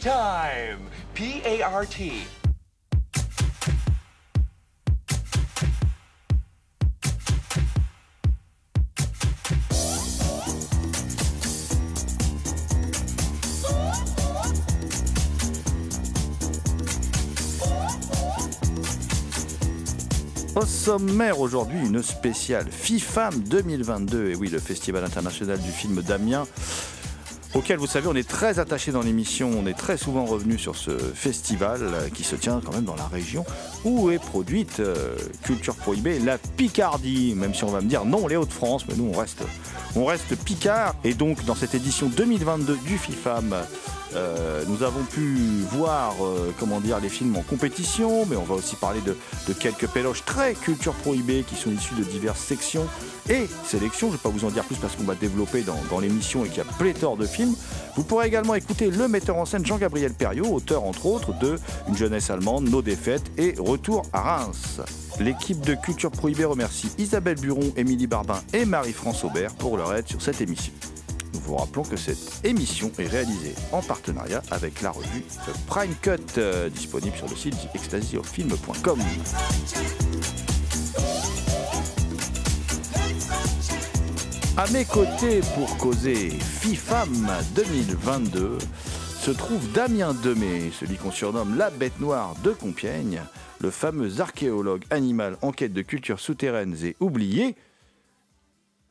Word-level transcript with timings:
time! 0.00 0.80
P. 1.14 1.42
Au 20.56 20.66
sommaire 20.66 21.40
aujourd'hui, 21.40 21.78
une 21.78 22.02
spéciale 22.02 22.66
FIFAM 22.70 23.40
2022. 23.40 24.30
Et 24.30 24.34
oui, 24.34 24.48
le 24.48 24.58
Festival 24.58 25.04
international 25.04 25.58
du 25.58 25.70
film 25.70 26.02
d'Amiens, 26.02 26.46
auquel 27.60 27.78
vous 27.78 27.86
savez, 27.86 28.06
on 28.08 28.14
est 28.14 28.26
très 28.26 28.58
attaché 28.58 28.90
dans 28.90 29.02
l'émission. 29.02 29.50
On 29.54 29.66
est 29.66 29.76
très 29.76 29.98
souvent 29.98 30.24
revenu 30.24 30.58
sur 30.58 30.76
ce 30.76 30.92
festival 30.92 32.10
qui 32.14 32.24
se 32.24 32.34
tient 32.34 32.62
quand 32.64 32.72
même 32.72 32.84
dans 32.84 32.96
la 32.96 33.06
région 33.06 33.44
où 33.84 34.10
est 34.10 34.18
produite 34.18 34.80
euh, 34.80 35.14
Culture 35.42 35.74
Prohibée, 35.74 36.18
la 36.20 36.38
Picardie. 36.38 37.34
Même 37.36 37.54
si 37.54 37.64
on 37.64 37.70
va 37.70 37.82
me 37.82 37.86
dire 37.86 38.06
non, 38.06 38.26
les 38.26 38.36
Hauts-de-France, 38.36 38.86
mais 38.88 38.94
nous 38.96 39.10
on 39.12 39.18
reste, 39.18 39.42
on 39.94 40.06
reste 40.06 40.34
Picard. 40.42 40.94
Et 41.04 41.12
donc, 41.12 41.44
dans 41.44 41.54
cette 41.54 41.74
édition 41.74 42.06
2022 42.08 42.78
du 42.86 42.96
FIFAM, 42.96 43.54
euh, 44.14 44.64
nous 44.66 44.82
avons 44.82 45.02
pu 45.04 45.36
voir 45.70 46.14
euh, 46.24 46.52
comment 46.58 46.80
dire 46.80 47.00
les 47.00 47.08
films 47.08 47.36
en 47.36 47.42
compétition, 47.42 48.26
mais 48.26 48.36
on 48.36 48.44
va 48.44 48.54
aussi 48.54 48.76
parler 48.76 49.00
de, 49.00 49.16
quelques 49.52 49.86
péloches 49.88 50.24
très 50.24 50.54
culture 50.54 50.94
prohibée 50.94 51.44
qui 51.46 51.54
sont 51.54 51.70
issues 51.70 51.94
de 51.94 52.04
diverses 52.04 52.40
sections 52.40 52.86
et 53.28 53.46
sélections. 53.64 54.08
Je 54.08 54.12
ne 54.12 54.18
vais 54.18 54.22
pas 54.22 54.28
vous 54.28 54.44
en 54.44 54.50
dire 54.50 54.64
plus 54.64 54.76
parce 54.76 54.96
qu'on 54.96 55.04
va 55.04 55.14
développer 55.14 55.62
dans, 55.62 55.78
dans 55.90 56.00
l'émission 56.00 56.44
et 56.44 56.48
qu'il 56.48 56.58
y 56.58 56.60
a 56.60 56.72
pléthore 56.78 57.16
de 57.16 57.26
films. 57.26 57.54
Vous 57.96 58.02
pourrez 58.02 58.26
également 58.26 58.54
écouter 58.54 58.90
le 58.90 59.08
metteur 59.08 59.36
en 59.36 59.44
scène 59.44 59.64
Jean-Gabriel 59.64 60.12
Perriot, 60.14 60.46
auteur 60.46 60.84
entre 60.84 61.06
autres 61.06 61.38
de 61.38 61.56
Une 61.88 61.96
jeunesse 61.96 62.30
allemande, 62.30 62.68
Nos 62.68 62.82
défaites 62.82 63.30
et 63.36 63.54
Retour 63.58 64.02
à 64.12 64.36
Reims. 64.36 64.80
L'équipe 65.18 65.60
de 65.60 65.74
Culture 65.74 66.10
Prohibée 66.10 66.44
remercie 66.44 66.90
Isabelle 66.98 67.38
Buron, 67.38 67.72
Émilie 67.76 68.06
Barbin 68.06 68.40
et 68.52 68.64
Marie-France 68.64 69.24
Aubert 69.24 69.52
pour 69.54 69.76
leur 69.76 69.94
aide 69.94 70.08
sur 70.08 70.22
cette 70.22 70.40
émission. 70.40 70.72
Nous 71.32 71.40
vous 71.40 71.56
rappelons 71.56 71.82
que 71.82 71.96
cette 71.96 72.44
émission 72.44 72.90
est 72.98 73.06
réalisée 73.06 73.54
en 73.72 73.82
partenariat 73.82 74.42
avec 74.50 74.82
la 74.82 74.90
revue 74.90 75.24
Prime 75.66 75.94
Cut, 76.02 76.38
euh, 76.38 76.68
disponible 76.68 77.16
sur 77.16 77.28
le 77.28 77.36
site 77.36 77.56
extasiofilm.com. 77.74 78.98
À 84.56 84.70
mes 84.72 84.84
côtés 84.84 85.40
pour 85.54 85.76
causer 85.78 86.30
FIFAM 86.30 87.28
2022 87.54 88.58
se 89.20 89.30
trouve 89.30 89.70
Damien 89.72 90.14
Demey, 90.14 90.70
celui 90.72 90.96
qu'on 90.96 91.10
surnomme 91.10 91.56
la 91.56 91.70
bête 91.70 92.00
noire 92.00 92.34
de 92.42 92.50
Compiègne, 92.50 93.22
le 93.60 93.70
fameux 93.70 94.20
archéologue 94.20 94.84
animal 94.90 95.36
en 95.42 95.52
quête 95.52 95.72
de 95.72 95.82
cultures 95.82 96.20
souterraines 96.20 96.76
et 96.82 96.96
oubliées. 97.00 97.54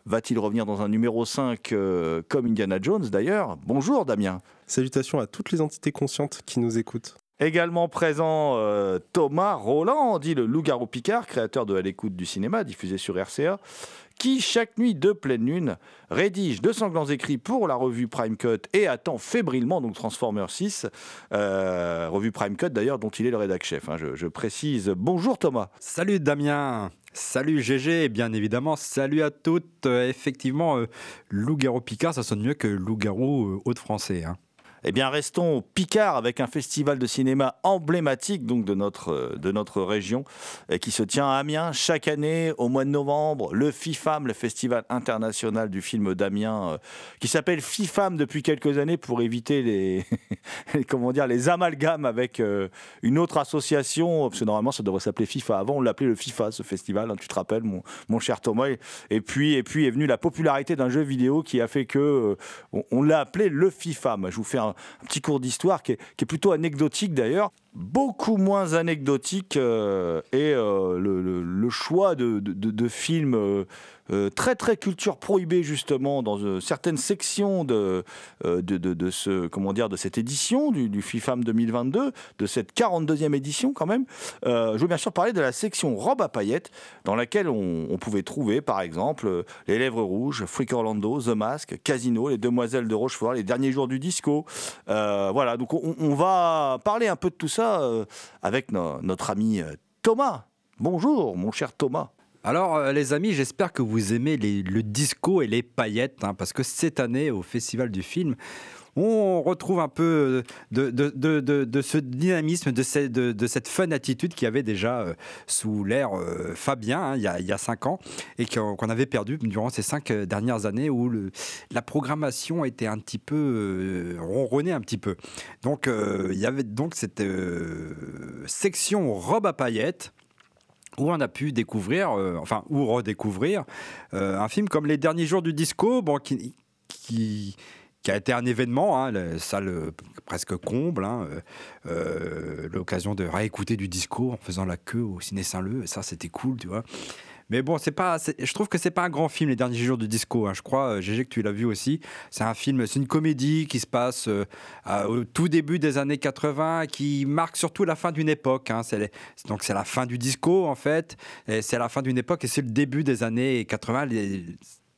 Va-t-il 0.09 0.39
revenir 0.39 0.65
dans 0.65 0.81
un 0.81 0.87
numéro 0.87 1.23
5 1.23 1.71
euh, 1.71 2.23
comme 2.27 2.47
Indiana 2.47 2.79
Jones 2.81 3.07
d'ailleurs? 3.09 3.57
Bonjour 3.67 4.05
Damien. 4.05 4.39
Salutations 4.65 5.19
à 5.19 5.27
toutes 5.27 5.51
les 5.51 5.61
entités 5.61 5.91
conscientes 5.91 6.41
qui 6.47 6.59
nous 6.59 6.79
écoutent. 6.79 7.15
Également 7.39 7.87
présent 7.87 8.55
euh, 8.57 8.97
Thomas 9.13 9.53
Roland, 9.53 10.17
dit 10.17 10.33
le 10.33 10.47
loup-garou 10.47 10.87
Picard, 10.87 11.27
créateur 11.27 11.67
de 11.67 11.75
À 11.75 11.81
l'écoute 11.81 12.15
du 12.15 12.25
cinéma, 12.25 12.63
diffusé 12.63 12.97
sur 12.97 13.17
RCA, 13.17 13.59
qui, 14.19 14.41
chaque 14.41 14.77
nuit 14.79 14.95
de 14.95 15.11
pleine 15.11 15.45
lune, 15.45 15.77
rédige 16.09 16.61
de 16.61 16.73
sanglants 16.73 17.05
écrits 17.05 17.37
pour 17.37 17.67
la 17.67 17.75
revue 17.75 18.07
Prime 18.07 18.35
Cut 18.35 18.63
et 18.73 18.87
attend 18.87 19.19
fébrilement 19.19 19.79
donc 19.79 19.93
Transformers 19.93 20.49
6, 20.49 20.87
euh, 21.33 22.09
revue 22.09 22.31
Prime 22.31 22.57
Cut 22.57 22.71
d'ailleurs, 22.71 22.97
dont 22.97 23.09
il 23.09 23.27
est 23.27 23.31
le 23.31 23.37
rédac 23.37 23.63
chef. 23.63 23.87
hein, 23.89 23.95
je, 23.97 24.15
je 24.15 24.27
précise. 24.27 24.91
Bonjour 24.97 25.37
Thomas. 25.37 25.69
Salut 25.79 26.19
Damien 26.19 26.89
Salut 27.13 27.61
GG, 27.61 28.09
bien 28.09 28.33
évidemment, 28.33 28.75
salut 28.75 29.23
à 29.23 29.31
toutes. 29.31 29.85
Euh, 29.87 30.07
effectivement, 30.07 30.77
euh, 30.77 30.85
loup-garou 31.29 31.81
Picard, 31.81 32.13
ça 32.13 32.23
sonne 32.23 32.41
mieux 32.41 32.53
que 32.53 32.67
loup-garou 32.67 33.47
euh, 33.47 33.61
haute-français. 33.65 34.23
Hein. 34.25 34.37
Eh 34.83 34.91
bien, 34.91 35.09
restons 35.09 35.57
au 35.57 35.61
Picard 35.61 36.15
avec 36.15 36.39
un 36.39 36.47
festival 36.47 36.99
de 36.99 37.05
cinéma 37.05 37.55
emblématique 37.63 38.45
donc 38.45 38.63
de 38.63 38.73
notre, 38.73 39.11
euh, 39.11 39.35
de 39.37 39.51
notre 39.51 39.81
région 39.81 40.23
qui 40.81 40.91
se 40.91 41.03
tient 41.03 41.27
à 41.27 41.37
Amiens 41.37 41.71
chaque 41.73 42.07
année 42.07 42.53
au 42.57 42.69
mois 42.69 42.85
de 42.85 42.89
novembre. 42.89 43.53
Le 43.53 43.71
FIFAM, 43.71 44.27
le 44.27 44.33
Festival 44.33 44.85
international 44.89 45.69
du 45.69 45.81
film 45.81 46.15
d'Amiens, 46.15 46.69
euh, 46.73 46.77
qui 47.19 47.27
s'appelle 47.27 47.61
FIFAM 47.61 48.15
depuis 48.15 48.43
quelques 48.43 48.77
années 48.77 48.97
pour 48.97 49.21
éviter 49.21 49.61
les, 49.61 50.05
comment 50.87 51.11
dire, 51.11 51.27
les 51.27 51.49
amalgames 51.49 52.05
avec 52.05 52.39
euh, 52.39 52.69
une 53.01 53.17
autre 53.17 53.37
association. 53.37 54.29
Parce 54.29 54.39
que 54.39 54.45
normalement, 54.45 54.71
ça 54.71 54.83
devrait 54.83 55.01
s'appeler 55.01 55.25
FIFA. 55.25 55.59
Avant, 55.59 55.75
on 55.75 55.81
l'appelait 55.81 56.07
le 56.07 56.15
FIFA, 56.15 56.51
ce 56.51 56.63
festival. 56.63 57.11
hein, 57.11 57.15
tu 57.19 57.27
te 57.27 57.35
rappelles, 57.35 57.63
mon, 57.63 58.19
cher 58.19 58.39
Thomas. 58.41 58.67
Et, 59.09 59.21
puis, 59.21 59.55
et 59.55 59.63
puis 59.63 59.85
est 59.87 59.91
venue 59.91 60.05
la 60.05 60.17
popularité 60.17 60.75
d'un 60.75 60.89
jeu 60.89 61.01
vidéo 61.01 61.43
qui 61.43 61.61
a 61.61 61.67
fait 61.67 61.85
que 61.85 62.37
on 62.91 63.01
l'a 63.01 63.21
appelé 63.21 63.49
le 63.49 63.69
FIFAM. 63.69 64.27
Je 64.29 64.35
vous 64.35 64.43
fais 64.43 64.57
un, 64.57 64.68
un 64.69 65.05
petit 65.05 65.21
cours 65.21 65.39
d'histoire 65.39 65.83
qui 65.83 65.93
est, 65.93 66.25
plutôt 66.25 66.51
anecdotique 66.51 67.13
d'ailleurs. 67.13 67.51
beaucoup 67.73 68.37
moins 68.37 68.73
anecdotique 68.73 69.57
euh, 69.57 70.21
et 70.31 70.53
euh, 70.53 70.99
le, 70.99 71.69
choix 71.69 72.15
de, 72.15 72.87
films 72.87 73.65
euh, 74.11 74.29
très 74.29 74.55
très 74.55 74.77
culture 74.77 75.17
prohibée 75.17 75.63
justement 75.63 76.23
dans 76.23 76.39
euh, 76.39 76.59
certaines 76.59 76.97
sections 76.97 77.63
de, 77.63 78.03
euh, 78.45 78.61
de, 78.61 78.77
de, 78.77 78.93
de 78.93 79.11
ce 79.11 79.47
comment 79.47 79.73
dire 79.73 79.89
de 79.89 79.95
cette 79.95 80.17
édition 80.17 80.71
du, 80.71 80.89
du 80.89 81.01
FIFAM 81.01 81.43
2022 81.43 82.11
de 82.37 82.45
cette 82.45 82.75
42e 82.75 83.35
édition 83.35 83.73
quand 83.73 83.85
même 83.85 84.05
je 84.45 84.77
veux 84.77 84.87
bien 84.87 84.97
sûr 84.97 85.11
parler 85.11 85.33
de 85.33 85.41
la 85.41 85.51
section 85.51 85.95
robe 85.95 86.21
à 86.21 86.29
paillettes 86.29 86.71
dans 87.05 87.15
laquelle 87.15 87.49
on, 87.49 87.97
pouvait 87.99 88.23
trouver 88.23 88.61
par 88.61 88.81
exemple 88.81 89.43
les 89.67 89.77
lèvres 89.77 90.01
rouges 90.01 90.45
Freak 90.45 90.73
Orlando 90.73 91.21
The 91.21 91.29
Mask 91.29 91.79
Casino 91.83 92.29
les 92.29 92.37
demoiselles 92.37 92.87
de 92.87 92.95
Rochefort 92.95 93.33
les 93.33 93.43
derniers 93.43 93.71
jours 93.71 93.87
du 93.87 93.99
disco 93.99 94.45
voilà, 94.87 95.57
donc 95.57 95.73
on, 95.73 96.15
va 96.15 96.79
parler 96.83 97.07
un 97.07 97.15
peu 97.15 97.29
de 97.29 97.35
tout 97.35 97.47
ça 97.47 97.81
avec 98.41 98.71
no- 98.71 99.01
notre 99.01 99.29
ami 99.29 99.61
Thomas. 100.01 100.45
Bonjour, 100.79 101.35
mon 101.35 101.51
cher 101.51 101.73
Thomas. 101.73 102.11
Alors, 102.43 102.77
euh, 102.77 102.93
les 102.93 103.11
amis, 103.13 103.33
j'espère 103.33 103.73
que 103.73 103.81
vous 103.81 104.13
aimez 104.13 104.37
le 104.37 104.81
disco 104.81 105.41
et 105.41 105.47
les 105.47 105.61
paillettes, 105.61 106.23
hein, 106.23 106.33
parce 106.33 106.53
que 106.53 106.63
cette 106.63 107.01
année, 107.01 107.31
au 107.31 107.41
Festival 107.41 107.91
du 107.91 108.01
film, 108.01 108.35
on 108.95 109.41
retrouve 109.41 109.79
un 109.79 109.87
peu 109.87 110.43
de, 110.71 111.81
ce 111.81 111.97
dynamisme, 111.97 112.71
de, 112.71 112.81
cette- 112.83 113.67
fun 113.67 113.91
attitude 113.91 114.33
qu'il 114.33 114.45
y 114.45 114.47
avait 114.47 114.63
déjà 114.63 115.01
euh, 115.01 115.13
sous 115.47 115.83
l'ère 115.83 116.17
euh, 116.17 116.53
Fabien, 116.55 117.01
hein, 117.01 117.15
il 117.15 117.21
y, 117.21 117.51
a, 117.51 117.57
cinq 117.57 117.85
ans, 117.85 117.99
et 118.37 118.45
qu'on 118.45 118.89
avait 118.89 119.05
perdu 119.05 119.37
durant 119.37 119.69
ces 119.69 119.81
cinq 119.81 120.11
dernières 120.11 120.65
années 120.65 120.89
où 120.89 121.11
la 121.71 121.81
programmation 121.81 122.65
était 122.65 122.87
un 122.87 122.97
petit 122.99 123.19
peu 123.19 123.35
euh, 123.35 124.17
ronronnée 124.19 124.71
un 124.71 124.81
petit 124.81 124.97
peu. 124.97 125.15
Donc, 125.61 125.89
il 125.89 126.37
y 126.37 126.45
avait 126.45 126.63
donc 126.63 126.95
cette 126.95 127.21
section 128.47 129.13
robe 129.13 129.45
à 129.45 129.53
paillettes 129.53 130.13
où 130.97 131.11
on 131.11 131.19
a 131.19 131.27
pu 131.27 131.51
découvrir, 131.51 132.11
euh, 132.11 132.37
enfin, 132.37 132.63
ou 132.69 132.85
redécouvrir, 132.85 133.63
euh, 134.13 134.39
un 134.39 134.47
film 134.47 134.67
comme 134.67 134.85
Les 134.85 134.97
Derniers 134.97 135.25
Jours 135.25 135.41
du 135.41 135.53
Disco, 135.53 136.01
bon, 136.01 136.17
qui, 136.17 136.55
qui, 136.87 137.55
a 138.07 138.15
été 138.15 138.33
un 138.33 138.45
événement, 138.45 139.03
hein, 139.03 139.11
la 139.11 139.37
salle 139.37 139.67
euh, 139.67 139.91
presque 140.25 140.55
comble, 140.57 141.05
hein, 141.05 141.27
l'occasion 142.73 143.13
de 143.13 143.25
réécouter 143.25 143.77
du 143.77 143.87
disco 143.87 144.31
en 144.31 144.37
faisant 144.37 144.65
la 144.65 144.77
queue 144.77 145.03
au 145.03 145.19
Ciné 145.19 145.43
Saint-Leu, 145.43 145.85
ça 145.85 146.01
c'était 146.01 146.29
cool, 146.29 146.57
tu 146.57 146.67
vois. 146.67 146.83
Mais 147.49 147.61
bon, 147.61 147.77
c'est 147.77 147.91
pas, 147.91 148.17
je 148.37 148.53
trouve 148.53 148.67
que 148.67 148.77
c'est 148.77 148.91
pas 148.91 149.03
un 149.03 149.09
grand 149.09 149.27
film, 149.29 149.49
Les 149.49 149.55
Derniers 149.55 149.77
Jours 149.77 149.97
du 149.97 150.07
Disco. 150.07 150.47
hein. 150.47 150.53
Je 150.53 150.61
crois, 150.61 150.95
euh, 150.97 151.01
Gégé, 151.01 151.25
que 151.25 151.29
tu 151.29 151.41
l'as 151.41 151.51
vu 151.51 151.65
aussi. 151.65 151.99
C'est 152.29 152.43
un 152.43 152.53
film, 152.53 152.85
c'est 152.85 152.99
une 152.99 153.07
comédie 153.07 153.65
qui 153.67 153.79
se 153.79 153.87
passe 153.87 154.27
euh, 154.27 154.45
au 155.07 155.23
tout 155.23 155.47
début 155.49 155.79
des 155.79 155.97
années 155.97 156.17
80, 156.17 156.85
qui 156.87 157.25
marque 157.25 157.57
surtout 157.57 157.85
la 157.85 157.95
fin 157.95 158.11
d'une 158.11 158.29
époque. 158.29 158.69
hein. 158.71 158.81
Donc 159.47 159.63
c'est 159.63 159.73
la 159.73 159.83
fin 159.83 160.05
du 160.05 160.17
disco 160.17 160.67
en 160.67 160.75
fait. 160.75 161.17
C'est 161.61 161.77
la 161.79 161.89
fin 161.89 162.01
d'une 162.01 162.17
époque 162.17 162.43
et 162.43 162.47
c'est 162.47 162.61
le 162.61 162.69
début 162.71 163.03
des 163.03 163.23
années 163.23 163.65
80. 163.65 164.05
les- 164.05 164.45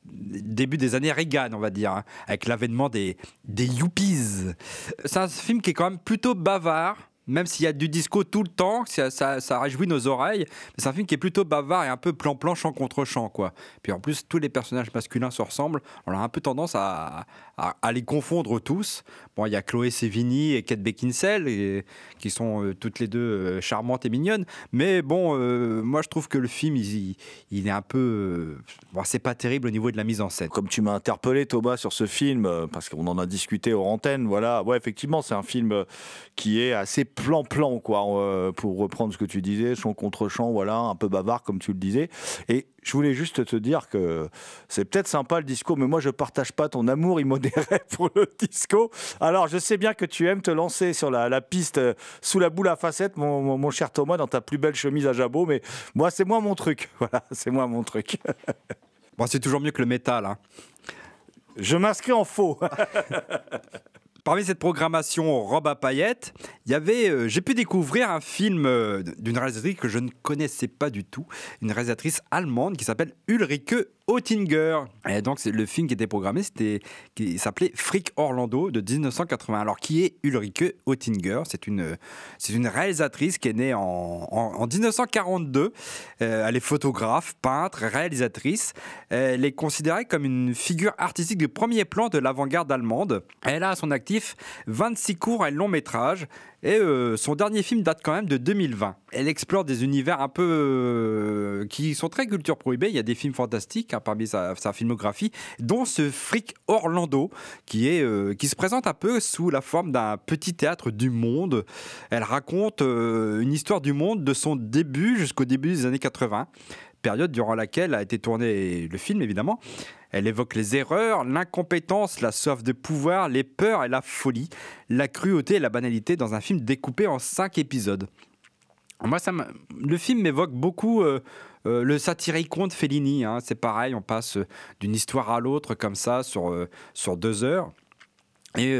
début 0.04 0.76
des 0.78 0.94
années 0.96 1.12
Reagan, 1.12 1.50
on 1.52 1.58
va 1.58 1.70
dire, 1.70 1.92
hein, 1.92 2.04
avec 2.26 2.46
l'avènement 2.46 2.88
des, 2.88 3.16
des 3.44 3.66
yuppies. 3.66 4.18
C'est 5.04 5.16
un 5.18 5.28
film 5.28 5.62
qui 5.62 5.70
est 5.70 5.74
quand 5.74 5.88
même 5.90 5.98
plutôt 6.00 6.34
bavard, 6.34 6.96
même 7.26 7.46
s'il 7.46 7.64
y 7.64 7.66
a 7.66 7.72
du 7.72 7.88
disco 7.88 8.24
tout 8.24 8.42
le 8.42 8.48
temps, 8.48 8.84
ça, 8.86 9.60
réjouit 9.60 9.86
nos 9.86 10.06
oreilles. 10.06 10.46
C'est 10.76 10.88
un 10.88 10.92
film 10.92 11.06
qui 11.06 11.14
est 11.14 11.18
plutôt 11.18 11.44
bavard 11.44 11.84
et 11.84 11.88
un 11.88 11.96
peu 11.96 12.12
plan-plan, 12.12 12.54
chant 12.54 12.72
contre 12.72 13.04
chant, 13.04 13.28
quoi. 13.28 13.52
Puis 13.82 13.92
en 13.92 14.00
plus, 14.00 14.26
tous 14.28 14.38
les 14.38 14.48
personnages 14.48 14.92
masculins 14.92 15.30
se 15.30 15.42
ressemblent. 15.42 15.82
On 16.06 16.12
a 16.12 16.18
un 16.18 16.28
peu 16.28 16.40
tendance 16.40 16.74
à, 16.74 17.26
à, 17.62 17.92
les 17.92 18.02
confondre 18.02 18.60
tous. 18.60 19.04
Bon, 19.36 19.46
il 19.46 19.52
y 19.52 19.56
a 19.56 19.62
Chloé 19.62 19.90
Sevigny 19.90 20.54
et 20.54 20.62
Kate 20.62 20.82
Beckinsale, 20.82 21.46
qui 22.18 22.30
sont 22.30 22.64
euh, 22.64 22.74
toutes 22.74 22.98
les 22.98 23.06
deux 23.06 23.18
euh, 23.18 23.60
charmantes 23.60 24.04
et 24.04 24.10
mignonnes. 24.10 24.44
Mais 24.72 25.00
bon, 25.00 25.36
euh, 25.38 25.80
moi 25.82 26.02
je 26.02 26.08
trouve 26.08 26.28
que 26.28 26.38
le 26.38 26.48
film, 26.48 26.76
il, 26.76 27.66
est 27.66 27.70
un 27.70 27.82
peu. 27.82 28.58
c'est 29.04 29.20
pas 29.20 29.34
terrible 29.34 29.68
au 29.68 29.70
niveau 29.70 29.90
de 29.90 29.96
la 29.96 30.04
mise 30.04 30.20
en 30.20 30.28
scène. 30.28 30.48
Comme 30.48 30.68
tu 30.68 30.82
m'as 30.82 30.94
interpellé, 30.94 31.46
Thomas, 31.46 31.76
sur 31.76 31.92
ce 31.92 32.06
film, 32.06 32.48
parce 32.72 32.88
qu'on 32.88 33.06
en 33.06 33.18
a 33.18 33.26
discuté 33.26 33.72
hors 33.72 33.86
antenne, 33.86 34.26
voilà. 34.26 34.62
Ouais, 34.64 34.76
effectivement, 34.76 35.22
c'est 35.22 35.34
un 35.34 35.42
film 35.42 35.84
qui 36.34 36.60
est 36.60 36.72
assez 36.72 37.04
plan-plan, 37.04 37.78
quoi, 37.78 38.52
pour 38.56 38.78
reprendre 38.78 39.12
ce 39.12 39.18
que 39.18 39.24
tu 39.24 39.40
disais, 39.40 39.74
chant 39.74 39.94
contre 39.94 40.28
chant, 40.28 40.50
voilà, 40.50 40.76
un 40.76 40.96
peu 40.96 41.08
bavard, 41.08 41.42
comme 41.42 41.58
tu 41.58 41.72
le 41.72 41.78
disais. 41.78 42.10
Et 42.48 42.66
je 42.82 42.92
voulais 42.92 43.14
juste 43.14 43.44
te 43.44 43.54
dire 43.56 43.88
que 43.88 44.28
c'est 44.68 44.84
peut-être 44.84 45.06
sympa 45.06 45.38
le 45.38 45.44
disco, 45.44 45.76
mais 45.76 45.86
moi, 45.86 46.00
je 46.00 46.10
partage 46.10 46.52
pas 46.52 46.68
ton 46.68 46.88
amour 46.88 47.20
immodéré 47.20 47.80
pour 47.96 48.10
le 48.14 48.26
disco. 48.38 48.90
Alors, 49.20 49.46
je 49.48 49.58
sais 49.58 49.76
bien 49.76 49.94
que 49.94 50.04
tu 50.04 50.26
aimes 50.28 50.42
te 50.42 50.50
lancer 50.50 50.92
sur 50.92 51.10
la, 51.10 51.28
la 51.28 51.40
piste 51.40 51.78
euh, 51.78 51.94
sous 52.20 52.38
la 52.40 52.50
boule 52.50 52.68
à 52.68 52.76
facettes, 52.76 53.16
mon, 53.16 53.40
mon- 53.40 53.56
mon 53.58 53.70
cher 53.70 53.90
Thomas, 53.90 54.16
dans 54.16 54.26
ta 54.26 54.40
plus 54.40 54.58
belle 54.58 54.74
chemise 54.74 55.06
à 55.06 55.12
jabot, 55.12 55.46
mais 55.46 55.62
moi, 55.94 56.10
c'est 56.10 56.24
moi 56.24 56.40
mon 56.40 56.54
truc. 56.54 56.88
Voilà, 56.98 57.24
c'est 57.30 57.50
moi 57.50 57.66
mon 57.66 57.82
truc. 57.84 58.18
Bon, 59.16 59.26
c'est 59.26 59.40
toujours 59.40 59.60
mieux 59.60 59.70
que 59.70 59.82
le 59.82 59.86
métal. 59.86 60.26
hein. 60.26 60.38
Je 61.56 61.76
m'inscris 61.76 62.12
en 62.12 62.24
faux. 62.24 62.58
Parmi 64.24 64.44
cette 64.44 64.60
programmation 64.60 65.42
robe 65.42 65.66
à 65.66 65.74
paillettes, 65.74 66.32
euh, 66.70 67.26
j'ai 67.26 67.40
pu 67.40 67.54
découvrir 67.54 68.08
un 68.08 68.20
film 68.20 68.66
euh, 68.66 69.02
d'une 69.18 69.36
réalisatrice 69.36 69.74
que 69.74 69.88
je 69.88 69.98
ne 69.98 70.10
connaissais 70.22 70.68
pas 70.68 70.90
du 70.90 71.02
tout, 71.02 71.26
une 71.60 71.72
réalisatrice 71.72 72.20
allemande 72.30 72.76
qui 72.76 72.84
s'appelle 72.84 73.14
Ulrike 73.26 73.74
Oettinger. 74.08 74.80
Et 75.08 75.22
donc 75.22 75.44
le 75.44 75.66
film 75.66 75.86
qui 75.86 75.94
était 75.94 76.06
programmé, 76.06 76.42
c'était 76.42 76.80
qui 77.14 77.38
s'appelait 77.38 77.72
Freak 77.74 78.12
Orlando 78.16 78.70
de 78.70 78.80
1980. 78.80 79.60
Alors 79.60 79.78
qui 79.78 80.04
est 80.04 80.16
Ulrike 80.22 80.64
Oettinger? 80.86 81.42
C'est 81.48 81.66
une 81.66 81.96
c'est 82.38 82.52
une 82.52 82.66
réalisatrice 82.66 83.38
qui 83.38 83.48
est 83.48 83.52
née 83.52 83.74
en, 83.74 83.80
en- 83.80 84.54
en 84.58 84.66
1942. 84.66 85.72
Euh, 86.22 86.46
elle 86.48 86.56
est 86.56 86.60
photographe, 86.60 87.34
peintre, 87.42 87.80
réalisatrice. 87.84 88.72
Elle 89.08 89.44
est 89.44 89.52
considérée 89.52 90.04
comme 90.04 90.24
une 90.24 90.54
figure 90.54 90.92
artistique 90.98 91.38
de 91.38 91.46
premier 91.46 91.84
plan 91.84 92.08
de 92.08 92.18
l'avant-garde 92.18 92.70
allemande. 92.72 93.24
Elle 93.44 93.62
a 93.62 93.70
à 93.70 93.76
son 93.76 93.90
actif 93.90 94.34
26 94.66 95.16
courts 95.16 95.46
et 95.46 95.50
longs 95.50 95.68
métrages. 95.68 96.26
Et 96.64 96.74
euh, 96.74 97.16
son 97.16 97.34
dernier 97.34 97.62
film 97.62 97.82
date 97.82 98.00
quand 98.04 98.12
même 98.12 98.26
de 98.26 98.36
2020. 98.36 98.94
Elle 99.10 99.26
explore 99.26 99.64
des 99.64 99.82
univers 99.82 100.20
un 100.20 100.28
peu 100.28 100.46
euh, 100.46 101.66
qui 101.66 101.96
sont 101.96 102.08
très 102.08 102.26
culture 102.28 102.56
prohibée. 102.56 102.88
Il 102.88 102.94
y 102.94 103.00
a 103.00 103.02
des 103.02 103.16
films 103.16 103.34
fantastiques 103.34 103.94
hein, 103.94 104.00
parmi 104.00 104.28
sa, 104.28 104.54
sa 104.54 104.72
filmographie, 104.72 105.32
dont 105.58 105.84
ce 105.84 106.08
Frick 106.08 106.54
Orlando, 106.68 107.30
qui, 107.66 107.88
est, 107.88 108.02
euh, 108.02 108.34
qui 108.34 108.46
se 108.46 108.54
présente 108.54 108.86
un 108.86 108.94
peu 108.94 109.18
sous 109.18 109.50
la 109.50 109.60
forme 109.60 109.90
d'un 109.90 110.16
petit 110.18 110.54
théâtre 110.54 110.92
du 110.92 111.10
monde. 111.10 111.64
Elle 112.10 112.22
raconte 112.22 112.80
une 112.80 113.52
histoire 113.52 113.80
du 113.80 113.92
monde 113.92 114.22
de 114.22 114.32
son 114.32 114.54
début 114.54 115.18
jusqu'au 115.18 115.44
début 115.44 115.70
des 115.70 115.86
années 115.86 115.98
80, 115.98 116.46
période 117.02 117.32
durant 117.32 117.56
laquelle 117.56 117.94
a 117.94 118.02
été 118.02 118.20
tourné 118.20 118.86
le 118.86 118.98
film 118.98 119.20
évidemment. 119.20 119.58
Elle 120.12 120.26
évoque 120.26 120.54
les 120.54 120.76
erreurs, 120.76 121.24
l'incompétence, 121.24 122.20
la 122.20 122.32
soif 122.32 122.62
de 122.62 122.72
pouvoir, 122.72 123.28
les 123.28 123.44
peurs 123.44 123.82
et 123.82 123.88
la 123.88 124.02
folie, 124.02 124.50
la 124.90 125.08
cruauté 125.08 125.54
et 125.54 125.58
la 125.58 125.70
banalité 125.70 126.16
dans 126.16 126.34
un 126.34 126.40
film 126.40 126.60
découpé 126.60 127.06
en 127.06 127.18
cinq 127.18 127.56
épisodes. 127.58 128.06
Moi, 129.02 129.18
ça 129.18 129.32
le 129.76 129.96
film 129.96 130.22
m'évoque 130.22 130.52
beaucoup 130.52 131.02
euh, 131.02 131.20
euh, 131.66 131.82
le 131.82 131.98
satirique 131.98 132.56
de 132.56 132.72
Fellini. 132.72 133.24
hein. 133.24 133.38
C'est 133.42 133.56
pareil, 133.56 133.94
on 133.94 134.02
passe 134.02 134.36
euh, 134.36 134.46
d'une 134.80 134.94
histoire 134.94 135.30
à 135.30 135.40
l'autre 135.40 135.74
comme 135.74 135.94
ça 135.96 136.22
sur, 136.22 136.68
sur 136.94 137.16
deux 137.16 137.42
heures. 137.42 137.72
Et 138.58 138.78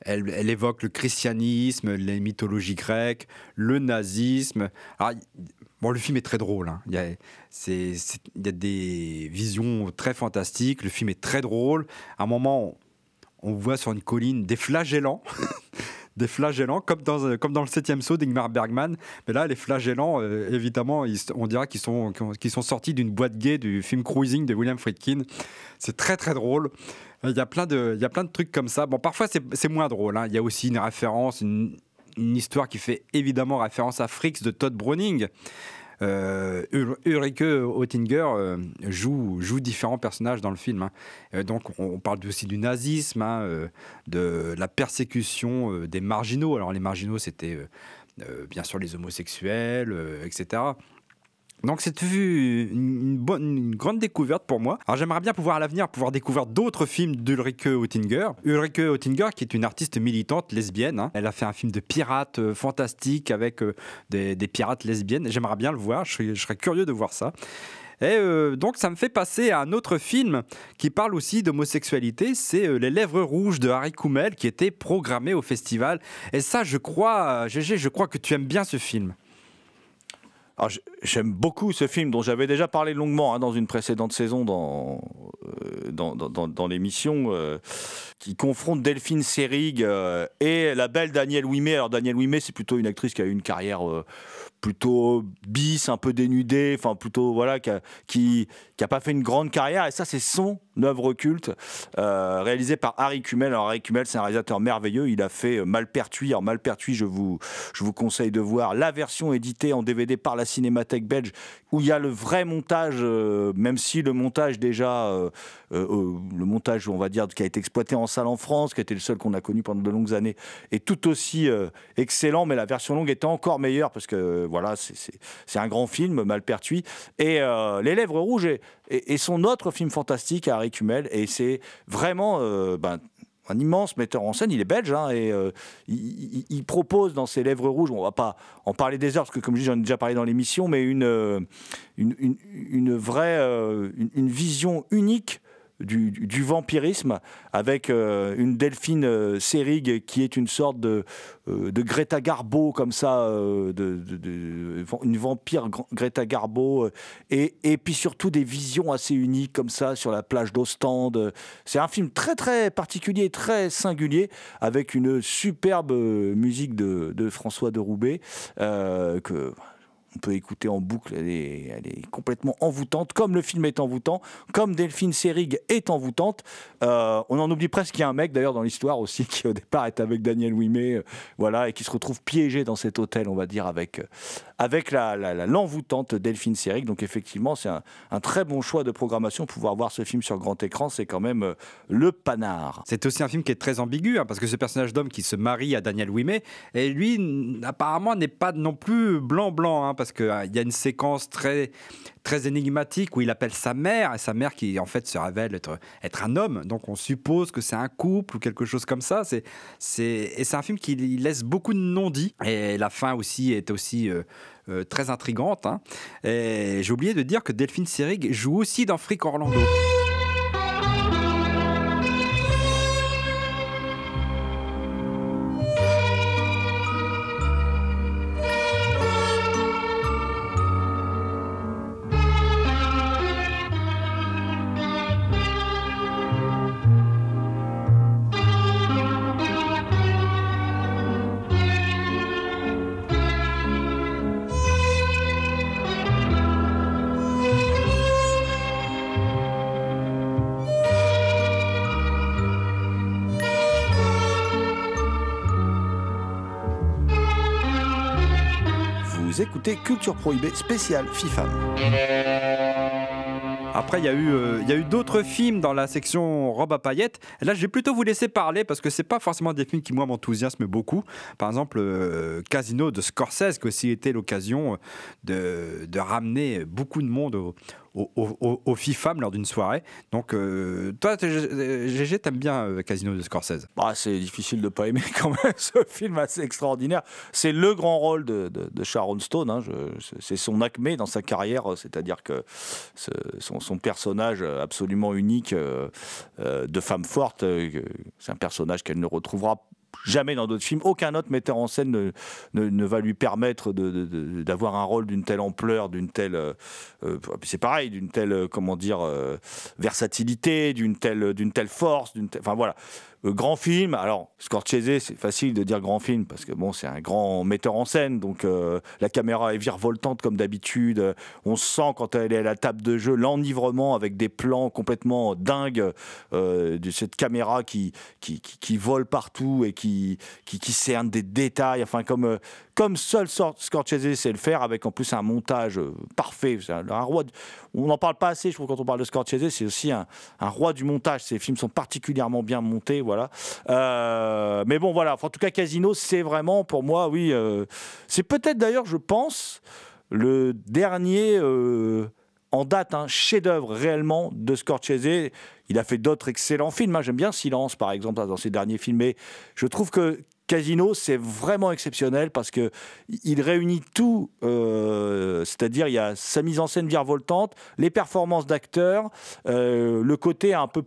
elle, 0.00 0.28
elle 0.28 0.50
évoque 0.50 0.82
le 0.82 0.90
christianisme, 0.90 1.94
les 1.94 2.20
mythologies 2.20 2.74
grecques, 2.74 3.28
le 3.54 3.78
nazisme. 3.78 4.68
Bon, 5.80 5.90
le 5.90 5.98
film 5.98 6.16
est 6.16 6.22
très 6.22 6.38
drôle. 6.38 6.68
hein. 6.68 6.80
Il, 6.86 6.94
y 6.94 6.98
a, 6.98 8.52
des 8.52 9.28
visions 9.32 9.90
très 9.96 10.14
fantastiques. 10.14 10.82
Le 10.82 10.90
film 10.90 11.10
est 11.10 11.20
très 11.20 11.40
drôle. 11.40 11.86
À 12.18 12.24
un 12.24 12.26
moment, 12.26 12.78
on, 13.42 13.54
voit 13.54 13.76
sur 13.76 13.92
une 13.92 14.02
colline 14.02 14.44
des 14.44 14.56
flagellants. 14.56 15.22
des 16.16 16.28
flagellants, 16.28 16.80
comme 16.80 17.02
dans, 17.02 17.18
le 17.60 17.66
septième 17.66 18.00
saut 18.00 18.16
d'Ingmar 18.16 18.48
Bergman. 18.48 18.96
Mais 19.28 19.34
là, 19.34 19.46
les 19.46 19.56
flagellants, 19.56 20.20
euh, 20.22 20.50
évidemment, 20.50 21.04
on 21.34 21.46
dirait 21.46 21.66
qu'ils 21.66 21.80
sont, 21.80 22.12
sortis 22.62 22.94
d'une 22.94 23.10
boîte 23.10 23.36
gay 23.36 23.58
du 23.58 23.82
film 23.82 24.02
Cruising 24.02 24.46
de 24.46 24.54
William 24.54 24.78
Friedkin. 24.78 25.22
C'est 25.78 25.96
très, 25.96 26.16
très 26.16 26.32
drôle. 26.32 26.70
Euh, 27.24 27.30
Il 27.30 27.36
y 27.36 27.40
a 27.40 27.46
plein 27.46 27.66
de, 27.66 27.98
trucs 28.32 28.50
comme 28.50 28.68
ça. 28.68 28.86
Bon, 28.86 28.98
parfois, 28.98 29.26
c'est 29.28 29.42
c'est 29.54 29.68
moins 29.68 29.88
drôle. 29.88 30.16
hein. 30.16 30.26
Il 30.26 30.32
y 30.32 30.38
a 30.38 30.42
aussi 30.42 30.68
une 30.68 30.78
référence, 30.78 31.42
une, 31.42 31.76
une 32.16 32.36
histoire 32.36 32.68
qui 32.68 32.78
fait 32.78 33.02
évidemment 33.12 33.58
référence 33.58 34.00
à 34.00 34.08
Fricks 34.08 34.42
de 34.42 34.50
Todd 34.50 34.74
Browning. 34.74 35.28
Euh, 36.02 36.64
Ul- 36.72 36.96
Ulrike 37.06 37.40
Oettinger 37.40 38.26
euh, 38.36 38.58
joue, 38.82 39.40
différents 39.60 39.98
personnages 39.98 40.40
dans 40.40 40.50
le 40.50 40.56
film. 40.56 40.82
hein. 40.82 40.90
Euh, 41.34 41.42
donc, 41.42 41.78
on, 41.78 41.98
parle 41.98 42.18
aussi 42.26 42.46
du 42.46 42.58
nazisme, 42.58 43.22
hein, 43.22 43.68
de 44.06 44.54
la 44.58 44.68
persécution 44.68 45.86
des 45.86 46.00
marginaux. 46.00 46.56
Alors, 46.56 46.72
les 46.72 46.80
marginaux, 46.80 47.18
c'était 47.18 47.58
bien 48.50 48.62
sûr 48.62 48.78
les 48.78 48.94
homosexuels, 48.94 49.94
etc. 50.24 50.62
Donc 51.64 51.80
c'est 51.80 52.02
une, 52.02 53.24
une, 53.28 53.74
grande 53.74 53.98
découverte 53.98 54.44
pour 54.46 54.60
moi. 54.60 54.78
Alors 54.86 54.96
j'aimerais 54.96 55.20
bien 55.20 55.32
pouvoir 55.32 55.56
à 55.56 55.58
l'avenir 55.58 55.88
pouvoir 55.88 56.12
découvrir 56.12 56.46
d'autres 56.46 56.86
films 56.86 57.16
d'Ulrike 57.16 57.66
Oettinger. 57.66 58.28
Ulrike 58.44 58.78
Oettinger 58.78 59.28
qui 59.34 59.44
est 59.44 59.54
une 59.54 59.64
artiste 59.64 59.98
militante 59.98 60.52
lesbienne. 60.52 61.00
hein. 61.00 61.10
Elle 61.14 61.26
a 61.26 61.32
fait 61.32 61.46
un 61.46 61.52
film 61.52 61.72
de 61.72 61.80
pirate 61.80 62.38
euh, 62.38 62.54
fantastique 62.54 63.30
avec 63.30 63.62
euh, 63.62 63.74
des, 64.10 64.36
pirates 64.48 64.84
lesbiennes. 64.84 65.30
J'aimerais 65.30 65.56
bien 65.56 65.72
le 65.72 65.78
voir, 65.78 66.04
je 66.04 66.12
serais, 66.12 66.34
je 66.34 66.40
serais 66.40 66.56
curieux 66.56 66.86
de 66.86 66.92
voir 66.92 67.12
ça. 67.12 67.32
Et 68.00 68.16
euh, 68.18 68.56
donc 68.56 68.76
ça 68.76 68.90
me 68.90 68.96
fait 68.96 69.08
passer 69.08 69.50
à 69.50 69.60
un 69.60 69.72
autre 69.72 69.96
film 69.98 70.42
qui 70.76 70.90
parle 70.90 71.14
aussi 71.14 71.42
d'homosexualité, 71.42 72.34
c'est 72.34 72.66
euh, 72.66 72.76
Les 72.78 72.90
Lèvres 72.90 73.22
Rouges 73.22 73.58
de 73.58 73.70
Harry 73.70 73.92
Koumel 73.92 74.34
qui 74.34 74.46
était 74.46 74.70
programmé 74.70 75.32
au 75.32 75.40
festival. 75.40 76.00
Et 76.32 76.40
ça 76.40 76.62
je 76.62 76.76
crois, 76.76 77.44
euh, 77.44 77.48
GG, 77.48 77.78
je 77.78 77.88
crois 77.88 78.06
que 78.06 78.18
tu 78.18 78.34
aimes 78.34 78.44
bien 78.44 78.64
ce 78.64 78.76
film. 78.76 79.14
Alors, 80.58 80.70
j- 80.70 80.80
j'aime 81.02 81.32
beaucoup 81.32 81.72
ce 81.72 81.86
film 81.86 82.10
dont 82.10 82.22
j'avais 82.22 82.46
déjà 82.46 82.66
parlé 82.66 82.94
longuement 82.94 83.34
hein, 83.34 83.38
dans 83.38 83.52
une 83.52 83.66
précédente 83.66 84.12
saison 84.12 84.44
dans, 84.44 85.00
euh, 85.46 85.90
dans, 85.90 86.66
l'émission, 86.66 87.26
euh, 87.28 87.58
qui 88.18 88.36
confronte 88.36 88.82
Delphine 88.82 89.22
Seyrig 89.22 89.82
euh, 89.82 90.26
et 90.40 90.74
la 90.74 90.88
belle 90.88 91.12
Danielle 91.12 91.44
Ouimet. 91.44 91.74
Alors 91.74 91.90
Danielle 91.90 92.16
Ouimet, 92.16 92.40
c'est 92.40 92.54
plutôt 92.54 92.78
une 92.78 92.86
actrice 92.86 93.12
qui 93.12 93.20
a 93.20 93.26
eu 93.26 93.30
une 93.30 93.42
carrière 93.42 93.86
euh, 93.86 94.04
plutôt 94.62 95.24
bis, 95.46 95.90
un 95.90 95.98
peu 95.98 96.14
dénudée, 96.14 96.74
enfin 96.78 96.94
plutôt 96.94 97.34
voilà, 97.34 97.60
qui 97.60 97.70
a, 97.70 97.80
qui, 98.06 98.48
pas 98.88 99.00
fait 99.00 99.10
une 99.10 99.22
grande 99.22 99.50
carrière. 99.50 99.86
Et 99.86 99.90
ça, 99.90 100.06
c'est 100.06 100.18
son 100.18 100.58
œuvre 100.84 101.12
culte, 101.12 101.50
euh, 101.98 102.42
réalisée 102.42 102.76
par 102.76 102.94
Harry 102.96 103.22
Kumel. 103.22 103.48
Alors 103.48 103.68
Harry 103.68 103.80
Kumel, 103.80 104.06
c'est 104.06 104.18
un 104.18 104.22
réalisateur 104.22 104.60
merveilleux. 104.60 105.08
Il 105.08 105.22
a 105.22 105.28
fait 105.28 105.58
euh, 105.58 105.64
Malpertuis. 105.64 106.28
Alors 106.28 106.42
Malpertuis, 106.42 106.94
je 106.94 107.04
vous, 107.04 107.38
je 107.74 107.84
vous 107.84 107.92
conseille 107.92 108.30
de 108.30 108.40
voir 108.40 108.74
la 108.74 108.90
version 108.92 109.32
éditée 109.32 109.72
en 109.72 109.82
DVD 109.82 110.16
par 110.16 110.36
la 110.36 110.44
Cinémathèque 110.44 111.06
belge, 111.06 111.32
où 111.72 111.80
il 111.80 111.86
y 111.86 111.92
a 111.92 111.98
le 111.98 112.08
vrai 112.08 112.44
montage, 112.44 112.96
euh, 113.00 113.52
même 113.56 113.78
si 113.78 114.02
le 114.02 114.12
montage 114.12 114.58
déjà, 114.58 115.12
le 115.70 116.44
montage, 116.44 116.88
on 116.88 116.96
va 116.96 117.08
dire, 117.08 117.26
qui 117.28 117.42
a 117.42 117.46
été 117.46 117.58
exploité 117.58 117.94
en 117.94 118.06
salle 118.06 118.26
en 118.26 118.36
France, 118.36 118.74
qui 118.74 118.80
a 118.80 118.82
été 118.82 118.94
le 118.94 119.00
seul 119.00 119.16
qu'on 119.16 119.34
a 119.34 119.40
connu 119.40 119.62
pendant 119.62 119.82
de 119.82 119.90
longues 119.90 120.14
années, 120.14 120.36
est 120.72 120.84
tout 120.84 121.08
aussi 121.08 121.48
excellent, 121.96 122.46
mais 122.46 122.54
la 122.54 122.66
version 122.66 122.94
longue 122.94 123.10
était 123.10 123.24
encore 123.26 123.58
meilleure 123.58 123.90
parce 123.90 124.06
que 124.06 124.46
voilà, 124.48 124.74
c'est- 124.76 125.18
un 125.56 125.68
grand 125.68 125.86
film, 125.86 126.22
Malpertuis. 126.22 126.84
Et 127.18 127.40
Les 127.82 127.94
Lèvres 127.94 128.20
Rouges 128.20 128.48
est 128.88 129.16
son 129.16 129.44
autre 129.44 129.70
film 129.70 129.90
fantastique 129.90 130.48
Harry 130.48 130.70
Kumel, 130.70 131.08
et 131.10 131.26
c'est 131.26 131.60
vraiment 131.86 132.38
euh, 132.40 132.76
ben, 132.76 132.98
un 133.48 133.58
immense 133.58 133.96
metteur 133.96 134.22
en 134.22 134.32
scène, 134.32 134.50
il 134.50 134.60
est 134.60 134.64
belge, 134.64 134.92
hein, 134.92 135.10
et 135.10 135.30
euh, 135.30 135.52
il, 135.88 136.64
propose 136.64 137.14
dans 137.14 137.26
ses 137.26 137.42
lèvres 137.42 137.68
rouges, 137.68 137.90
on 137.90 138.02
va 138.02 138.12
pas 138.12 138.36
en 138.64 138.74
parler 138.74 138.98
des 138.98 139.16
heures, 139.16 139.24
parce 139.24 139.34
que 139.34 139.40
comme 139.40 139.54
je 139.54 139.60
dis, 139.60 139.66
j'en 139.66 139.74
ai 139.74 139.82
déjà 139.82 139.96
parlé 139.96 140.14
dans 140.14 140.24
l'émission, 140.24 140.68
mais 140.68 140.82
une, 140.82 141.04
euh, 141.04 141.40
une, 141.96 142.96
vraie 142.96 143.38
une 143.38 144.28
vision 144.28 144.84
unique 144.90 145.40
du, 145.80 146.42
vampirisme 146.42 147.18
avec 147.52 147.90
euh, 147.90 148.34
une 148.38 148.56
Delphine 148.56 149.04
euh, 149.04 149.40
Seyrig 149.40 150.04
qui 150.06 150.22
est 150.22 150.36
une 150.36 150.46
sorte 150.46 150.80
de, 150.80 151.04
euh, 151.48 151.70
de 151.70 151.82
Greta 151.82 152.20
Garbo 152.20 152.72
comme 152.72 152.92
ça, 152.92 153.20
euh, 153.20 153.72
une 155.02 155.16
vampire 155.16 155.68
Gr- 155.68 155.86
Greta 155.92 156.24
Garbo, 156.24 156.88
et, 157.30 157.54
et 157.62 157.76
puis 157.76 157.94
surtout 157.94 158.30
des 158.30 158.44
visions 158.44 158.92
assez 158.92 159.14
uniques 159.14 159.52
comme 159.52 159.68
ça 159.68 159.96
sur 159.96 160.10
la 160.10 160.22
plage 160.22 160.52
d'Ostende. 160.52 161.32
C'est 161.64 161.78
un 161.78 161.88
film 161.88 162.10
très 162.10 162.34
très 162.34 162.70
particulier, 162.70 163.30
très 163.30 163.70
singulier, 163.70 164.30
avec 164.60 164.94
une 164.94 165.20
superbe 165.20 165.92
musique 165.92 166.74
de, 166.74 167.30
François 167.30 167.70
de 167.70 167.80
Roubaix 167.80 168.20
que 168.56 169.52
on 170.16 170.18
peut 170.18 170.32
écouter 170.32 170.68
en 170.68 170.80
boucle, 170.80 171.14
elle 171.14 171.28
est, 171.28 172.10
complètement 172.10 172.56
envoûtante, 172.60 173.12
comme 173.12 173.34
le 173.34 173.42
film 173.42 173.66
est 173.66 173.80
envoûtant, 173.80 174.22
comme 174.52 174.74
Delphine 174.74 175.12
Seyrig 175.12 175.58
est 175.68 175.90
envoûtante. 175.90 176.42
Euh, 176.82 177.22
on 177.28 177.38
en 177.38 177.50
oublie 177.50 177.68
presque 177.68 177.92
qu'il 177.92 178.00
y 178.00 178.04
a 178.04 178.08
un 178.08 178.14
mec 178.14 178.32
d'ailleurs 178.32 178.54
dans 178.54 178.62
l'histoire 178.62 178.98
aussi 178.98 179.24
qui 179.26 179.46
au 179.46 179.52
départ 179.52 179.86
est 179.86 180.00
avec 180.00 180.22
Daniel 180.22 180.54
Ouimet, 180.54 180.94
euh, 180.94 181.04
voilà, 181.36 181.68
et 181.68 181.74
qui 181.74 181.84
se 181.84 181.90
retrouve 181.90 182.22
piégé 182.22 182.64
dans 182.64 182.76
cet 182.76 182.98
hôtel, 182.98 183.28
on 183.28 183.34
va 183.34 183.46
dire, 183.46 183.66
avec, 183.66 183.98
euh, 183.98 184.04
avec 184.58 184.90
la, 184.90 185.46
l'envoûtante 185.46 186.14
Delphine 186.14 186.54
Seyrig. 186.54 186.84
Donc 186.84 187.02
effectivement, 187.02 187.54
c'est 187.54 187.68
un, 187.68 188.20
très 188.20 188.44
bon 188.44 188.62
choix 188.62 188.84
de 188.84 188.90
programmation. 188.90 189.46
Pouvoir 189.46 189.76
voir 189.76 189.92
ce 189.92 190.04
film 190.04 190.22
sur 190.22 190.38
grand 190.38 190.62
écran, 190.62 190.88
c'est 190.88 191.06
quand 191.06 191.20
même 191.20 191.42
euh, 191.42 191.54
le 191.88 192.12
panard. 192.12 192.82
C'est 192.86 193.04
aussi 193.06 193.22
un 193.22 193.28
film 193.28 193.42
qui 193.42 193.52
est 193.52 193.60
très 193.60 193.80
ambigu, 193.80 194.18
hein, 194.18 194.24
parce 194.24 194.40
que 194.40 194.46
ce 194.46 194.56
personnage 194.56 194.92
d'homme 194.92 195.08
qui 195.08 195.22
se 195.22 195.36
marie 195.36 195.76
à 195.76 195.80
Daniel 195.80 196.10
Ouimet, 196.10 196.42
et 196.74 196.88
lui, 196.88 197.60
apparemment, 197.62 198.14
n'est 198.16 198.28
pas 198.28 198.52
non 198.52 198.74
plus 198.74 199.20
blanc-blanc, 199.20 199.88
hein, 199.88 199.94
parce 199.94 200.12
qu'il 200.12 200.50
y 200.54 200.58
a 200.58 200.62
une 200.62 200.70
séquence 200.70 201.28
très, 201.28 201.70
très 202.22 202.46
énigmatique 202.46 203.16
où 203.16 203.20
il 203.20 203.30
appelle 203.30 203.52
sa 203.52 203.74
mère, 203.74 204.14
et 204.14 204.18
sa 204.18 204.32
mère 204.32 204.54
qui, 204.54 204.78
en 204.78 204.86
fait, 204.86 205.06
se 205.06 205.18
révèle 205.18 205.54
être, 205.54 205.78
être 206.02 206.24
un 206.24 206.36
homme. 206.36 206.64
Donc, 206.64 206.88
on 206.88 206.96
suppose 206.96 207.50
que 207.50 207.60
c'est 207.60 207.76
un 207.76 207.88
couple 207.88 208.36
ou 208.36 208.38
quelque 208.38 208.64
chose 208.64 208.86
comme 208.86 209.02
ça. 209.02 209.24
C'est, 209.24 209.44
c'est, 209.78 210.32
et 210.36 210.44
c'est 210.44 210.56
un 210.56 210.62
film 210.62 210.78
qui 210.78 210.96
laisse 210.96 211.42
beaucoup 211.42 211.74
de 211.74 211.78
non-dits, 211.78 212.34
et 212.44 212.78
la 212.78 212.88
fin 212.88 213.14
aussi 213.14 213.52
est 213.52 213.70
aussi... 213.70 214.08
euh, 214.08 214.22
euh, 214.68 214.84
très 214.84 215.10
intrigante. 215.10 215.66
hein. 215.66 215.80
J'ai 216.24 216.90
oublié 216.90 217.14
de 217.14 217.22
dire 217.22 217.42
que 217.42 217.52
Delphine 217.52 217.86
Seyrig 217.86 218.32
joue 218.32 218.56
aussi 218.56 218.86
dans 218.86 218.98
Frick 218.98 219.24
Orlando. 219.24 219.60
Culture 259.86 260.16
Prohibée 260.16 260.50
spéciale 260.52 261.06
FIFA. 261.12 261.44
Après, 263.72 264.00
il 264.00 264.04
y 264.04 264.08
a 264.08 264.12
eu, 264.12 264.30
euh, 264.32 264.66
eu 264.68 264.82
d'autres 264.82 265.22
films 265.22 265.60
dans 265.60 265.72
la 265.72 265.86
section 265.86 266.52
robe 266.52 266.72
à 266.72 266.80
paillettes. 266.80 267.20
Et 267.40 267.44
là, 267.44 267.54
je 267.54 267.60
vais 267.60 267.68
plutôt 267.68 267.94
vous 267.94 268.02
laisser 268.02 268.26
parler 268.26 268.64
parce 268.64 268.80
que 268.80 268.90
c'est 268.90 269.04
pas 269.04 269.20
forcément 269.20 269.52
des 269.52 269.64
films 269.64 269.82
qui, 269.82 269.92
moi, 269.92 270.04
m'enthousiasment 270.06 270.66
beaucoup. 270.66 271.04
Par 271.38 271.48
exemple, 271.50 271.78
euh, 271.78 272.42
Casino 272.50 272.90
de 272.90 273.00
Scorsese, 273.00 273.58
qui 273.60 273.68
aussi 273.68 273.90
été 273.90 274.12
l'occasion 274.12 274.76
de, 275.22 275.86
de 275.86 276.00
ramener 276.00 276.64
beaucoup 276.64 277.00
de 277.00 277.06
monde 277.06 277.36
au, 277.36 277.54
au, 277.96 278.10
au, 278.14 278.36
au- 278.40 278.62
au 278.64 278.74
FIFAM 278.76 279.20
lors 279.20 279.30
d'une 279.32 279.44
soirée. 279.44 279.82
Donc, 280.12 280.34
euh, 280.34 280.92
toi, 281.00 281.16
t'es- 281.16 281.26
euh, 281.26 281.88
GG, 281.88 282.18
t'aimes 282.20 282.36
bien 282.36 282.64
euh, 282.66 282.82
Casino 282.82 283.14
de 283.16 283.20
Scorsese? 283.22 283.66
Bah, 283.76 283.92
c'est 283.94 284.18
difficile 284.18 284.60
de 284.60 284.68
pas 284.68 284.86
aimer 284.86 285.00
quand 285.20 285.30
même 285.30 285.52
ce 285.56 285.78
film 285.88 286.18
assez 286.18 286.42
extraordinaire. 286.42 287.02
C'est 287.32 287.52
le 287.52 287.74
grand 287.74 287.98
rôle 287.98 288.24
de, 288.24 288.48
de- 288.48 288.84
Sharon 288.84 289.18
Stone. 289.18 289.50
hein. 289.50 289.60
C'est- 290.20 290.36
son 290.36 290.60
acmé 290.60 290.96
dans 290.96 291.06
sa 291.06 291.22
carrière, 291.22 291.72
euh, 291.72 291.76
c'est-à-dire 291.76 292.22
que 292.22 292.44
son, 293.38 293.58
son 293.60 293.78
personnage 293.78 294.42
absolument 294.42 295.14
unique 295.14 295.54
de 295.54 296.80
femme 296.80 297.04
forte, 297.04 297.44
c'est 298.18 298.32
un 298.32 298.36
personnage 298.36 298.82
qu'elle 298.82 299.00
ne 299.00 299.06
retrouvera 299.06 299.66
jamais 300.04 300.34
dans 300.34 300.46
d'autres 300.46 300.64
films. 300.64 300.80
Aucun 300.84 301.14
autre 301.14 301.30
metteur 301.30 301.56
en 301.56 301.66
scène 301.66 302.12
ne, 302.54 302.84
va 302.84 303.00
lui 303.00 303.14
permettre 303.14 303.72
d'avoir 303.72 304.76
un 304.76 304.84
rôle 304.84 305.06
d'une 305.06 305.24
telle 305.24 305.40
ampleur, 305.40 305.88
d'une 305.88 306.10
telle, 306.10 306.34
euh, 306.34 306.52
euh, 307.04 307.18
c'est 307.42 307.58
pareil, 307.58 307.90
d'une 307.90 308.10
telle, 308.10 308.32
euh, 308.32 308.48
comment 308.48 308.76
dire, 308.76 309.00
versatilité, 309.78 310.72
d'une 310.72 310.96
telle, 310.96 311.34
telle 311.54 311.68
force, 311.68 312.12
enfin 312.38 312.54
voilà. 312.54 312.74
Euh, 313.26 313.32
grand 313.32 313.56
film. 313.56 313.94
Alors, 313.94 314.30
Scorsese, 314.38 314.98
c'est 315.00 315.18
facile 315.18 315.54
de 315.54 315.62
dire 315.62 315.80
grand 315.80 315.98
film 315.98 316.26
parce 316.26 316.44
que 316.44 316.52
bon, 316.52 316.72
c'est 316.72 316.86
un 316.86 317.00
grand 317.00 317.44
metteur 317.44 317.74
en 317.74 317.84
scène, 317.84 318.20
donc 318.20 318.44
euh, 318.44 318.80
la 319.00 319.08
caméra 319.08 319.54
est 319.54 319.58
virevoltante 319.58 320.22
comme 320.22 320.36
d'habitude. 320.36 320.98
Euh, 320.98 321.14
On 321.44 321.56
sent 321.56 321.92
quand 321.96 322.14
elle 322.14 322.32
est 322.32 322.38
à 322.38 322.42
la 322.42 322.56
table 322.56 322.82
de 322.82 322.98
jeu 322.98 323.14
l'enivrement 323.14 323.94
avec 323.94 324.16
des 324.16 324.28
plans 324.28 324.70
complètement 324.70 325.34
dingues 325.34 325.92
de 326.32 326.90
cette 326.90 327.16
caméra 327.16 327.62
qui, 327.62 327.92
qui, 328.20 328.40
qui, 328.40 328.76
vole 328.76 329.06
partout 329.06 329.64
et 329.64 329.72
qui, 329.72 330.18
qui, 330.44 330.58
qui 330.58 330.72
cerne 330.72 331.10
des 331.10 331.22
détails. 331.22 331.82
Enfin, 331.82 332.02
comme, 332.02 332.24
euh, 332.24 332.38
comme 332.74 332.96
seul 332.96 333.28
Scorsese 333.28 334.14
sait 334.14 334.32
le 334.32 334.38
faire, 334.38 334.62
avec 334.62 334.86
en 334.86 334.90
plus 334.90 335.12
un 335.12 335.22
montage 335.22 335.80
parfait. 336.14 336.58
Un, 336.68 336.88
un 336.88 337.00
roi. 337.00 337.24
on 337.74 337.86
n'en 337.86 337.98
parle 337.98 338.16
pas 338.16 338.28
assez, 338.28 338.50
je 338.50 338.56
trouve, 338.56 338.66
quand 338.66 338.80
on 338.80 338.84
parle 338.84 339.00
de 339.00 339.04
Scorsese, 339.04 339.48
c'est 339.48 339.64
aussi 339.64 339.90
un, 339.90 340.06
un 340.40 340.48
roi 340.48 340.72
du 340.72 340.84
montage. 340.84 341.24
Ces 341.24 341.38
films 341.38 341.56
sont 341.56 341.68
particulièrement 341.68 342.42
bien 342.42 342.60
montés, 342.60 343.00
voilà. 343.00 343.15
Euh, 343.70 344.64
mais 344.66 344.78
bon, 344.78 344.92
voilà. 344.92 345.16
En 345.20 345.28
tout 345.30 345.40
cas, 345.40 345.50
Casino, 345.50 345.94
c'est 345.94 346.22
vraiment 346.22 346.64
pour 346.64 346.82
moi, 346.82 347.08
oui. 347.08 347.32
euh, 347.32 347.64
c'est 348.06 348.22
peut-être 348.22 348.58
d'ailleurs, 348.58 348.86
je 348.86 348.96
pense. 348.96 349.60
le 350.10 350.52
dernier 350.54 351.36
euh, 351.36 352.06
en 352.52 352.64
date, 352.64 352.94
un 352.94 353.08
chef-d'œuvre 353.08 353.74
réellement 353.74 354.30
de 354.32 354.54
Scorsese. 354.54 355.30
Il 355.68 355.78
a 355.78 355.84
fait 355.84 355.98
d'autres 355.98 356.28
excellents 356.28 356.70
films. 356.70 356.94
hein. 356.96 357.02
J'aime 357.02 357.16
bien 357.16 357.32
Silence, 357.32 357.74
par 357.76 357.90
exemple, 357.90 358.24
dans 358.26 358.36
ses 358.36 358.50
derniers 358.50 358.78
films. 358.78 358.98
Mais 358.98 359.16
je 359.56 359.66
trouve 359.66 359.90
que 359.90 360.20
Casino, 360.46 360.94
c'est 360.94 361.16
vraiment 361.16 361.72
exceptionnel 361.72 362.30
parce 362.30 362.52
que 362.52 362.70
il 363.24 363.40
réunit 363.40 363.82
tout, 363.94 364.30
c'est-à-dire 364.42 365.88
il 365.88 365.94
y 365.94 365.98
a 365.98 366.14
sa 366.14 366.42
mise 366.42 366.60
en 366.60 366.68
scène 366.68 366.86
virevoltante, 366.86 367.56
les 367.78 367.90
performances 367.90 368.46
d'acteurs, 368.46 369.10
le 369.44 370.14
côté 370.14 370.54
un 370.54 370.68
peu 370.68 370.84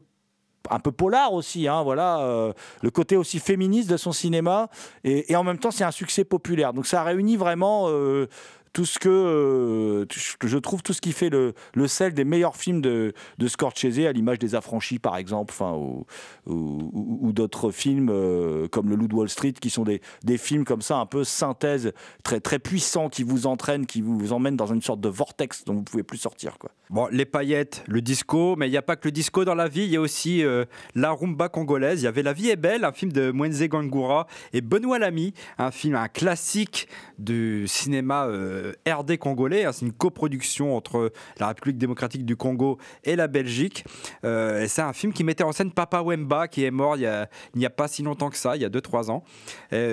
un 0.70 0.80
peu 0.80 0.92
polar 0.92 1.34
aussi, 1.34 1.68
hein, 1.68 1.82
voilà, 1.84 2.20
euh, 2.20 2.54
le 2.82 2.92
côté 2.92 3.16
aussi 3.16 3.40
féministe 3.40 3.90
de 3.90 3.98
son 3.98 4.12
cinéma, 4.12 4.70
et, 5.04 5.36
en 5.36 5.44
même 5.44 5.58
temps 5.58 5.72
c'est 5.72 5.84
un 5.84 5.92
succès 5.92 6.24
populaire. 6.24 6.74
Donc 6.74 6.86
ça 6.86 7.04
réunit 7.04 7.38
vraiment 7.38 7.86
euh, 7.88 8.28
tout 8.74 8.86
ce 8.86 9.00
que 9.00 9.10
euh, 9.10 10.06
je 10.44 10.58
trouve 10.58 10.82
tout 10.84 10.94
ce 10.94 11.02
qui 11.02 11.12
fait 11.12 11.30
le, 11.30 11.54
le 11.74 11.88
sel 11.88 12.14
des 12.14 12.24
meilleurs 12.26 12.56
films 12.56 12.82
de, 12.82 13.14
de 13.38 13.48
Scorsese, 13.48 14.00
à 14.06 14.12
l'image 14.12 14.40
des 14.40 14.56
Affranchis 14.56 15.00
par 15.00 15.18
exemple, 15.18 15.54
ou- 15.62 16.06
ou 16.46 17.32
d'autres 17.32 17.72
films 17.72 18.10
euh, 18.12 18.68
comme 18.68 18.90
Le 18.90 18.96
Loup 18.96 19.08
de 19.08 19.16
Wall 19.16 19.30
Street, 19.30 19.54
qui 19.54 19.70
sont 19.70 19.84
des, 19.84 20.02
des 20.24 20.38
films 20.38 20.64
comme 20.66 20.82
ça 20.82 20.98
un 20.98 21.06
peu 21.06 21.24
synthèse, 21.24 21.92
très 22.24 22.40
très 22.40 22.60
puissants, 22.60 23.10
qui 23.10 23.24
vous 23.24 23.48
entraînent, 23.48 23.86
qui 23.86 24.02
vous 24.02 24.34
emmènent 24.34 24.58
dans 24.58 24.68
une 24.74 24.82
sorte 24.82 25.02
de 25.02 25.10
vortex 25.10 25.64
dont 25.66 25.74
vous 25.76 25.84
pouvez 25.84 26.04
plus 26.04 26.18
sortir, 26.18 26.58
quoi. 26.58 26.72
Bon, 26.90 27.08
les 27.12 27.26
paillettes, 27.26 27.84
le 27.88 28.02
disco, 28.02 28.56
mais 28.56 28.68
il 28.68 28.72
n'y 28.72 28.78
a 28.78 28.82
pas 28.82 28.96
que 28.96 29.08
le 29.08 29.12
disco 29.12 29.46
dans 29.46 29.54
la 29.54 29.68
vie, 29.68 29.84
il 29.84 29.92
y 29.92 29.96
a 29.96 30.02
aussi 30.02 30.44
euh, 30.44 30.66
la 30.96 31.12
rumba 31.12 31.48
congolaise. 31.48 32.02
Il 32.02 32.06
y 32.06 32.08
avait 32.08 32.24
La 32.24 32.34
vie 32.34 32.50
est 32.50 32.56
belle, 32.56 32.84
un 32.84 32.92
film 32.92 33.12
de 33.12 33.30
Mwenze 33.32 33.64
Gangura 33.66 34.26
et 34.54 34.62
Benoît 34.62 34.98
Lamy, 34.98 35.34
un 35.60 35.70
film, 35.70 35.94
un 35.94 36.08
classique 36.08 36.88
du 37.20 37.68
cinéma 37.68 38.26
euh, 38.60 38.74
RD 38.88 39.18
congolais. 39.18 39.66
hein. 39.66 39.72
C'est 39.72 39.86
une 39.86 39.94
coproduction 39.94 40.76
entre 40.76 41.12
la 41.40 41.48
République 41.48 41.78
démocratique 41.78 42.26
du 42.26 42.36
Congo 42.36 42.78
et 43.04 43.16
la 43.16 43.28
Belgique. 43.28 43.86
Euh, 44.24 44.66
c'est 44.68 44.82
un 44.82 44.94
film 44.94 45.14
qui 45.14 45.24
mettait 45.24 45.44
en 45.44 45.52
scène 45.52 45.72
Papa 45.72 46.02
Wemba, 46.02 46.48
qui 46.48 46.64
est 46.64 46.72
mort 46.72 46.96
il 46.96 47.02
y 47.02 47.06
a, 47.06 47.30
n'y 47.56 47.66
a 47.66 47.70
pas 47.70 47.88
si 47.88 48.04
longtemps 48.04 48.30
que 48.30 48.38
ça, 48.38 48.56
il 48.56 48.62
y 48.62 48.66
a 48.66 48.70
2-3 48.70 49.12
ans. 49.12 49.24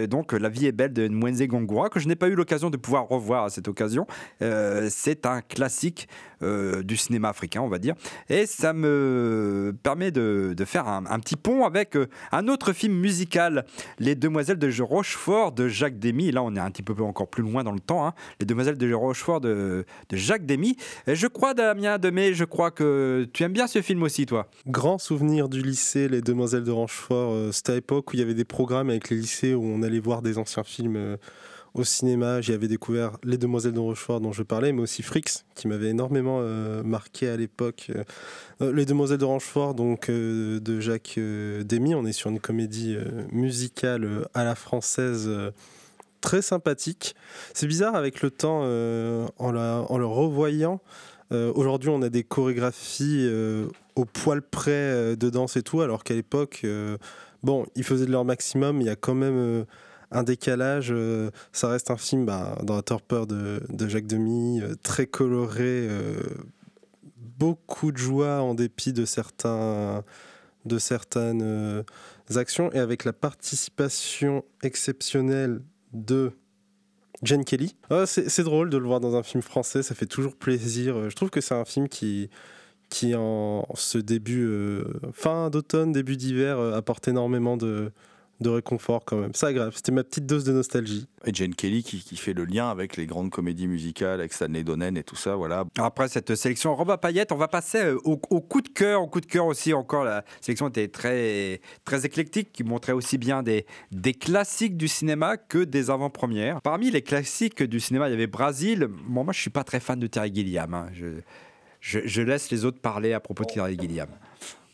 Donc, 0.09 0.33
La 0.33 0.49
vie 0.49 0.67
est 0.67 0.73
belle 0.73 0.93
de 0.93 1.09
Mwenze 1.09 1.43
Gangura, 1.43 1.89
que 1.89 2.01
je 2.01 2.09
n'ai 2.09 2.17
pas 2.17 2.29
eu 2.29 2.35
l'occasion 2.35 2.71
de 2.71 2.77
pouvoir 2.77 3.09
revoir 3.09 3.45
à 3.45 3.51
cette 3.51 3.69
occasion. 3.69 4.07
Euh, 4.43 4.89
c'est 4.91 5.27
un 5.27 5.41
classique 5.41 6.09
du 6.43 6.99
cinéma 6.99 7.31
africain, 7.31 7.63
on 7.63 7.69
va 7.69 7.79
dire. 7.79 7.95
Et 8.29 8.45
ça 8.45 8.75
me 8.75 9.75
permet 9.83 10.11
de, 10.11 10.55
faire 10.67 10.87
un, 10.87 11.19
petit 11.19 11.37
pont 11.37 11.65
avec 11.65 11.97
un 12.31 12.49
autre 12.49 12.75
film 12.75 12.95
musical, 12.95 13.65
Les 13.99 14.15
Demoiselles 14.15 14.59
de 14.59 14.71
Rochefort 14.83 15.53
de 15.53 15.69
Jacques 15.69 15.99
Demy. 15.99 16.33
Là, 16.33 16.43
on 16.43 16.55
est 16.55 16.61
un 16.61 16.71
petit 16.71 16.83
peu 16.83 16.95
encore 17.03 17.29
plus 17.29 17.43
loin 17.43 17.65
dans 17.65 17.73
le 17.73 17.81
temps. 17.81 18.07
hein. 18.07 18.15
Les 18.41 18.47
Demoiselles 18.57 18.79
de 18.79 18.95
Rochefort 18.95 19.43
de, 19.43 19.85
de 20.09 20.17
Jacques 20.17 20.47
Demy. 20.47 20.79
Je 21.07 21.27
crois, 21.27 21.53
Damien 21.53 21.99
Demey, 21.99 22.33
je 22.33 22.45
crois 22.45 22.71
que 22.71 23.29
tu 23.35 23.43
aimes 23.43 23.53
bien 23.53 23.67
ce 23.67 23.83
film 23.83 24.03
aussi, 24.03 24.25
toi. 24.25 24.49
Grand 24.67 24.97
souvenir 24.97 25.51
du 25.51 25.61
lycée, 25.61 26.09
les 26.09 26.23
Demoiselles 26.23 26.65
de 26.65 26.71
Rochefort. 26.71 27.33
euh, 27.35 27.53
C'était 27.53 27.73
à 27.73 27.75
l'époque 27.75 28.11
où 28.11 28.17
il 28.17 28.21
y 28.21 28.23
avait 28.23 28.33
des 28.33 28.47
programmes 28.47 28.89
avec 28.89 29.11
les 29.11 29.19
lycées 29.19 29.53
où 29.53 29.63
on 29.63 29.83
allait 29.83 29.99
voir 30.01 30.23
des 30.23 30.39
anciens 30.39 30.65
films 30.65 30.97
euh, 30.97 31.17
au 31.75 31.85
cinéma. 31.85 32.41
J'y 32.41 32.55
avais 32.55 32.67
découvert 32.67 33.19
Les 33.25 33.37
Demoiselles 33.37 33.75
de 33.75 33.79
Rochefort 33.79 34.23
dont 34.23 34.33
je 34.33 34.43
parlais, 34.43 34.73
mais 34.73 34.81
aussi 34.81 35.03
Frix, 35.03 35.45
qui 35.55 35.69
m'avait 35.69 35.91
énormément 35.91 36.39
euh, 36.41 36.83
marqué 36.83 37.29
à 37.29 37.37
l'époque. 37.37 37.91
Les 38.61 38.87
Demoiselles 38.87 39.19
de 39.19 39.27
Rochefort, 39.27 39.75
donc 39.75 40.11
de 40.11 40.81
Jacques 40.81 41.19
Demy. 41.19 41.95
On 41.95 42.07
est 42.07 42.13
sur 42.13 42.31
une 42.31 42.41
comédie 42.41 42.97
musicale 43.31 44.27
à 44.33 44.45
la 44.45 44.55
française. 44.55 45.31
Très 46.27 46.43
sympathique. 46.43 47.15
C'est 47.55 47.69
bizarre 47.69 47.95
avec 47.95 48.21
le 48.21 48.33
temps, 48.33 48.63
euh, 48.65 49.29
en, 49.39 49.53
le 49.53 50.07
revoyant, 50.07 50.81
euh, 51.31 51.53
Aujourd'hui, 51.55 51.89
on 51.89 52.03
a 52.03 52.09
des 52.09 52.25
chorégraphies 52.25 53.29
euh, 53.31 53.69
au 53.95 54.05
poil 54.05 54.43
près 54.43 55.15
de 55.15 55.31
danse 55.31 55.57
et 55.57 55.63
tout, 55.63 55.83
alors 55.83 56.03
qu'à 56.03 56.15
l'époque, 56.15 56.67
bon, 57.45 57.65
ils 57.77 57.85
faisaient 57.85 58.07
de 58.07 58.11
leur 58.11 58.25
maximum. 58.25 58.81
Il 58.81 58.89
y 58.89 58.91
a 58.91 58.97
quand 58.97 59.15
même 59.15 59.67
un 60.11 60.23
décalage. 60.25 60.93
ça 61.53 61.69
reste 61.69 61.93
un 61.93 61.97
film 61.97 62.27
bah, 62.27 62.59
dans 62.65 62.75
la 62.75 62.83
torpeur 62.83 63.29
de, 63.29 63.63
de 63.69 63.87
Jacques 63.87 64.09
Demy, 64.09 64.63
très 64.83 65.07
coloré, 65.07 65.89
beaucoup 67.39 67.93
de 67.93 67.99
joie 67.99 68.41
en 68.41 68.55
dépit 68.55 68.93
de 68.93 69.05
certains, 69.05 70.03
de 70.65 70.79
certaines 70.79 71.85
actions, 72.35 72.73
et 72.73 72.81
avec 72.81 73.05
la 73.05 73.13
participation 73.13 74.45
exceptionnelle 74.65 75.61
de 75.97 76.33
Jen 77.23 77.45
Kelly. 77.45 77.75
Ah, 77.91 78.05
c'est 78.07 78.43
drôle 78.43 78.71
de 78.71 78.77
le 78.77 78.87
voir 78.87 79.01
dans 79.01 79.17
un 79.17 79.23
film 79.23 79.43
français, 79.43 79.83
ça 79.83 79.95
fait 79.95 80.07
toujours 80.07 80.37
plaisir. 80.37 80.97
Euh, 80.97 81.11
Je 81.11 81.17
trouve 81.17 81.31
que 81.31 81.41
c'est 81.41 81.55
un 81.55 81.65
film 81.65 81.89
qui, 81.89 82.31
qui 82.89 83.15
en 83.15 83.67
ce 83.75 83.99
début, 83.99 84.45
euh, 84.45 84.85
fin 85.13 85.51
d'automne, 85.51 85.93
début 85.93 86.17
d'hiver, 86.17 86.59
euh, 86.59 86.77
apporte 86.77 87.09
énormément 87.09 87.57
de, 87.57 87.91
de 88.41 88.51
réconfort 88.51 89.05
quand 89.05 89.17
même. 89.17 89.31
C'est 89.35 89.47
agréable, 89.47 89.73
c'était 89.75 89.93
ma 89.93 90.05
petite 90.05 90.27
dose 90.27 90.45
de 90.45 90.53
nostalgie. 90.53 91.07
Et 91.25 91.33
Jane 91.33 91.55
Kelly 91.55 91.83
qui, 91.83 92.01
qui 92.01 92.17
fait 92.17 92.35
le 92.35 92.45
lien 92.45 92.69
avec 92.69 92.97
les 92.97 93.07
grandes 93.07 93.31
comédies 93.31 93.67
musicales, 93.67 94.21
avec 94.21 94.33
Stanley 94.33 94.63
Donen 94.63 94.97
et 94.97 95.03
tout 95.03 95.17
ça, 95.17 95.37
voilà. 95.37 95.65
Après 95.79 96.09
cette 96.09 96.35
sélection 96.35 96.77
Roba 96.77 96.99
Payette, 96.99 97.33
on 97.33 97.37
va 97.37 97.49
passer 97.49 97.79
euh, 97.79 97.99
au, 98.05 98.21
au 98.31 98.41
coup 98.41 98.61
de 98.61 98.69
cœur. 98.69 99.03
Au 99.03 99.07
coup 99.07 99.21
de 99.21 99.27
cœur 99.27 99.47
aussi, 99.47 99.73
encore, 99.73 100.05
la 100.05 100.25
sélection 100.41 100.69
était 100.69 100.89
très, 100.89 101.61
très 101.85 102.05
éclectique, 102.05 102.53
qui 102.53 102.63
montrait 102.63 102.93
aussi 102.93 103.17
bien 103.19 103.43
des, 103.43 103.65
des 103.91 104.13
classiques 104.15 104.77
du 104.77 104.89
cinéma 104.89 105.37
que 105.39 105.65
des 105.65 105.91
avant-premières. 105.91 106.61
Parmi 106.61 106.91
les 106.91 107.03
classiques 107.03 107.63
du 107.63 107.81
cinéma, 107.81 108.09
il 108.09 108.13
y 108.13 108.15
avait 108.15 108.27
Brasil. 108.27 108.87
Bon, 109.09 109.25
moi, 109.25 109.33
je 109.33 109.41
suis 109.41 109.51
pas 109.51 109.65
très 109.65 109.81
fan 109.81 109.99
de 109.99 110.07
Terry 110.07 110.35
Gilliam. 110.35 110.75
hein. 110.75 110.89
Je, 110.93 111.07
je, 111.81 112.01
je 112.05 112.23
laisse 112.23 112.51
les 112.51 112.65
autres 112.65 112.81
parler 112.81 113.13
à 113.15 113.21
propos 113.21 113.45
de 113.45 113.53
Terry 113.53 113.79
Gilliam. 113.81 114.09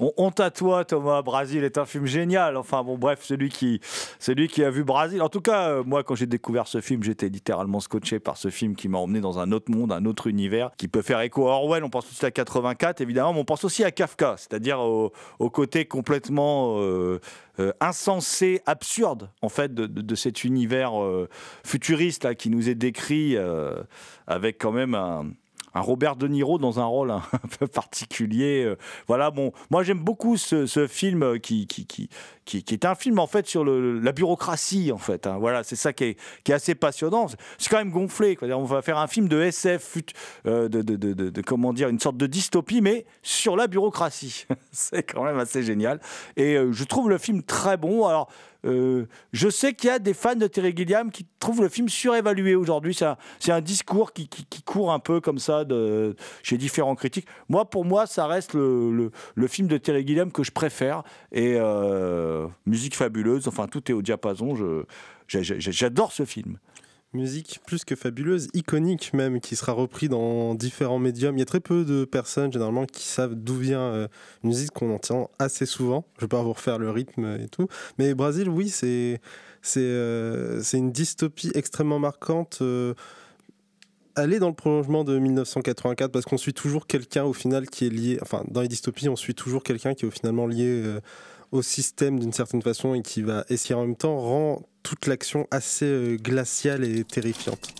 On, 0.03 0.13
honte 0.17 0.41
à 0.41 0.51
toi, 0.51 0.85
Thomas. 0.85 1.23
Brasil 1.23 1.63
est 1.63 1.79
un 1.79 1.85
film 1.85 2.07
génial. 2.07 2.57
Enfin 2.57 2.83
bon, 2.83 2.99
bref, 2.99 3.21
celui 3.23 3.51
qui, 3.51 3.81
celui 4.19 4.49
qui 4.49 4.65
a 4.65 4.71
vu 4.71 4.83
Brasil. 4.83 5.23
En 5.23 5.29
tout 5.29 5.41
cas, 5.41 5.69
euh, 5.69 5.85
moi, 5.85 6.03
quand 6.03 6.17
j'ai 6.17 6.27
découvert 6.27 6.67
ce 6.67 6.81
film, 6.81 7.05
j'étais 7.05 7.29
littéralement 7.29 7.79
scotché 7.79 8.19
par 8.19 8.37
ce 8.37 8.51
film 8.51 8.75
qui 8.75 8.89
m'a 8.89 8.99
emmené 8.99 9.21
dans 9.21 9.39
un 9.39 9.53
autre 9.53 9.71
monde, 9.71 9.93
un 9.93 10.05
autre 10.05 10.27
univers, 10.27 10.71
qui 10.77 10.89
peut 10.89 11.03
faire 11.03 11.21
écho 11.21 11.47
à 11.49 11.53
Orwell. 11.53 11.85
On 11.85 11.91
pense 11.91 12.05
tout 12.07 12.11
de 12.11 12.15
suite 12.15 12.25
à 12.25 12.31
84, 12.33 13.01
évidemment, 13.01 13.33
mais 13.33 13.41
on 13.41 13.45
pense 13.45 13.65
aussi 13.65 13.85
à 13.85 13.93
Kafka, 13.93 14.35
c'est-à-dire 14.39 14.81
au, 14.81 15.13
côté 15.51 15.85
complètement 15.85 16.79
euh, 16.79 17.21
euh, 17.61 17.73
insensé, 17.81 18.61
absurde, 18.67 19.31
en 19.41 19.49
fait, 19.49 19.73
de, 19.73 19.87
de- 19.87 20.15
cet 20.15 20.45
univers 20.45 20.93
futuriste 21.65 22.25
là, 22.25 22.35
qui 22.35 22.51
nous 22.51 22.69
est 22.69 22.75
décrit 22.75 23.37
avec 24.27 24.59
quand 24.59 24.73
même 24.73 24.95
un 24.95 25.27
un 25.75 25.81
Robert 25.81 26.17
De 26.17 26.29
Niro 26.29 26.59
dans 26.59 26.81
un 26.81 26.85
rôle 26.85 27.11
un, 27.11 27.23
peu 27.59 27.67
particulier. 27.67 28.65
euh, 28.65 28.77
Voilà, 29.09 29.31
bon, 29.31 29.53
moi 29.71 29.83
j'aime 29.83 30.01
beaucoup 30.01 30.37
ce, 30.37 30.87
film 30.89 31.39
qui, 31.41 31.67
est 32.55 32.85
un 32.85 32.95
film 32.95 33.19
en 33.19 33.27
fait 33.27 33.47
sur 33.47 33.65
la 33.65 34.13
bureaucratie 34.13 34.93
en 34.93 34.99
fait. 34.99 35.27
hein. 35.27 35.39
Voilà, 35.39 35.63
c'est 35.65 35.77
ça 35.77 35.93
qui 35.93 36.05
est, 36.05 36.51
assez 36.53 36.75
passionnant. 36.75 37.27
C'est 37.59 37.71
quand 37.71 37.79
même 37.79 37.91
gonflé. 37.91 38.37
quoi. 38.37 38.49
On 38.49 38.65
va 38.65 38.83
faire 38.83 38.99
un 38.99 39.07
film 39.07 39.29
de 39.29 39.41
SF, 39.41 39.99
euh, 40.47 40.69
de- 40.69 41.41
comment 41.43 41.73
dire, 41.73 41.89
une 41.89 42.01
sorte 42.01 42.17
de 42.17 42.27
dystopie, 42.27 42.81
mais 42.81 43.07
sur 43.23 43.57
la 43.57 43.67
bureaucratie. 43.67 44.47
c'est 44.73 45.03
quand 45.03 45.25
même 45.25 45.39
assez 45.39 45.63
génial. 45.63 46.01
Et 46.37 46.57
euh, 46.57 46.73
je 46.73 46.85
trouve 46.85 47.09
le 47.09 47.19
film 47.19 47.43
très 47.43 47.77
bon. 47.77 48.07
Alors. 48.07 48.31
Euh, 48.65 49.07
je 49.33 49.49
sais 49.49 49.75
qu'il 49.75 49.89
y 49.89 49.93
a 49.93 49.99
des 49.99 50.15
fans 50.15 50.37
de 50.37 50.47
Terry 50.47 50.73
Gilliam 50.77 51.11
qui 51.11 51.27
trouvent 51.39 51.63
le 51.63 51.69
film 51.69 51.89
surévalué 51.89 52.55
aujourd'hui. 52.55 52.95
C'est 52.95 53.53
un, 53.53 53.61
discours 53.61 54.13
qui, 54.13 54.29
court 54.65 54.93
un 54.93 54.99
peu 54.99 55.21
comme 55.21 55.39
ça 55.39 55.65
chez 56.43 56.59
différents 56.59 56.95
critiques. 56.95 57.27
Moi, 57.49 57.65
pour 57.69 57.85
moi, 57.85 58.07
ça 58.07 58.27
reste 58.27 58.55
le, 58.55 59.11
film 59.49 59.69
de 59.69 59.77
Terry 59.77 60.07
Gilliam 60.07 60.31
que 60.31 60.43
je 60.43 60.53
préfère. 60.53 61.03
Et 61.33 61.57
euh, 61.57 62.47
musique 62.67 62.97
fabuleuse, 62.97 63.49
enfin, 63.49 63.67
tout 63.67 63.91
est 63.91 63.95
au 63.95 64.03
diapason. 64.03 64.55
J'adore 65.29 66.13
ce 66.13 66.25
film. 66.25 66.59
Musique 67.15 67.61
plus 67.67 67.85
que 67.85 67.95
fabuleuse, 67.95 68.49
iconique 68.55 69.13
même, 69.13 69.41
qui 69.41 69.55
sera 69.55 69.73
repris 69.73 70.09
dans 70.09 70.55
différents 70.55 70.99
médiums. 70.99 71.37
Il 71.37 71.41
y 71.41 71.43
a 71.43 71.47
très 71.47 71.61
peu 71.61 71.85
de 71.85 72.07
personnes 72.07 72.51
généralement 72.53 72.87
qui 72.87 73.07
savent 73.07 73.35
d'où 73.35 73.57
vient 73.57 73.83
euh, 73.83 74.09
une 74.43 74.51
musique 74.51 74.71
qu'on 74.71 74.95
entend 74.95 75.31
assez 75.39 75.67
souvent. 75.67 76.07
Je 76.17 76.23
vais 76.23 76.29
pas 76.29 76.43
vous 76.43 76.55
refaire 76.55 76.79
le 76.79 76.91
rythme 76.91 77.39
et 77.39 77.49
tout. 77.49 77.69
Mais 77.99 78.15
Brésil, 78.15 78.49
oui, 78.49 78.71
c'est 78.71 79.21
euh, 79.77 80.63
une 80.73 80.91
dystopie 80.91 81.53
extrêmement 81.55 81.99
marquante. 81.99 82.59
euh, 82.63 82.95
elle 84.17 84.33
est 84.33 84.39
dans 84.39 84.49
le 84.49 84.55
prolongement 84.55 85.05
de 85.05 85.19
1984 85.19 86.11
parce 86.11 86.25
qu'on 86.25 86.37
suit 86.37 86.53
toujours 86.53 86.87
quelqu'un 86.87 87.25
au 87.25 87.33
final 87.33 87.69
qui 87.69 87.87
est 87.87 87.91
lié. 87.91 88.19
Enfin, 88.23 88.45
dans 88.49 88.61
les 88.61 88.69
dystopies, 88.69 89.09
on 89.09 89.17
suit 89.17 89.35
toujours 89.35 89.63
quelqu'un 89.63 89.95
qui 89.95 90.07
est 90.07 90.11
finalement 90.11 90.47
lié 90.47 90.67
euh, 90.67 91.01
au 91.51 91.63
système 91.63 92.19
d'une 92.19 92.33
certaine 92.33 92.63
façon 92.63 92.95
et 92.95 93.03
qui 93.03 93.23
va 93.23 93.45
qui 93.45 93.75
en 93.75 93.83
même 93.83 93.97
temps 93.97 94.19
rend 94.19 94.63
toute 94.83 95.07
l'action 95.07 95.47
assez 95.51 95.87
euh, 95.87 96.17
glaciale 96.17 96.85
et 96.85 97.05
terrifiante. 97.05 97.75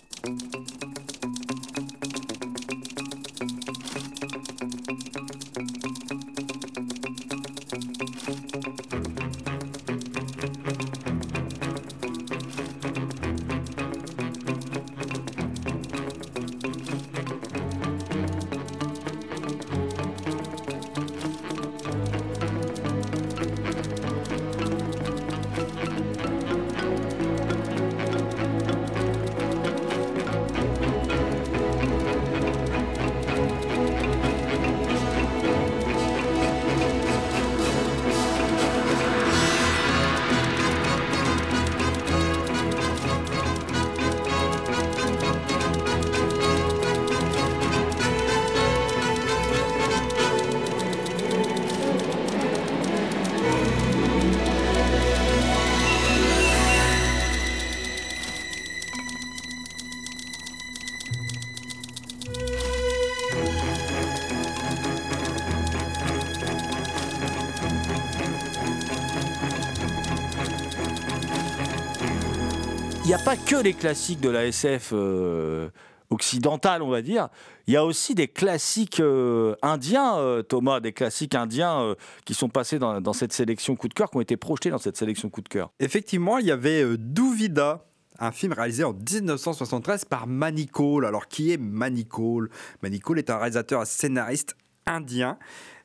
Les 73.63 73.75
classiques 73.75 74.21
de 74.21 74.29
la 74.29 74.47
SF 74.47 74.91
euh, 74.93 75.69
occidentale, 76.11 76.83
on 76.83 76.89
va 76.89 77.01
dire. 77.01 77.29
Il 77.67 77.75
y 77.75 77.77
a 77.77 77.85
aussi 77.85 78.15
des 78.15 78.27
classiques 78.27 78.99
euh, 78.99 79.55
indiens, 79.63 80.17
euh, 80.17 80.43
Thomas, 80.43 80.81
des 80.81 80.93
classiques 80.93 81.35
indiens 81.35 81.95
qui 82.25 82.35
sont 82.35 82.49
passés 82.49 82.79
dans, 82.79 83.13
cette 83.13 83.33
sélection 83.33 83.77
coup 83.77 83.89
de 83.89 83.95
cœur, 83.95 84.11
qui 84.11 84.17
ont 84.17 84.21
été 84.21 84.37
projetés 84.37 84.71
dans 84.71 84.79
cette 84.79 84.97
sélection 84.97 85.31
coup 85.31 85.43
de 85.43 85.49
cœur. 85.49 85.71
Effectivement, 85.79 86.39
il 86.39 86.47
y 86.47 86.51
avait 86.51 86.97
Duvida, 86.99 87.87
un 88.19 88.33
film 88.33 88.53
réalisé 88.53 88.85
en 88.85 88.93
1973 88.93 90.07
par 90.07 90.27
Manny 90.27 90.67
Cole. 90.67 91.07
Alors, 91.07 91.29
qui 91.29 91.53
est 91.53 91.57
Manny 91.57 92.05
Cole 92.05 92.51
Manny 92.83 92.99
Cole 92.99 93.19
est 93.19 93.31
un 93.31 93.39
réalisateur 93.39 93.83
et 93.83 93.87
scénariste 93.87 94.57
indien 94.87 95.39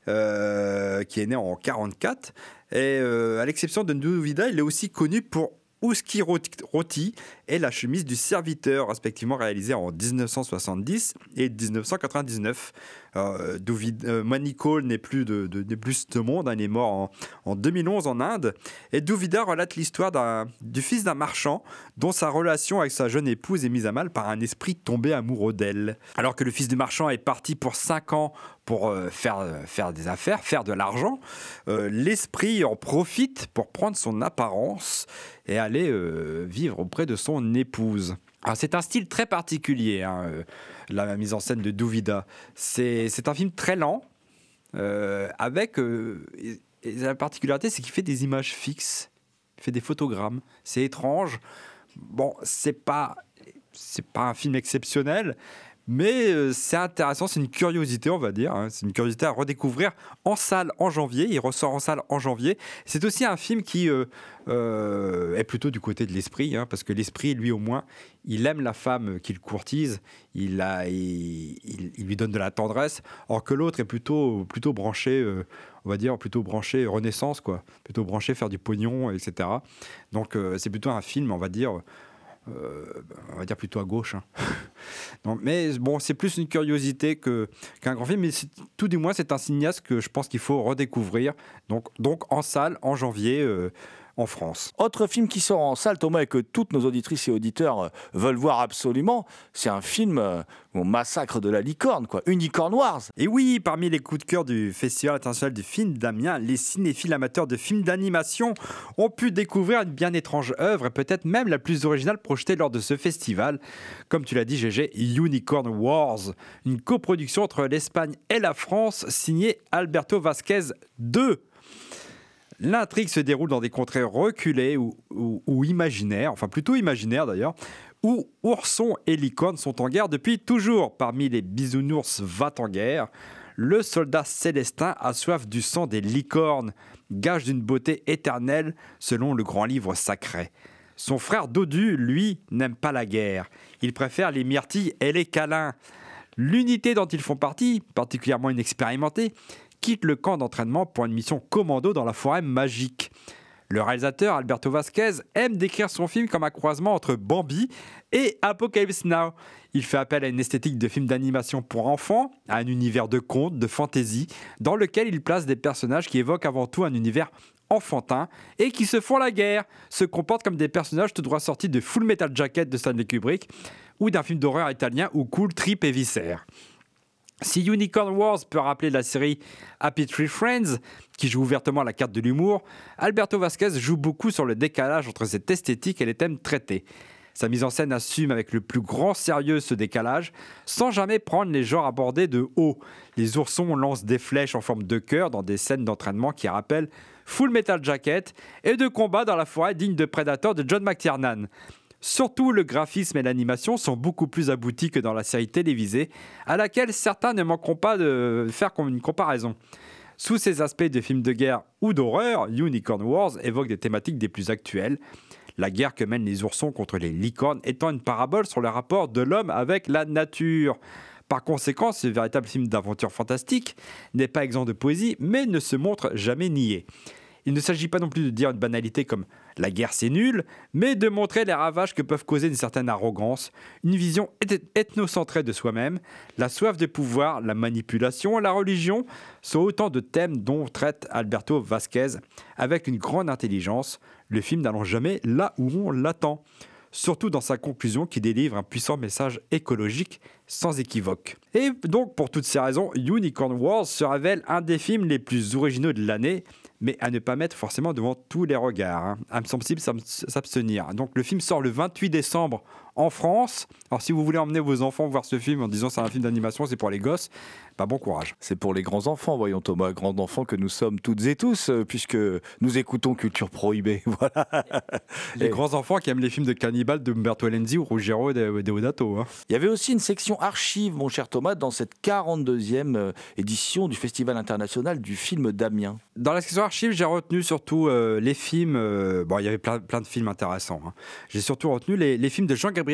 qui 0.05 0.11
est 0.11 1.27
né 1.27 1.35
en 1.35 1.55
44. 1.55 2.33
Et 2.71 2.97
à 2.97 3.45
l'exception 3.45 3.83
de 3.83 3.93
Duvida, 3.93 4.47
il 4.49 4.57
est 4.57 4.63
aussi 4.63 4.89
connu 4.89 5.21
pour 5.21 5.51
Ouski 5.81 6.21
Roti 6.21 7.13
et 7.47 7.59
La 7.59 7.71
chemise 7.71 8.05
du 8.05 8.15
serviteur, 8.15 8.87
respectivement 8.87 9.35
réalisés 9.35 9.73
en 9.73 9.91
1970 9.91 11.13
et 11.35 11.49
1999. 11.49 12.73
Euh, 13.17 13.58
euh, 14.06 14.23
Manny 14.23 14.56
Cole 14.56 14.84
n'est 14.84 14.97
plus 14.97 15.25
de, 15.25 15.47
de, 15.47 15.75
plus 15.75 16.08
de 16.08 16.19
monde, 16.19 16.47
hein, 16.47 16.53
il 16.56 16.62
est 16.62 16.67
mort 16.67 16.91
en, 16.91 17.12
en 17.45 17.56
2011 17.56 18.08
en 18.08 18.19
Inde. 18.19 18.53
Et 18.91 19.01
Duvida 19.01 19.43
relate 19.43 19.75
l'histoire 19.75 20.12
du 20.62 20.82
fils 20.82 21.03
d'un 21.03 21.13
marchand 21.13 21.63
dont 21.97 22.12
sa 22.12 22.30
relation 22.30 22.80
avec 22.80 22.91
sa 22.91 23.08
jeune 23.08 23.27
épouse 23.27 23.65
est 23.65 23.69
mise 23.69 23.86
à 23.86 23.91
mal 23.91 24.10
par 24.10 24.30
un 24.30 24.39
esprit 24.39 24.75
tombé 24.75 25.13
amoureux 25.13 25.53
d'elle. 25.53 25.97
Alors 26.15 26.36
que 26.36 26.43
le 26.43 26.51
fils 26.51 26.67
du 26.67 26.75
marchand 26.75 27.10
est 27.10 27.17
parti 27.17 27.56
pour 27.56 27.75
5 27.75 28.13
ans 28.13 28.34
pour 28.67 28.89
euh, 28.89 29.10
faire, 29.10 29.39
euh, 29.39 29.63
faire 29.65 29.93
des 29.93 30.08
affaires, 30.08 30.41
faire 30.41 30.63
de 30.63 30.73
l'argent, 30.73 31.19
euh, 31.69 31.89
l'esprit 31.89 32.63
en 32.63 32.75
profite 32.75 33.47
pour 33.47 33.71
prendre 33.71 33.97
son 33.97 34.21
apparence 34.21 35.08
et 35.47 35.58
aller 35.58 35.89
vivre 36.45 36.80
auprès 36.80 37.06
de 37.06 37.15
son 37.15 37.53
épouse. 37.53 38.17
Alors, 38.47 38.55
c'est 38.55 38.75
un 38.75 38.81
style 38.81 39.10
très 39.10 39.25
particulier, 39.25 40.03
hein, 40.03 40.23
euh, 40.23 40.43
la 40.88 41.17
mise 41.17 41.33
en 41.33 41.41
scène 41.41 41.62
de 41.62 41.69
Duvida. 41.69 42.25
C'est 42.55 43.27
un 43.27 43.33
film 43.33 43.51
très 43.51 43.75
lent, 43.75 44.01
euh, 44.73 45.27
avec. 45.38 45.77
euh, 45.77 46.25
la 46.86 47.13
particularité, 47.13 47.69
c'est 47.69 47.81
qu'il 47.81 47.91
fait 47.91 48.03
des 48.03 48.23
images 48.23 48.53
fixes, 48.53 49.12
il 49.57 49.65
fait 49.65 49.71
des 49.71 49.81
photogrammes. 49.81 50.39
C'est 50.63 50.81
étrange. 50.81 51.41
Bon, 51.97 52.36
c'est 52.41 52.71
pas. 52.71 53.17
C'est 53.73 54.05
pas 54.05 54.29
un 54.29 54.33
film 54.33 54.55
exceptionnel, 54.55 55.36
mais 55.88 56.28
euh, 56.28 56.52
c'est 56.52 56.76
intéressant, 56.76 57.28
c'est 57.28 57.39
une 57.39 57.47
curiosité, 57.47 58.10
on 58.10 58.17
va 58.17 58.34
dire. 58.34 58.54
hein. 58.54 58.67
C'est 58.69 58.86
une 58.86 58.91
curiosité 58.91 59.26
à 59.26 59.32
redécouvrir 59.32 59.91
en 60.26 60.36
salle 60.36 60.71
en 60.80 60.89
janvier. 60.89 61.28
Il 61.30 61.39
ressort 61.39 61.73
en 61.73 61.80
salle 61.80 62.02
en 62.10 62.19
janvier. 62.19 62.58
C'est 62.86 63.06
aussi 63.06 63.23
un 63.23 63.38
film 63.38 63.63
qui 63.63 63.89
euh, 63.89 64.06
euh, 64.50 65.38
est 65.38 65.45
plutôt 65.45 65.71
du 65.71 65.80
côté 65.80 66.06
de 66.06 66.12
l'esprit, 66.12 66.58
hein, 66.58 66.65
parce 66.69 66.84
que 66.84 66.91
l'esprit, 66.91 67.36
lui 67.36 67.52
au 67.52 67.58
moins, 67.58 67.86
il 68.26 68.45
aime 68.45 68.60
la 68.60 68.73
femme 68.73 69.21
qu'il 69.21 69.39
courtise, 69.39 70.02
il, 70.36 70.58
lui 71.97 72.15
donne 72.17 72.32
de 72.32 72.39
la 72.39 72.52
tendresse, 72.52 73.02
or 73.30 73.45
que 73.45 73.54
l'autre 73.54 73.80
est 73.80 73.86
plutôt, 73.86 74.43
plutôt 74.43 74.73
branché, 74.73 75.26
on 75.86 75.89
va 75.89 75.95
dire, 75.95 76.17
plutôt 76.17 76.43
branché 76.43 76.86
Renaissance, 76.86 77.39
quoi, 77.39 77.63
plutôt 77.86 78.04
branché 78.04 78.36
faire 78.36 78.50
du 78.50 78.58
pognon, 78.58 79.12
etc. 79.12 79.47
Donc 80.12 80.38
c'est 80.58 80.69
plutôt 80.69 80.89
un 80.89 81.02
film, 81.02 81.32
on 81.32 81.38
va 81.38 81.47
dire, 81.47 81.82
euh, 82.55 82.86
on 83.33 83.38
va 83.38 83.45
dire 83.45 83.57
plutôt 83.57 83.79
à 83.79 83.83
gauche. 83.83 84.15
hein. 84.15 84.23
Mais 85.41 85.77
bon, 85.79 85.99
c'est 85.99 86.13
plus 86.13 86.38
une 86.38 86.47
curiosité 86.47 87.19
qu'un 87.19 87.95
grand 87.95 88.05
film, 88.05 88.21
mais 88.21 88.29
tout 88.77 88.88
du 88.88 88.97
moins 88.97 89.13
c'est 89.13 89.31
un 89.31 89.38
cinéaste 89.38 89.81
que 89.81 89.99
je 89.99 90.10
pense 90.10 90.27
qu'il 90.27 90.39
faut 90.39 90.63
redécouvrir. 90.63 91.33
Donc, 91.67 91.88
donc 91.99 92.31
en 92.31 92.41
salle 92.41 92.77
en 92.81 92.95
janvier 92.95 93.41
euh, 93.41 93.71
en 94.17 94.25
France. 94.25 94.71
Autre 94.77 95.08
film 95.08 95.27
qui 95.27 95.39
sort 95.39 95.62
en 95.62 95.75
salle, 95.75 95.97
Thomas, 95.97 96.21
et 96.21 96.27
que 96.27 96.39
toutes 96.39 96.73
nos 96.73 96.86
auditrices 96.86 97.27
et 97.27 97.32
auditeurs 97.32 97.80
euh, 97.80 97.89
veulent 98.13 98.36
voir 98.36 98.60
absolument, 98.60 99.25
c'est 99.53 99.69
un 99.69 99.82
film 99.82 100.17
euh, 100.17 100.41
au 100.73 100.84
massacre 100.84 101.39
de 101.39 101.49
la 101.49 101.62
licorne, 101.62 102.08
quoi. 102.08 102.21
Unicorn 102.25 102.73
Wars. 102.73 103.03
Et 103.15 103.27
oui, 103.27 103.60
parmi 103.60 103.89
les 103.89 103.99
coups 103.99 104.21
de 104.21 104.25
cœur 104.25 104.43
du 104.43 104.73
Festival 104.73 105.15
international 105.15 105.53
du 105.53 105.63
film 105.63 105.97
d'Amiens, 105.97 106.39
les 106.39 106.58
cinéphiles 106.58 107.13
amateurs 107.13 107.47
de 107.47 107.56
films 107.56 107.84
d'animation 107.84 108.53
ont 108.97 109.10
pu 109.10 109.32
découvrir 109.32 109.82
une 109.82 109.91
bien 109.91 110.13
étrange 110.13 110.53
œuvre 110.60 110.88
et 110.88 110.89
peut-être 110.89 111.25
même 111.25 111.47
la 111.47 111.60
plus 111.60 111.86
originale 111.86 112.17
projetée 112.17 112.56
lors 112.56 112.69
de 112.69 112.80
ce 112.80 112.97
festival. 112.97 113.60
Comme 114.10 114.25
tu 114.25 114.36
l'as 114.36 114.45
dit, 114.45 114.58
GG, 114.58 114.91
Unicorn 114.95 115.67
Wars, 115.67 116.34
une 116.65 116.82
coproduction 116.82 117.43
entre 117.43 117.65
l'Espagne 117.65 118.15
et 118.30 118.39
la 118.39 118.53
France, 118.53 119.06
signée 119.10 119.60
Alberto 119.71 120.19
Vasquez 120.19 120.73
2. 120.99 121.41
L'intrigue 122.59 123.09
se 123.09 123.19
déroule 123.19 123.49
dans 123.49 123.59
des 123.59 123.69
contrées 123.69 124.03
reculées 124.03 124.77
ou, 124.77 125.63
imaginaires, 125.63 126.31
enfin 126.31 126.47
plutôt 126.47 126.75
imaginaires 126.75 127.27
d'ailleurs, 127.27 127.53
où 128.01 128.29
oursons 128.41 128.95
et 129.05 129.15
licornes 129.15 129.57
sont 129.57 129.81
en 129.81 129.89
guerre 129.89 130.09
depuis 130.09 130.39
toujours. 130.39 130.97
Parmi 130.97 131.29
les 131.29 131.41
bisounours 131.41 132.21
va 132.21 132.51
en 132.57 132.67
guerre, 132.67 133.07
le 133.55 133.83
soldat 133.83 134.23
célestin 134.23 134.95
a 134.99 135.13
soif 135.13 135.47
du 135.47 135.61
sang 135.61 135.85
des 135.87 136.01
licornes, 136.01 136.73
gage 137.11 137.43
d'une 137.43 137.61
beauté 137.61 138.03
éternelle 138.07 138.75
selon 138.99 139.33
le 139.33 139.43
grand 139.43 139.65
livre 139.65 139.93
sacré. 139.93 140.51
Son 140.95 141.19
frère 141.19 141.47
Dodu, 141.47 141.95
lui, 141.95 142.39
n'aime 142.49 142.75
pas 142.75 142.91
la 142.91 143.05
guerre. 143.05 143.49
Il 143.83 143.93
préfère 143.93 144.31
les 144.31 144.43
myrtilles 144.43 144.93
et 144.99 145.11
les 145.11 145.25
câlins. 145.25 145.73
L'unité 146.37 146.95
dont 146.95 147.05
ils 147.05 147.21
font 147.21 147.35
partie, 147.35 147.83
particulièrement 147.93 148.49
inexpérimentée, 148.49 149.33
quitte 149.81 150.05
le 150.05 150.15
camp 150.15 150.37
d'entraînement 150.37 150.85
pour 150.85 151.05
une 151.05 151.13
mission 151.13 151.41
commando 151.49 151.93
dans 151.93 152.05
la 152.05 152.13
forêt 152.13 152.41
magique. 152.41 153.11
Le 153.69 153.81
réalisateur 153.81 154.35
Alberto 154.35 154.71
Vasquez 154.71 155.11
aime 155.35 155.57
décrire 155.57 155.89
son 155.89 156.07
film 156.07 156.29
comme 156.29 156.45
un 156.45 156.49
croisement 156.49 156.93
entre 156.93 157.15
Bambi 157.15 157.67
et 158.13 158.37
Apocalypse 158.41 159.03
Now. 159.03 159.33
Il 159.73 159.83
fait 159.83 159.97
appel 159.97 160.23
à 160.23 160.29
une 160.29 160.39
esthétique 160.39 160.77
de 160.77 160.87
film 160.87 161.05
d'animation 161.05 161.61
pour 161.61 161.87
enfants, 161.87 162.31
à 162.47 162.57
un 162.57 162.65
univers 162.67 163.09
de 163.09 163.19
contes, 163.19 163.59
de 163.59 163.67
fantasy, 163.67 164.27
dans 164.61 164.77
lequel 164.77 165.09
il 165.09 165.21
place 165.21 165.45
des 165.45 165.57
personnages 165.57 166.07
qui 166.07 166.17
évoquent 166.17 166.45
avant 166.45 166.65
tout 166.65 166.85
un 166.85 166.93
univers 166.93 167.29
enfantin 167.69 168.29
et 168.57 168.71
qui 168.71 168.85
se 168.85 169.01
font 169.01 169.17
la 169.17 169.31
guerre, 169.31 169.65
se 169.89 170.05
comportent 170.05 170.43
comme 170.43 170.55
des 170.55 170.69
personnages 170.69 171.13
tout 171.13 171.21
droit 171.21 171.41
sortis 171.41 171.67
de 171.67 171.81
Full 171.81 172.05
Metal 172.05 172.31
Jacket 172.33 172.69
de 172.69 172.77
Stanley 172.77 173.03
Kubrick 173.03 173.49
ou 173.99 174.09
d'un 174.09 174.23
film 174.23 174.39
d'horreur 174.39 174.71
italien 174.71 175.09
ou 175.13 175.25
Cool 175.25 175.53
Trip 175.53 175.83
et 175.83 175.91
Viscère. 175.91 176.45
Si 177.41 177.63
Unicorn 177.63 178.15
Wars 178.15 178.39
peut 178.50 178.58
rappeler 178.58 178.89
la 178.89 179.04
série 179.04 179.38
Happy 179.80 180.08
Tree 180.08 180.28
Friends, 180.28 180.78
qui 181.17 181.28
joue 181.28 181.41
ouvertement 181.41 181.84
la 181.84 181.93
carte 181.93 182.12
de 182.12 182.19
l'humour, 182.19 182.63
Alberto 182.97 183.38
Vasquez 183.38 183.80
joue 183.80 183.95
beaucoup 183.95 184.32
sur 184.32 184.43
le 184.43 184.56
décalage 184.56 185.08
entre 185.08 185.26
cette 185.26 185.50
esthétique 185.52 186.02
et 186.02 186.06
les 186.06 186.15
thèmes 186.15 186.39
traités. 186.39 186.84
Sa 187.36 187.50
mise 187.50 187.63
en 187.63 187.69
scène 187.69 187.93
assume 187.93 188.32
avec 188.32 188.52
le 188.52 188.62
plus 188.62 188.82
grand 188.82 189.13
sérieux 189.13 189.60
ce 189.60 189.76
décalage, 189.76 190.34
sans 190.65 190.89
jamais 190.89 191.19
prendre 191.19 191.52
les 191.52 191.63
genres 191.63 191.86
abordés 191.86 192.28
de 192.28 192.47
haut. 192.56 192.80
Les 193.17 193.38
oursons 193.38 193.76
lancent 193.76 194.06
des 194.06 194.17
flèches 194.17 194.56
en 194.56 194.62
forme 194.62 194.82
de 194.82 194.97
cœur 194.97 195.30
dans 195.30 195.43
des 195.43 195.58
scènes 195.58 195.86
d'entraînement 195.86 196.32
qui 196.32 196.47
rappellent 196.47 196.89
Full 197.26 197.52
Metal 197.52 197.84
Jacket 197.84 198.34
et 198.63 198.78
de 198.78 198.88
combats 198.88 199.26
dans 199.26 199.36
la 199.36 199.45
forêt 199.45 199.76
digne 199.76 199.93
de 199.93 200.06
Predator 200.06 200.56
de 200.56 200.65
John 200.67 200.82
McTiernan. 200.82 201.47
Surtout, 201.99 202.51
le 202.51 202.63
graphisme 202.63 203.17
et 203.17 203.23
l'animation 203.23 203.77
sont 203.77 203.97
beaucoup 203.97 204.27
plus 204.27 204.49
aboutis 204.49 204.91
que 204.91 204.99
dans 204.99 205.13
la 205.13 205.23
série 205.23 205.47
télévisée, 205.47 206.10
à 206.45 206.55
laquelle 206.55 206.93
certains 206.93 207.33
ne 207.33 207.43
manqueront 207.43 207.75
pas 207.75 207.97
de 207.97 208.47
faire 208.49 208.71
une 208.77 209.01
comparaison. 209.01 209.55
Sous 210.15 210.38
ces 210.38 210.62
aspects 210.62 210.83
de 210.83 211.01
films 211.01 211.21
de 211.21 211.31
guerre 211.31 211.62
ou 211.81 211.93
d'horreur, 211.93 212.47
Unicorn 212.47 213.01
Wars 213.03 213.33
évoque 213.43 213.67
des 213.67 213.77
thématiques 213.77 214.17
des 214.17 214.29
plus 214.29 214.49
actuelles. 214.49 214.99
La 215.57 215.71
guerre 215.71 215.95
que 215.95 216.03
mènent 216.03 216.25
les 216.25 216.43
oursons 216.43 216.71
contre 216.71 216.97
les 216.97 217.12
licornes 217.12 217.62
étant 217.63 217.89
une 217.89 218.01
parabole 218.01 218.45
sur 218.45 218.62
le 218.62 218.69
rapport 218.69 219.07
de 219.07 219.21
l'homme 219.21 219.49
avec 219.49 219.88
la 219.88 220.05
nature. 220.05 220.77
Par 221.29 221.43
conséquent, 221.43 221.91
ce 221.91 222.07
véritable 222.07 222.47
film 222.47 222.67
d'aventure 222.67 223.12
fantastique 223.12 223.75
n'est 224.13 224.27
pas 224.27 224.43
exempt 224.43 224.65
de 224.65 224.73
poésie, 224.73 225.15
mais 225.19 225.45
ne 225.45 225.60
se 225.60 225.75
montre 225.75 226.12
jamais 226.15 226.49
nié. 226.49 226.86
Il 227.45 227.53
ne 227.53 227.60
s'agit 227.60 227.88
pas 227.88 227.99
non 227.99 228.10
plus 228.10 228.23
de 228.23 228.29
dire 228.29 228.51
une 228.51 228.57
banalité 228.57 229.05
comme 229.05 229.25
la 229.57 229.71
guerre 229.71 229.93
c'est 229.93 230.09
nul, 230.09 230.45
mais 230.73 230.95
de 230.95 231.09
montrer 231.09 231.45
les 231.45 231.53
ravages 231.53 231.93
que 231.93 232.01
peuvent 232.01 232.25
causer 232.25 232.47
une 232.47 232.55
certaine 232.55 232.89
arrogance, 232.89 233.51
une 233.83 233.95
vision 233.95 234.29
eth- 234.41 234.61
ethnocentrée 234.75 235.43
de 235.43 235.51
soi-même, 235.51 235.99
la 236.37 236.49
soif 236.49 236.77
de 236.77 236.85
pouvoir, 236.85 237.41
la 237.41 237.53
manipulation, 237.53 238.39
la 238.39 238.51
religion 238.51 239.05
sont 239.41 239.59
autant 239.59 239.89
de 239.89 239.99
thèmes 239.99 240.37
dont 240.37 240.65
traite 240.65 241.07
Alberto 241.11 241.59
Vasquez 241.61 242.17
avec 242.55 242.87
une 242.87 242.97
grande 242.97 243.29
intelligence, 243.29 243.99
le 244.29 244.41
film 244.41 244.61
n'allant 244.61 244.83
jamais 244.83 245.21
là 245.23 245.53
où 245.57 245.69
on 245.69 245.91
l'attend. 245.91 246.43
Surtout 246.89 247.29
dans 247.29 247.41
sa 247.41 247.57
conclusion 247.57 248.05
qui 248.05 248.21
délivre 248.21 248.55
un 248.55 248.63
puissant 248.63 248.95
message 248.97 249.41
écologique 249.51 250.21
sans 250.47 250.79
équivoque. 250.79 251.35
Et 251.53 251.69
donc, 251.83 252.15
pour 252.15 252.29
toutes 252.29 252.45
ces 252.45 252.59
raisons, 252.59 252.91
Unicorn 252.95 253.51
Wars 253.51 253.85
se 253.85 254.05
révèle 254.05 254.41
un 254.47 254.61
des 254.61 254.77
films 254.77 255.05
les 255.05 255.19
plus 255.19 255.55
originaux 255.55 255.91
de 255.91 256.01
l'année, 256.01 256.45
mais 256.81 256.97
à 256.99 257.09
ne 257.09 257.19
pas 257.19 257.35
mettre 257.35 257.55
forcément 257.55 257.93
devant 257.93 258.15
tous 258.15 258.45
les 258.45 258.55
regards. 258.55 259.17
Hein. 259.31 259.41
S'abstenir. 260.03 260.93
Donc, 260.93 261.11
le 261.15 261.23
film 261.23 261.41
sort 261.41 261.61
le 261.61 261.69
28 261.69 262.09
décembre 262.09 262.63
en 262.97 263.10
France. 263.10 263.67
Alors, 263.89 264.01
si 264.01 264.12
vous 264.12 264.25
voulez 264.25 264.38
emmener 264.38 264.60
vos 264.60 264.81
enfants 264.81 265.07
voir 265.07 265.23
ce 265.23 265.39
film 265.39 265.62
en 265.62 265.67
disant 265.67 265.89
c'est 265.89 266.01
un 266.01 266.10
film 266.10 266.23
d'animation, 266.23 266.65
c'est 266.65 266.75
pour 266.75 266.89
les 266.89 266.99
gosses, 266.99 267.29
pas 267.77 267.86
bon 267.86 267.99
courage. 267.99 268.36
C'est 268.39 268.57
pour 268.57 268.73
les 268.73 268.81
grands 268.81 269.07
enfants, 269.07 269.38
voyons 269.38 269.62
Thomas, 269.62 269.93
grands 269.93 270.17
enfants 270.17 270.43
que 270.43 270.55
nous 270.55 270.67
sommes 270.67 270.99
toutes 270.99 271.25
et 271.25 271.36
tous, 271.36 271.69
euh, 271.69 271.86
puisque 271.86 272.17
nous 272.60 272.77
écoutons 272.77 273.13
Culture 273.13 273.49
Prohibée. 273.49 274.03
Voilà. 274.19 274.47
Les 275.36 275.49
grands 275.49 275.75
enfants 275.75 275.97
qui 275.97 276.10
aiment 276.10 276.19
les 276.19 276.31
films 276.31 276.45
de 276.45 276.53
cannibales 276.53 277.03
de 277.03 277.12
Umberto 277.12 277.47
Lenzi 277.47 277.77
ou 277.77 277.83
Ruggero 277.83 278.33
de 278.33 278.62
Deodato. 278.62 279.17
Hein. 279.17 279.25
Il 279.47 279.53
y 279.53 279.55
avait 279.55 279.67
aussi 279.67 279.91
une 279.91 279.99
section 279.99 280.39
archives, 280.41 280.95
mon 280.95 281.07
cher 281.07 281.29
Thomas, 281.29 281.53
dans 281.53 281.69
cette 281.69 281.91
42e 282.03 282.95
euh, 282.95 283.12
édition 283.38 283.88
du 283.88 283.95
Festival 283.95 284.38
international 284.38 284.99
du 284.99 285.15
film 285.15 285.51
d'Amiens. 285.51 285.97
Dans 286.15 286.33
la 286.33 286.41
section 286.41 286.63
archives, 286.63 286.93
j'ai 286.93 287.05
retenu 287.05 287.43
surtout 287.43 287.88
euh, 287.88 288.19
les 288.19 288.33
films. 288.33 288.73
bon, 289.25 289.38
il 289.38 289.45
y 289.45 289.47
avait 289.47 289.60
plein, 289.60 289.79
plein 289.79 290.01
de 290.01 290.07
films 290.07 290.29
intéressants. 290.29 290.81
Hein. 290.83 290.93
J'ai 291.29 291.41
surtout 291.41 291.71
retenu 291.71 291.95
les, 291.95 292.17
les 292.17 292.29
films 292.31 292.47
de 292.47 292.55
Jean-Gabriel 292.55 292.87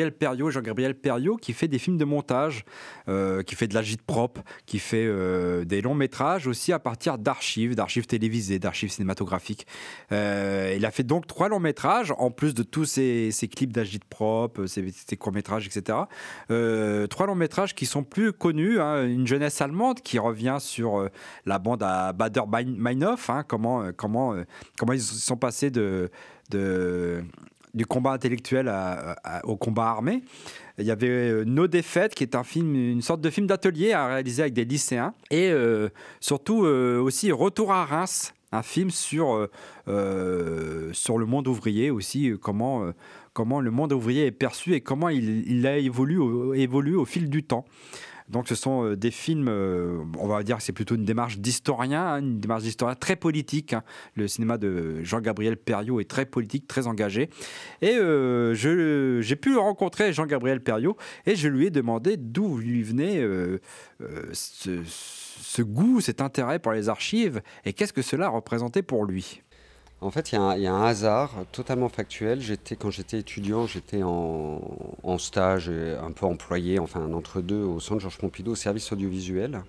Jean-Gabriel 0.50 0.94
Perriot 0.94 1.36
qui 1.36 1.52
fait 1.52 1.68
des 1.68 1.78
films 1.78 1.98
de 1.98 2.04
montage, 2.04 2.64
qui 3.06 3.54
fait 3.54 3.68
de 3.68 3.74
la 3.74 3.82
gîte 3.82 4.02
propre, 4.02 4.42
qui 4.66 4.78
fait 4.78 5.06
euh, 5.06 5.64
des 5.64 5.80
longs 5.82 5.94
métrages 5.94 6.46
aussi 6.46 6.72
à 6.72 6.78
partir 6.78 7.18
d'archives, 7.18 7.74
d'archives 7.74 8.06
télévisées, 8.06 8.58
d'archives 8.58 8.90
cinématographiques. 8.90 9.66
Euh, 10.12 10.74
il 10.76 10.84
a 10.86 10.90
fait 10.90 11.02
donc 11.02 11.26
trois 11.26 11.48
longs 11.48 11.60
métrages, 11.60 12.12
en 12.18 12.30
plus 12.30 12.54
de 12.54 12.62
tous 12.62 12.84
ces, 12.84 13.30
clips 13.54 13.72
d'agite 13.72 14.04
propre, 14.04 14.66
ces, 14.66 15.16
courts 15.16 15.32
métrages, 15.32 15.66
etc. 15.66 15.98
Euh, 16.50 17.06
trois 17.06 17.26
longs 17.26 17.34
métrages 17.34 17.74
qui 17.74 17.86
sont 17.86 18.04
plus 18.04 18.32
connus. 18.32 18.80
Hein. 18.80 19.06
une 19.06 19.26
jeunesse 19.26 19.60
allemande 19.60 20.00
qui 20.00 20.18
revient 20.18 20.56
sur 20.60 21.08
la 21.46 21.58
bande 21.58 21.82
à 21.82 22.12
Bader 22.12 22.42
Meinhof, 22.48 23.30
hein, 23.30 23.44
comment, 23.46 23.92
comment, 23.96 24.34
comment 24.78 24.92
ils 24.92 25.02
sont 25.02 25.36
passés 25.36 25.70
de 25.70 26.10
du 27.74 27.86
combat 27.86 28.12
intellectuel 28.12 28.72
au 29.44 29.56
combat 29.56 29.86
armé. 29.86 30.22
Il 30.78 30.84
y 30.84 30.90
avait 30.90 31.08
euh, 31.08 31.44
Nos 31.44 31.68
défaites, 31.68 32.14
qui 32.14 32.24
est 32.24 32.34
un 32.34 32.42
film, 32.42 32.74
une 32.74 33.02
sorte 33.02 33.20
de 33.20 33.30
film 33.30 33.46
d'atelier 33.46 33.92
à 33.92 34.08
réaliser 34.08 34.42
avec 34.42 34.54
des 34.54 34.64
lycéens. 34.64 35.14
Et 35.30 35.50
euh, 35.50 35.88
surtout 36.20 36.64
euh, 36.64 37.00
aussi 37.00 37.30
Retour 37.30 37.72
à 37.72 37.84
Reims, 37.84 38.34
un 38.50 38.62
film 38.62 38.90
sur, 38.90 39.48
sur 39.86 41.18
le 41.18 41.26
monde 41.26 41.48
ouvrier 41.48 41.90
aussi, 41.90 42.32
comment, 42.40 42.92
comment 43.32 43.60
le 43.60 43.72
monde 43.72 43.92
ouvrier 43.92 44.26
est 44.26 44.30
perçu 44.30 44.74
et 44.74 44.80
comment 44.80 45.08
il, 45.08 45.66
a 45.66 45.76
évolué 45.76 46.16
au 46.94 47.04
fil 47.04 47.28
du 47.28 47.42
temps. 47.42 47.64
Donc 48.28 48.48
ce 48.48 48.54
sont 48.54 48.84
euh, 48.84 48.96
des 48.96 49.10
films, 49.10 49.48
euh, 49.48 50.02
on 50.18 50.26
va 50.26 50.42
dire 50.42 50.56
que 50.56 50.62
c'est 50.62 50.72
plutôt 50.72 50.94
une 50.94 51.04
démarche 51.04 51.38
d'historien, 51.38 52.02
hein, 52.02 52.18
une 52.20 52.40
démarche 52.40 52.62
d'historien 52.62 52.94
très 52.94 53.16
politique. 53.16 53.74
Hein. 53.74 53.82
Le 54.14 54.28
cinéma 54.28 54.56
de 54.56 55.02
Jean-Gabriel 55.02 55.58
Perriot 55.58 56.00
est 56.00 56.08
très 56.08 56.24
politique, 56.24 56.66
très 56.66 56.86
engagé. 56.86 57.28
Et 57.82 57.96
euh, 57.96 58.54
j'ai 58.54 59.36
pu 59.36 59.56
rencontrer 59.56 60.12
Jean-Gabriel 60.12 60.62
Perriot 60.62 60.96
et 61.26 61.36
je 61.36 61.48
lui 61.48 61.66
ai 61.66 61.70
demandé 61.70 62.16
d'où 62.16 62.56
lui 62.58 62.82
venait 62.82 63.22
ce 64.32 65.62
goût, 65.62 66.00
cet 66.00 66.20
intérêt 66.20 66.58
pour 66.58 66.72
les 66.72 66.88
archives 66.88 67.42
et 67.64 67.72
qu'est-ce 67.72 67.92
que 67.92 68.02
cela 68.02 68.28
représentait 68.28 68.82
pour 68.82 69.04
lui. 69.04 69.42
En 70.00 70.10
fait, 70.10 70.32
il 70.32 70.34
y, 70.34 70.66
a 70.66 70.72
un 70.72 70.84
hasard 70.84 71.30
totalement 71.50 71.88
factuel. 71.88 72.40
Quand 72.78 72.90
j'étais 72.90 73.20
étudiant, 73.20 73.66
j'étais 73.66 74.02
en, 74.02 75.18
stage, 75.18 75.70
un 75.70 76.12
peu 76.12 76.26
employé, 76.26 76.78
enfin 76.78 77.00
un 77.00 77.12
entre-deux 77.14 77.62
au 77.62 77.80
Centre 77.80 78.00
Georges 78.00 78.18
Pompidou, 78.18 78.52
au 78.52 78.56
service 78.56 78.92
audiovisuel, 78.92 79.62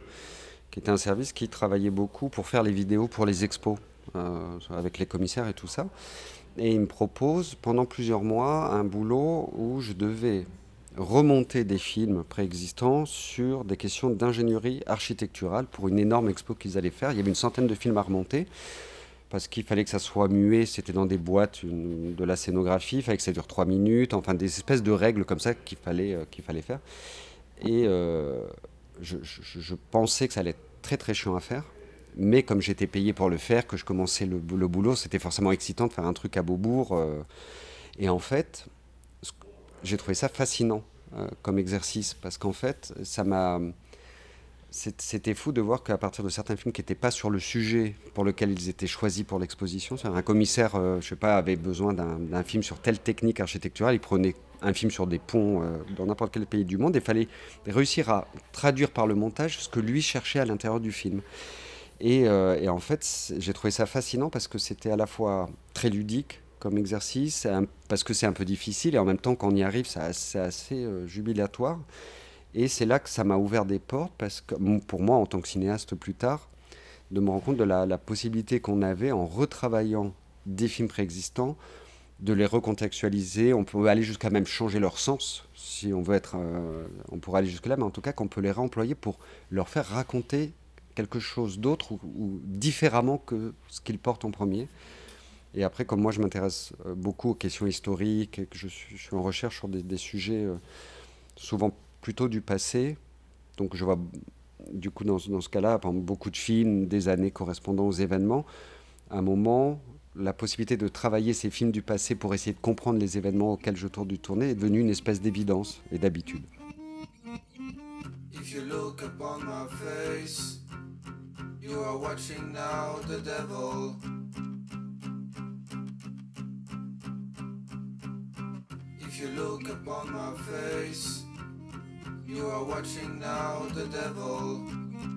qui 0.72 0.80
était 0.80 0.90
un 0.90 0.98
service 0.98 1.32
qui 1.32 1.48
travaillait 1.48 1.90
beaucoup 1.90 2.28
pour 2.28 2.48
faire 2.48 2.64
les 2.64 2.74
vidéos 2.74 3.08
pour 3.08 3.26
les 3.26 3.46
expos, 3.46 3.78
euh, 4.16 4.60
avec 4.70 4.98
les 5.00 5.06
commissaires 5.06 5.48
et 5.48 5.54
tout 5.54 5.68
ça. 5.68 5.88
Et 6.58 6.72
il 6.72 6.82
me 6.82 6.86
propose 6.86 7.56
pendant 7.56 7.86
plusieurs 7.86 8.24
mois 8.24 8.74
un 8.74 8.84
boulot 8.84 9.50
où 9.58 9.80
je 9.82 9.94
devais 9.94 10.46
remonter 10.98 11.64
des 11.64 11.78
films 11.78 12.24
préexistants 12.24 13.06
sur 13.06 13.66
des 13.66 13.78
questions 13.78 14.10
d'ingénierie 14.10 14.82
architecturale 14.86 15.66
pour 15.66 15.88
une 15.88 16.00
énorme 16.00 16.30
expo 16.30 16.56
qu'ils 16.56 16.78
allaient 16.78 16.90
faire. 16.90 17.12
Il 17.12 17.18
y 17.18 17.20
avait 17.20 17.30
une 17.30 17.36
centaine 17.36 17.68
de 17.68 17.76
films 17.76 17.98
à 17.98 18.02
remonter 18.02 18.48
parce 19.30 19.48
qu'il 19.48 19.64
fallait 19.64 19.84
que 19.84 19.90
ça 19.90 20.00
soit 20.00 20.28
muet, 20.28 20.66
c'était 20.66 20.94
dans 20.94 21.06
des 21.06 21.18
boîtes 21.18 21.66
de 21.66 22.24
la 22.24 22.36
scénographie, 22.36 22.98
il 22.98 23.04
fallait 23.04 23.18
que 23.18 23.24
ça 23.24 23.32
dure 23.32 23.48
trois 23.48 23.66
minutes, 23.66 24.14
enfin 24.14 24.34
des 24.34 24.46
espèces 24.46 24.84
de 24.84 24.92
règles 24.92 25.26
comme 25.26 25.40
ça 25.40 25.54
qu'il 25.54 25.78
fallait, 25.78 26.14
euh, 26.14 26.26
qu'il 26.30 26.44
fallait 26.44 26.62
faire. 26.62 26.80
Et 27.62 27.86
euh, 27.86 28.46
je, 29.02 29.76
pensais 29.92 30.28
que 30.28 30.34
ça 30.34 30.42
allait 30.42 30.52
être 30.52 30.82
très 30.82 30.98
très 30.98 31.14
chiant 31.14 31.36
à 31.36 31.40
faire, 31.40 31.64
mais 32.16 32.44
comme 32.44 32.62
j'étais 32.62 32.88
payé 32.88 33.14
pour 33.14 33.30
le 33.30 33.38
faire, 33.38 33.66
que 33.66 33.78
je 33.78 33.86
commençais 33.86 34.26
le, 34.26 34.38
boulot, 34.38 34.96
c'était 34.96 35.20
forcément 35.20 35.52
excitant 35.52 35.88
de 35.88 35.94
faire 35.94 36.06
un 36.06 36.14
truc 36.14 36.38
à 36.38 36.44
Beaubourg. 36.44 36.92
Euh, 36.92 37.22
et 37.98 38.10
en 38.10 38.20
fait, 38.20 38.68
j'ai 39.84 39.98
trouvé 39.98 40.14
ça 40.14 40.30
fascinant 40.30 40.84
comme 41.44 41.58
exercice, 41.60 42.14
parce 42.14 42.38
qu'en 42.38 42.52
fait, 42.52 42.94
ça 43.04 43.24
m'a 43.24 43.62
c'était 44.76 45.34
fou 45.34 45.54
de 45.54 45.62
voir 45.62 45.84
qu'à 45.84 45.98
partir 45.98 46.24
de 46.24 46.30
certains 46.30 46.58
films 46.58 46.74
qui 46.74 46.82
n'étaient 46.82 46.96
pas 46.96 47.12
sur 47.12 47.30
le 47.30 47.40
sujet 47.40 47.96
pour 48.14 48.26
lequel 48.26 48.52
ils 48.52 48.68
étaient 48.68 48.88
choisis 48.88 49.24
pour 49.24 49.40
l'exposition, 49.40 49.96
un 50.04 50.22
commissaire, 50.22 50.76
euh, 50.76 51.00
je 51.00 51.08
sais 51.08 51.16
pas, 51.16 51.38
avait 51.38 51.56
besoin 51.56 51.94
d'un 51.94 52.44
film 52.44 52.62
sur 52.62 52.80
telle 52.80 53.00
technique 53.00 53.40
architecturale, 53.40 53.96
il 53.96 54.00
prenait 54.00 54.36
un 54.62 54.74
film 54.74 54.92
sur 54.92 55.08
des 55.08 55.20
ponts 55.20 55.62
euh, 55.62 55.78
dans 55.96 56.06
n'importe 56.06 56.34
quel 56.34 56.46
pays 56.46 56.66
du 56.66 56.78
monde, 56.78 56.96
et 56.96 57.00
il 57.00 57.06
fallait 57.06 57.30
réussir 57.66 58.10
à 58.10 58.28
traduire 58.52 58.92
par 58.92 59.08
le 59.08 59.16
montage 59.16 59.60
ce 59.60 59.70
que 59.70 59.80
lui 59.80 60.02
cherchait 60.02 60.40
à 60.40 60.46
l'intérieur 60.46 60.82
du 60.82 60.92
film. 60.92 61.22
Et, 62.02 62.28
euh, 62.28 62.68
en 62.68 62.80
fait, 62.80 63.34
j'ai 63.38 63.54
trouvé 63.54 63.72
ça 63.72 63.86
fascinant 63.86 64.30
parce 64.30 64.50
que 64.50 64.58
c'était 64.58 64.92
à 64.92 64.98
la 64.98 65.08
fois 65.08 65.50
très 65.74 65.90
ludique 65.90 66.42
comme 66.60 66.78
exercice, 66.78 67.48
parce 67.88 68.04
que 68.04 68.14
c'est 68.14 68.26
un 68.26 68.34
peu 68.34 68.44
difficile, 68.44 68.96
et 68.96 68.98
en 68.98 69.06
même 69.06 69.20
temps, 69.20 69.36
quand 69.36 69.48
on 69.54 69.56
y 69.56 69.64
arrive, 69.64 69.88
c'est 69.88 70.40
assez 70.40 70.86
jubilatoire. 71.06 71.80
Et 72.56 72.70
c'est 72.70 72.86
là 72.86 73.00
que 73.00 73.10
ça 73.10 73.26
m'a 73.26 73.36
ouvert 73.36 73.66
des 73.66 73.80
portes, 73.80 74.14
parce 74.18 74.40
que 74.40 74.56
pour 74.80 75.02
moi, 75.02 75.18
en 75.18 75.26
tant 75.26 75.42
que 75.42 75.48
cinéaste 75.48 75.94
plus 75.94 76.14
tard, 76.14 76.50
de 77.12 77.20
me 77.20 77.30
rendre 77.30 77.44
compte 77.44 77.58
de 77.58 77.64
la, 77.66 77.98
possibilité 77.98 78.62
qu'on 78.62 78.82
avait 78.82 79.12
en 79.12 79.26
retravaillant 79.26 80.14
des 80.46 80.70
films 80.70 80.88
préexistants, 80.88 81.58
de 82.22 82.32
les 82.32 82.46
recontextualiser. 82.46 83.54
On 83.54 83.66
peut 83.66 83.88
aller 83.88 84.04
jusqu'à 84.04 84.30
même 84.30 84.46
changer 84.46 84.80
leur 84.80 85.00
sens, 85.00 85.46
si 85.54 85.94
on 85.94 86.02
veut 86.02 86.16
être. 86.16 86.38
Euh, 86.38 86.88
on 87.12 87.18
pourrait 87.18 87.40
aller 87.40 87.50
jusque-là, 87.50 87.76
mais 87.76 87.84
en 87.84 87.90
tout 87.90 88.00
cas, 88.00 88.14
qu'on 88.14 88.30
peut 88.30 88.40
les 88.40 88.52
réemployer 88.52 88.96
pour 88.96 89.20
leur 89.52 89.68
faire 89.68 89.86
raconter 89.86 90.54
quelque 90.96 91.20
chose 91.20 91.60
d'autre 91.60 91.92
ou, 91.92 92.40
différemment 92.46 93.18
que 93.18 93.54
ce 93.68 93.82
qu'ils 93.82 94.00
portent 94.00 94.24
en 94.24 94.32
premier. 94.32 94.70
Et 95.56 95.66
après, 95.66 95.84
comme 95.84 96.02
moi, 96.02 96.14
je 96.14 96.22
m'intéresse 96.22 96.72
euh, 96.86 96.96
beaucoup 96.96 97.32
aux 97.32 97.36
questions 97.36 97.68
historiques 97.68 98.40
et 98.40 98.46
que 98.46 98.58
je 98.58 98.70
suis, 98.70 98.98
en 99.12 99.22
recherche 99.22 99.58
sur 99.58 99.68
des, 99.68 99.98
sujets 99.98 100.46
euh, 100.46 100.56
souvent 101.36 101.72
plutôt 102.06 102.28
du 102.28 102.40
passé. 102.40 102.98
Donc 103.58 103.76
je 103.76 103.84
vois 103.84 103.98
du 104.72 104.92
coup 104.92 105.04
dans, 105.04 105.18
ce 105.18 105.50
cas-là, 105.50 105.80
beaucoup 105.80 106.30
de 106.30 106.38
films, 106.38 106.86
des 106.86 107.10
années 107.10 107.32
correspondant 107.32 107.88
aux 107.88 107.94
événements, 107.94 108.46
à 109.10 109.18
un 109.18 109.24
moment, 109.24 109.82
la 110.16 110.32
possibilité 110.32 110.78
de 110.78 110.88
travailler 110.88 111.34
ces 111.34 111.50
films 111.50 111.72
du 111.72 111.82
passé 111.82 112.14
pour 112.14 112.36
essayer 112.36 112.54
de 112.54 112.60
comprendre 112.60 113.00
les 113.00 113.18
événements 113.18 113.54
auxquels 113.54 113.76
je 113.76 113.88
tourne 113.88 114.08
du 114.08 114.20
tournée 114.20 114.52
est 114.52 114.56
devenue 114.56 114.82
une 114.82 114.92
espèce 114.92 115.20
d'évidence 115.20 115.82
et 115.92 115.98
d'habitude. 115.98 116.44
You 121.62 121.82
are 121.82 122.00
watching 122.00 122.54
now 122.54 123.00
the 123.08 123.20
devil. 123.24 123.96
If 129.00 129.20
you 129.20 129.30
look 129.30 129.68
upon 129.68 130.12
my 130.14 130.36
face, 130.38 131.26
You 132.28 132.48
are 132.48 132.64
watching 132.64 133.20
now 133.20 133.66
the 133.74 133.86
devil. 133.88 135.15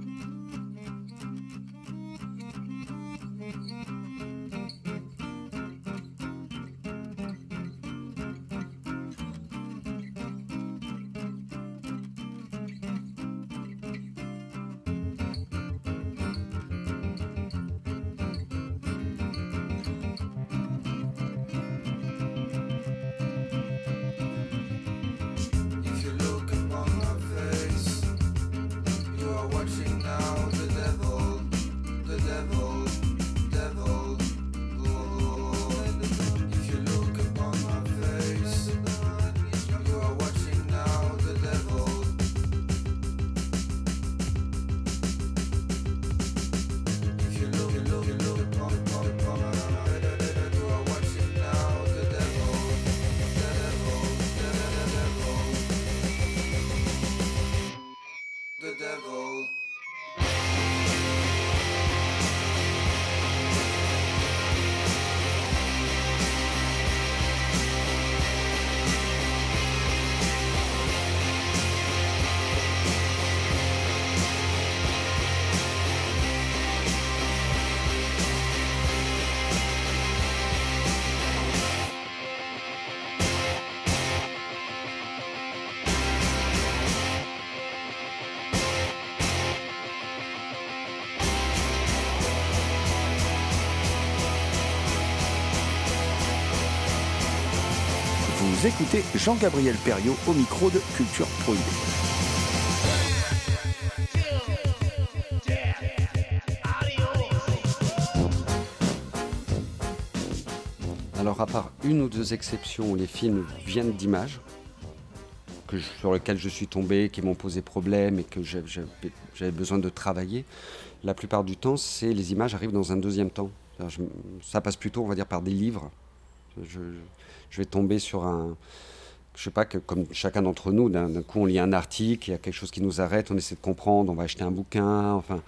Vous 98.41 98.67
écoutez 98.69 99.03
Jean-Gabriel 99.17 99.75
Perriot 99.85 100.15
au 100.29 100.33
micro 100.33 100.71
de 100.71 100.79
Culture 100.97 101.27
Prohibée. 101.41 101.65
Alors, 111.19 111.41
à 111.41 111.47
part 111.47 111.73
une 111.83 112.01
ou 112.01 112.09
deux 112.09 112.33
exceptions 112.33 112.93
où 112.93 112.95
les 112.95 113.09
films 113.09 113.45
viennent 113.67 113.91
d'images, 113.91 114.41
sur 115.99 116.15
lesquelles 116.15 116.39
je 116.39 116.49
suis 116.49 116.69
tombé, 116.69 117.11
qui 117.13 117.23
m'ont 117.23 117.35
posé 117.35 117.61
problème 117.61 118.21
et 118.21 118.25
que 118.25 118.41
j'avais 118.45 119.51
besoin 119.51 119.79
de 119.79 119.89
travailler, 119.89 120.45
la 121.03 121.15
plupart 121.15 121.43
du 121.43 121.57
temps, 121.57 121.77
c'est 121.77 122.13
les 122.13 122.31
images 122.31 122.55
arrivent 122.55 122.71
dans 122.71 122.93
un 122.93 122.99
deuxième 122.99 123.31
temps. 123.31 123.51
Ça 124.43 124.61
passe 124.61 124.77
plutôt, 124.77 125.03
on 125.03 125.09
va 125.09 125.17
dire, 125.17 125.27
par 125.27 125.43
des 125.43 125.51
livres. 125.51 125.91
Vais 127.57 127.65
tomber 127.65 127.99
sur 127.99 128.25
un. 128.25 128.57
Je 129.35 129.45
sais 129.45 129.51
pas, 129.51 129.65
que 129.65 129.79
comme 129.79 130.05
chacun 130.13 130.43
d'entre 130.43 130.73
nous, 130.73 130.89
d'un 130.91 131.23
coup, 131.23 131.41
on 131.41 131.47
lit 131.47 131.61
un 131.61 131.73
article, 131.73 132.29
il 132.29 132.33
y 132.33 132.35
a 132.35 132.39
quelque 132.39 132.55
chose 132.55 132.73
qui 132.73 132.83
nous 132.83 133.01
arrête, 133.01 133.31
on 133.31 133.37
essaie 133.37 133.55
de 133.55 133.61
comprendre, 133.61 134.11
on 134.13 134.15
va 134.17 134.25
acheter 134.25 134.43
un 134.43 134.51
bouquin, 134.51 135.13
enfin. 135.13 135.43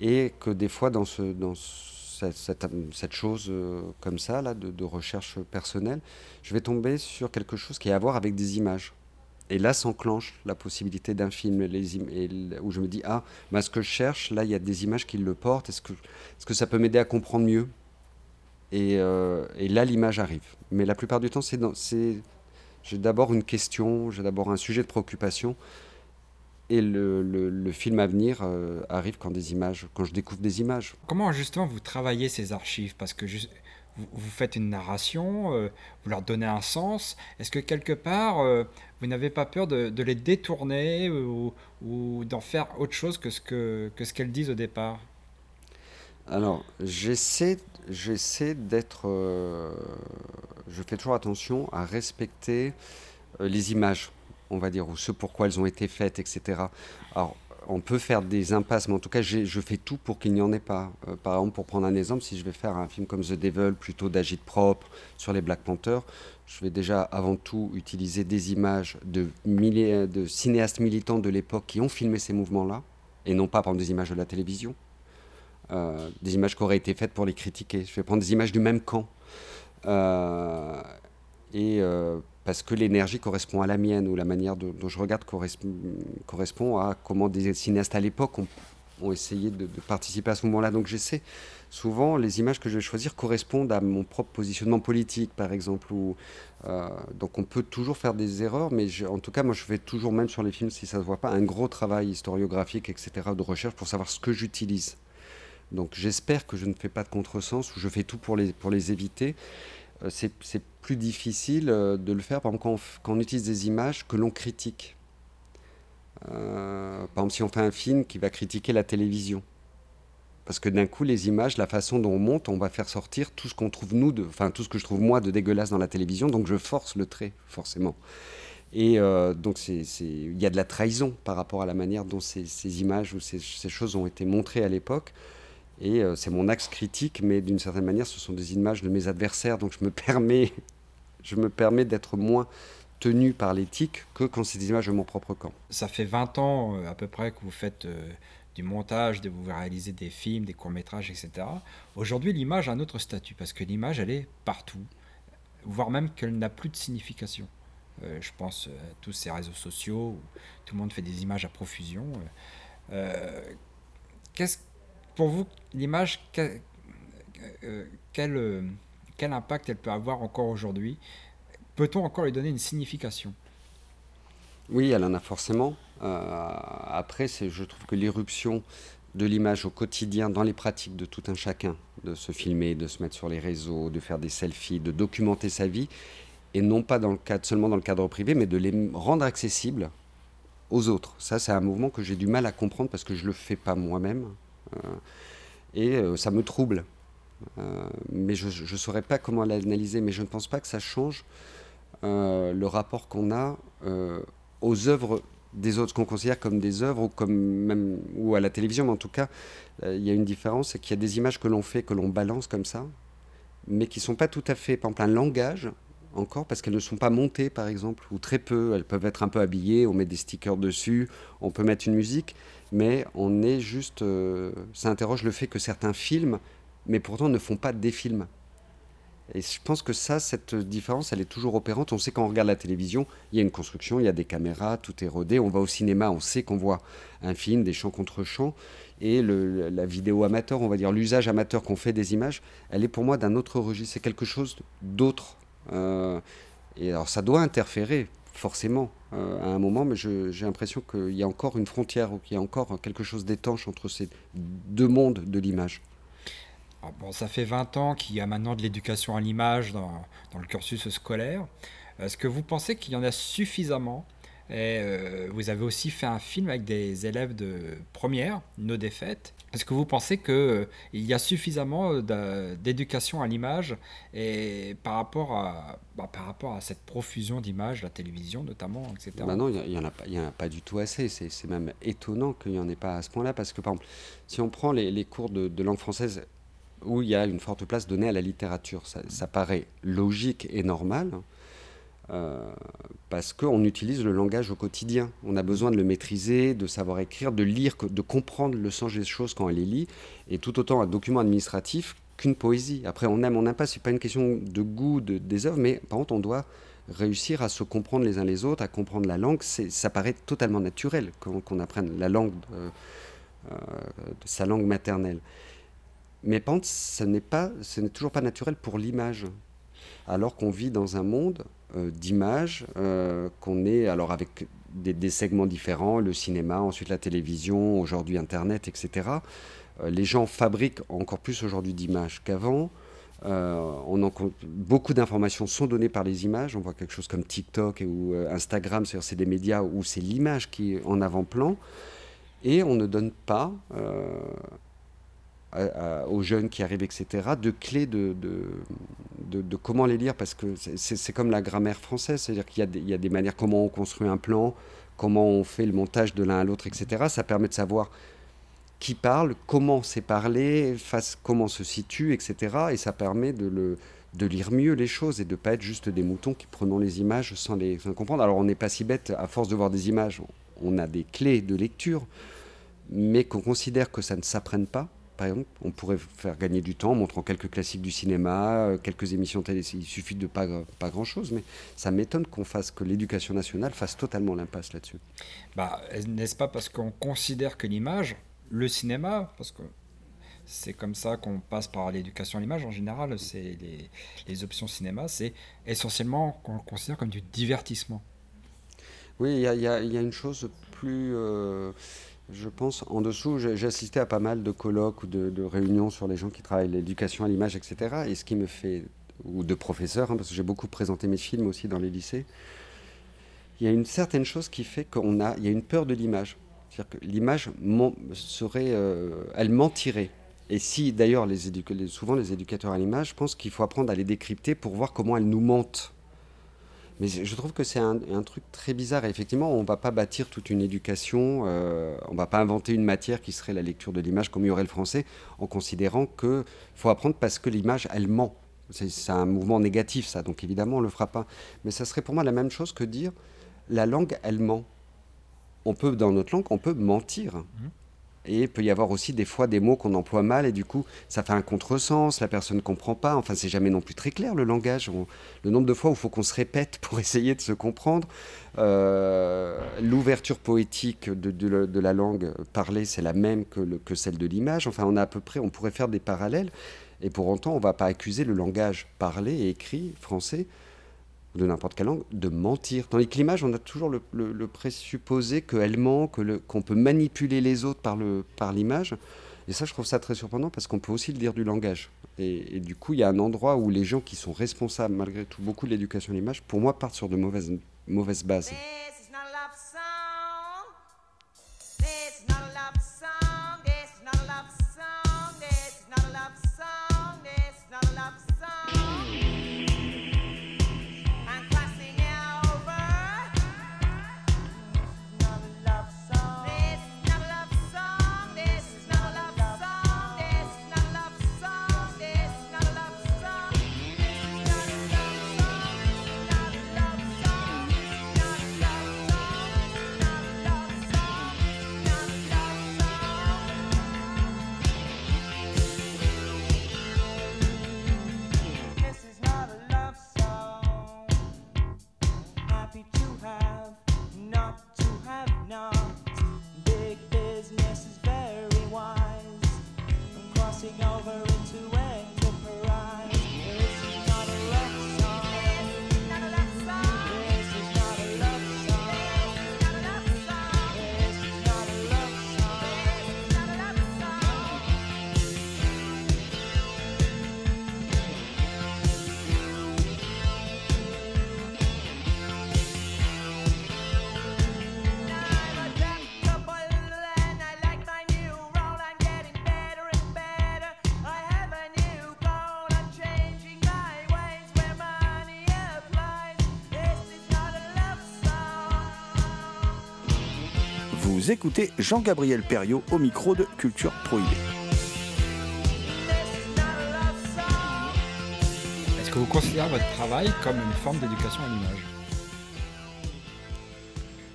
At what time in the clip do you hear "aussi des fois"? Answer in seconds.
448.90-449.46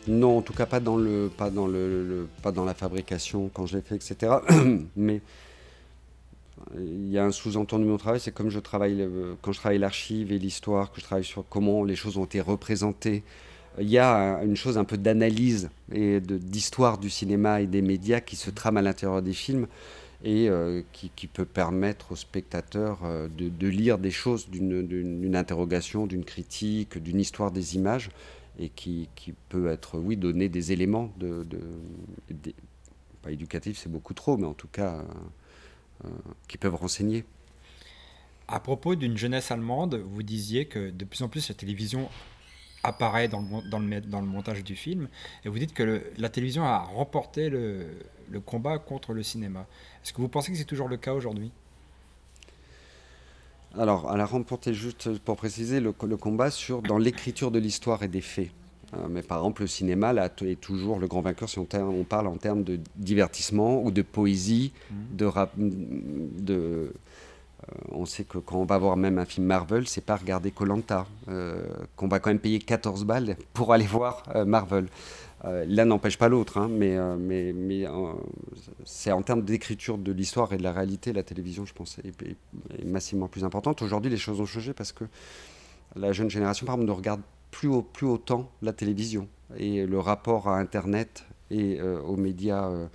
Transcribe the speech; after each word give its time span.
Non, 0.08 0.40
en 0.40 0.42
tout 0.42 0.54
cas 0.54 0.66
pas 0.66 0.80
dans 0.80 0.98
le, 0.98 1.30
pas 1.30 1.52
dans 1.52 1.68
le, 1.68 2.04
le- 2.04 2.28
pas 2.42 2.52
dans 2.52 2.66
la 2.66 2.74
fabrication 2.74 3.52
quand 3.54 3.68
je 3.68 3.76
l'ai 3.78 3.84
fait, 3.84 3.98
etc. 3.98 4.38
Mais 4.96 5.22
il 6.80 7.12
y 7.12 7.20
a 7.20 7.24
un 7.26 7.32
sous-entendu 7.32 7.84
de 7.86 7.90
mon 7.92 7.98
travail, 7.98 8.20
c'est 8.20 8.32
comme 8.34 8.50
je 8.50 8.58
travaille 8.60 8.96
le- 8.96 9.38
quand 9.44 9.52
je 9.52 9.60
travaille 9.60 9.78
l'archive 9.78 10.32
et 10.32 10.40
l'histoire, 10.40 10.92
que 10.92 11.00
je 11.00 11.06
travaille 11.06 11.26
sur 11.26 11.46
comment 11.48 11.84
les 11.84 11.96
choses 11.96 12.18
ont 12.18 12.26
été 12.26 12.42
représentées. 12.42 13.24
Il 13.80 13.90
y 13.90 13.98
a 13.98 14.38
un- 14.40 14.44
une 14.46 14.56
chose 14.56 14.78
un 14.78 14.84
peu 14.84 14.98
d'analyse 14.98 15.70
et 15.94 16.20
d'histoire 16.20 16.98
du 16.98 17.10
cinéma 17.10 17.62
et 17.62 17.68
des 17.68 17.82
médias 17.82 18.20
qui 18.20 18.36
se 18.36 18.50
trame 18.50 18.78
à 18.78 18.82
l'intérieur 18.82 19.22
des 19.22 19.34
films 19.34 19.68
et 20.24 20.50
euh, 20.50 20.82
qui, 20.92 21.10
qui 21.16 21.28
peut 21.28 21.46
permettre 21.46 22.12
aux 22.12 22.16
spectateurs 22.16 23.00
euh, 23.06 23.28
de, 23.38 23.50
de 23.50 23.68
lire 23.68 23.98
des 23.98 24.12
choses 24.12 24.50
d'une- 24.50 25.36
interrogation, 25.36 26.06
d'une 26.06 26.26
critique, 26.26 26.98
d'une 27.02 27.20
histoire 27.20 27.52
des 27.52 27.76
images 27.76 28.10
et 28.60 28.70
qui, 28.70 29.08
qui 29.16 29.34
peut 29.50 29.68
être, 29.70 29.98
oui, 29.98 30.18
donner 30.18 30.50
des 30.50 30.74
éléments 30.74 31.12
de, 31.18 31.46
pas 33.22 33.32
éducatifs, 33.32 33.78
c'est 33.78 33.92
beaucoup 33.92 34.14
trop, 34.14 34.38
mais 34.38 34.48
en 34.48 34.54
tout 34.54 34.68
cas 34.68 35.04
euh, 36.06 36.10
qui 36.48 36.58
peuvent 36.58 36.76
renseigner. 36.76 37.24
À 38.48 38.60
propos 38.60 38.96
d'une 38.96 39.18
jeunesse 39.18 39.52
allemande, 39.52 39.96
vous 39.96 40.24
disiez 40.24 40.66
que 40.66 40.90
de 40.90 41.06
plus 41.06 41.22
en 41.22 41.30
plus 41.30 41.48
la 41.50 41.56
télévision 41.56 42.10
apparaît 42.84 43.28
dans 43.28 43.42
le, 43.42 43.70
dans 43.70 43.80
le, 43.80 43.86
mé- 43.88 44.02
dans 44.02 44.22
le 44.22 44.28
montage 44.28 44.64
du 44.64 44.76
film, 44.76 45.08
et 45.46 45.50
vous 45.50 45.60
dites 45.60 45.74
que 45.74 45.84
le- 45.84 46.04
la 46.18 46.30
télévision 46.30 46.64
a 46.64 46.80
remporté 46.80 47.50
le, 47.50 47.86
le 48.30 48.40
combat 48.40 48.78
contre 48.80 49.14
le 49.14 49.24
cinéma. 49.24 49.66
Est-ce 50.04 50.14
que 50.14 50.22
vous 50.22 50.30
pensez 50.30 50.52
que 50.52 50.58
c'est 50.58 50.66
toujours 50.66 50.88
le 50.88 50.98
cas 50.98 51.14
aujourd'hui? 51.14 51.52
Alors, 53.78 54.12
elle 54.14 54.20
a 54.20 54.26
remporté, 54.26 54.74
juste 54.74 55.18
pour 55.20 55.38
préciser, 55.38 55.80
le, 55.80 55.94
le 56.06 56.18
combat 56.18 56.52
sur, 56.52 56.82
dans 56.82 56.98
l'écriture 56.98 57.52
de 57.52 57.60
l'histoire 57.60 58.04
et 58.04 58.10
des 58.10 58.22
faits. 58.22 58.50
Euh, 58.94 59.08
mais 59.10 59.22
par 59.22 59.38
exemple, 59.38 59.62
le 59.62 59.68
cinéma 59.68 60.12
là, 60.12 60.30
est 60.42 60.60
toujours 60.60 61.00
le 61.00 61.08
grand 61.08 61.22
vainqueur 61.22 61.48
si 61.48 61.60
on, 61.60 61.66
parle 62.04 62.28
en 62.28 62.36
termes 62.36 62.64
de 62.64 62.80
divertissement 62.98 63.82
ou 63.82 63.92
de 63.92 64.02
poésie, 64.02 64.74
de, 65.12 65.24
rap- 65.24 65.54
de, 65.58 66.92
on 67.92 68.06
sait 68.06 68.24
que 68.24 68.38
quand 68.38 68.58
on 68.58 68.66
va 68.66 68.78
voir 68.78 68.98
même 68.98 69.18
un 69.18 69.26
film 69.26 69.46
Marvel, 69.48 69.88
c'est 69.88 70.06
pas 70.06 70.16
regarder 70.16 70.52
Colanta, 70.52 71.06
qu'on 71.96 72.08
va 72.08 72.20
quand 72.20 72.30
même 72.30 72.40
payer 72.40 72.60
14 72.60 73.06
balles 73.06 73.36
pour 73.54 73.74
aller 73.74 73.86
voir 73.86 74.24
euh, 74.36 74.46
Marvel. 74.46 74.88
Euh, 75.46 75.66
L'un 75.68 75.86
n'empêche 75.86 76.18
pas 76.20 76.30
l'autre, 76.30 76.60
hein, 76.60 76.70
mais, 76.70 76.96
euh, 76.98 77.16
mais, 77.20 77.52
mais 77.54 77.88
euh, 77.88 78.14
c'est 78.86 79.12
en 79.12 79.24
termes 79.24 79.42
d'écriture 79.42 79.98
de 79.98 80.12
l'histoire 80.12 80.54
et 80.54 80.58
de 80.58 80.64
la 80.64 80.72
réalité, 80.72 81.14
la 81.14 81.24
télévision, 81.24 81.66
je 81.66 81.74
pense, 81.74 81.98
est, 82.00 82.86
massivement 82.86 83.28
plus 83.28 83.44
importante. 83.44 83.82
Aujourd'hui, 83.82 84.12
les 84.12 84.18
choses 84.18 84.40
ont 84.40 84.46
changé 84.46 84.74
parce 84.74 84.92
que 84.92 85.06
la 85.96 86.12
jeune 86.14 86.30
génération, 86.30 86.66
par 86.66 86.76
exemple, 86.76 86.92
ne 86.92 86.96
regarde 86.96 87.22
plus, 87.50 87.68
au- 87.70 87.82
plus 87.82 88.06
autant 88.06 88.52
la 88.62 88.72
télévision. 88.72 89.28
Et 89.58 89.86
le 89.86 90.00
rapport 90.00 90.48
à 90.48 90.58
Internet 90.60 91.26
et 91.50 91.80
euh, 91.82 92.00
aux 92.02 92.18
médias 92.18 92.68
euh, 92.70 92.86
euh, 92.86 92.88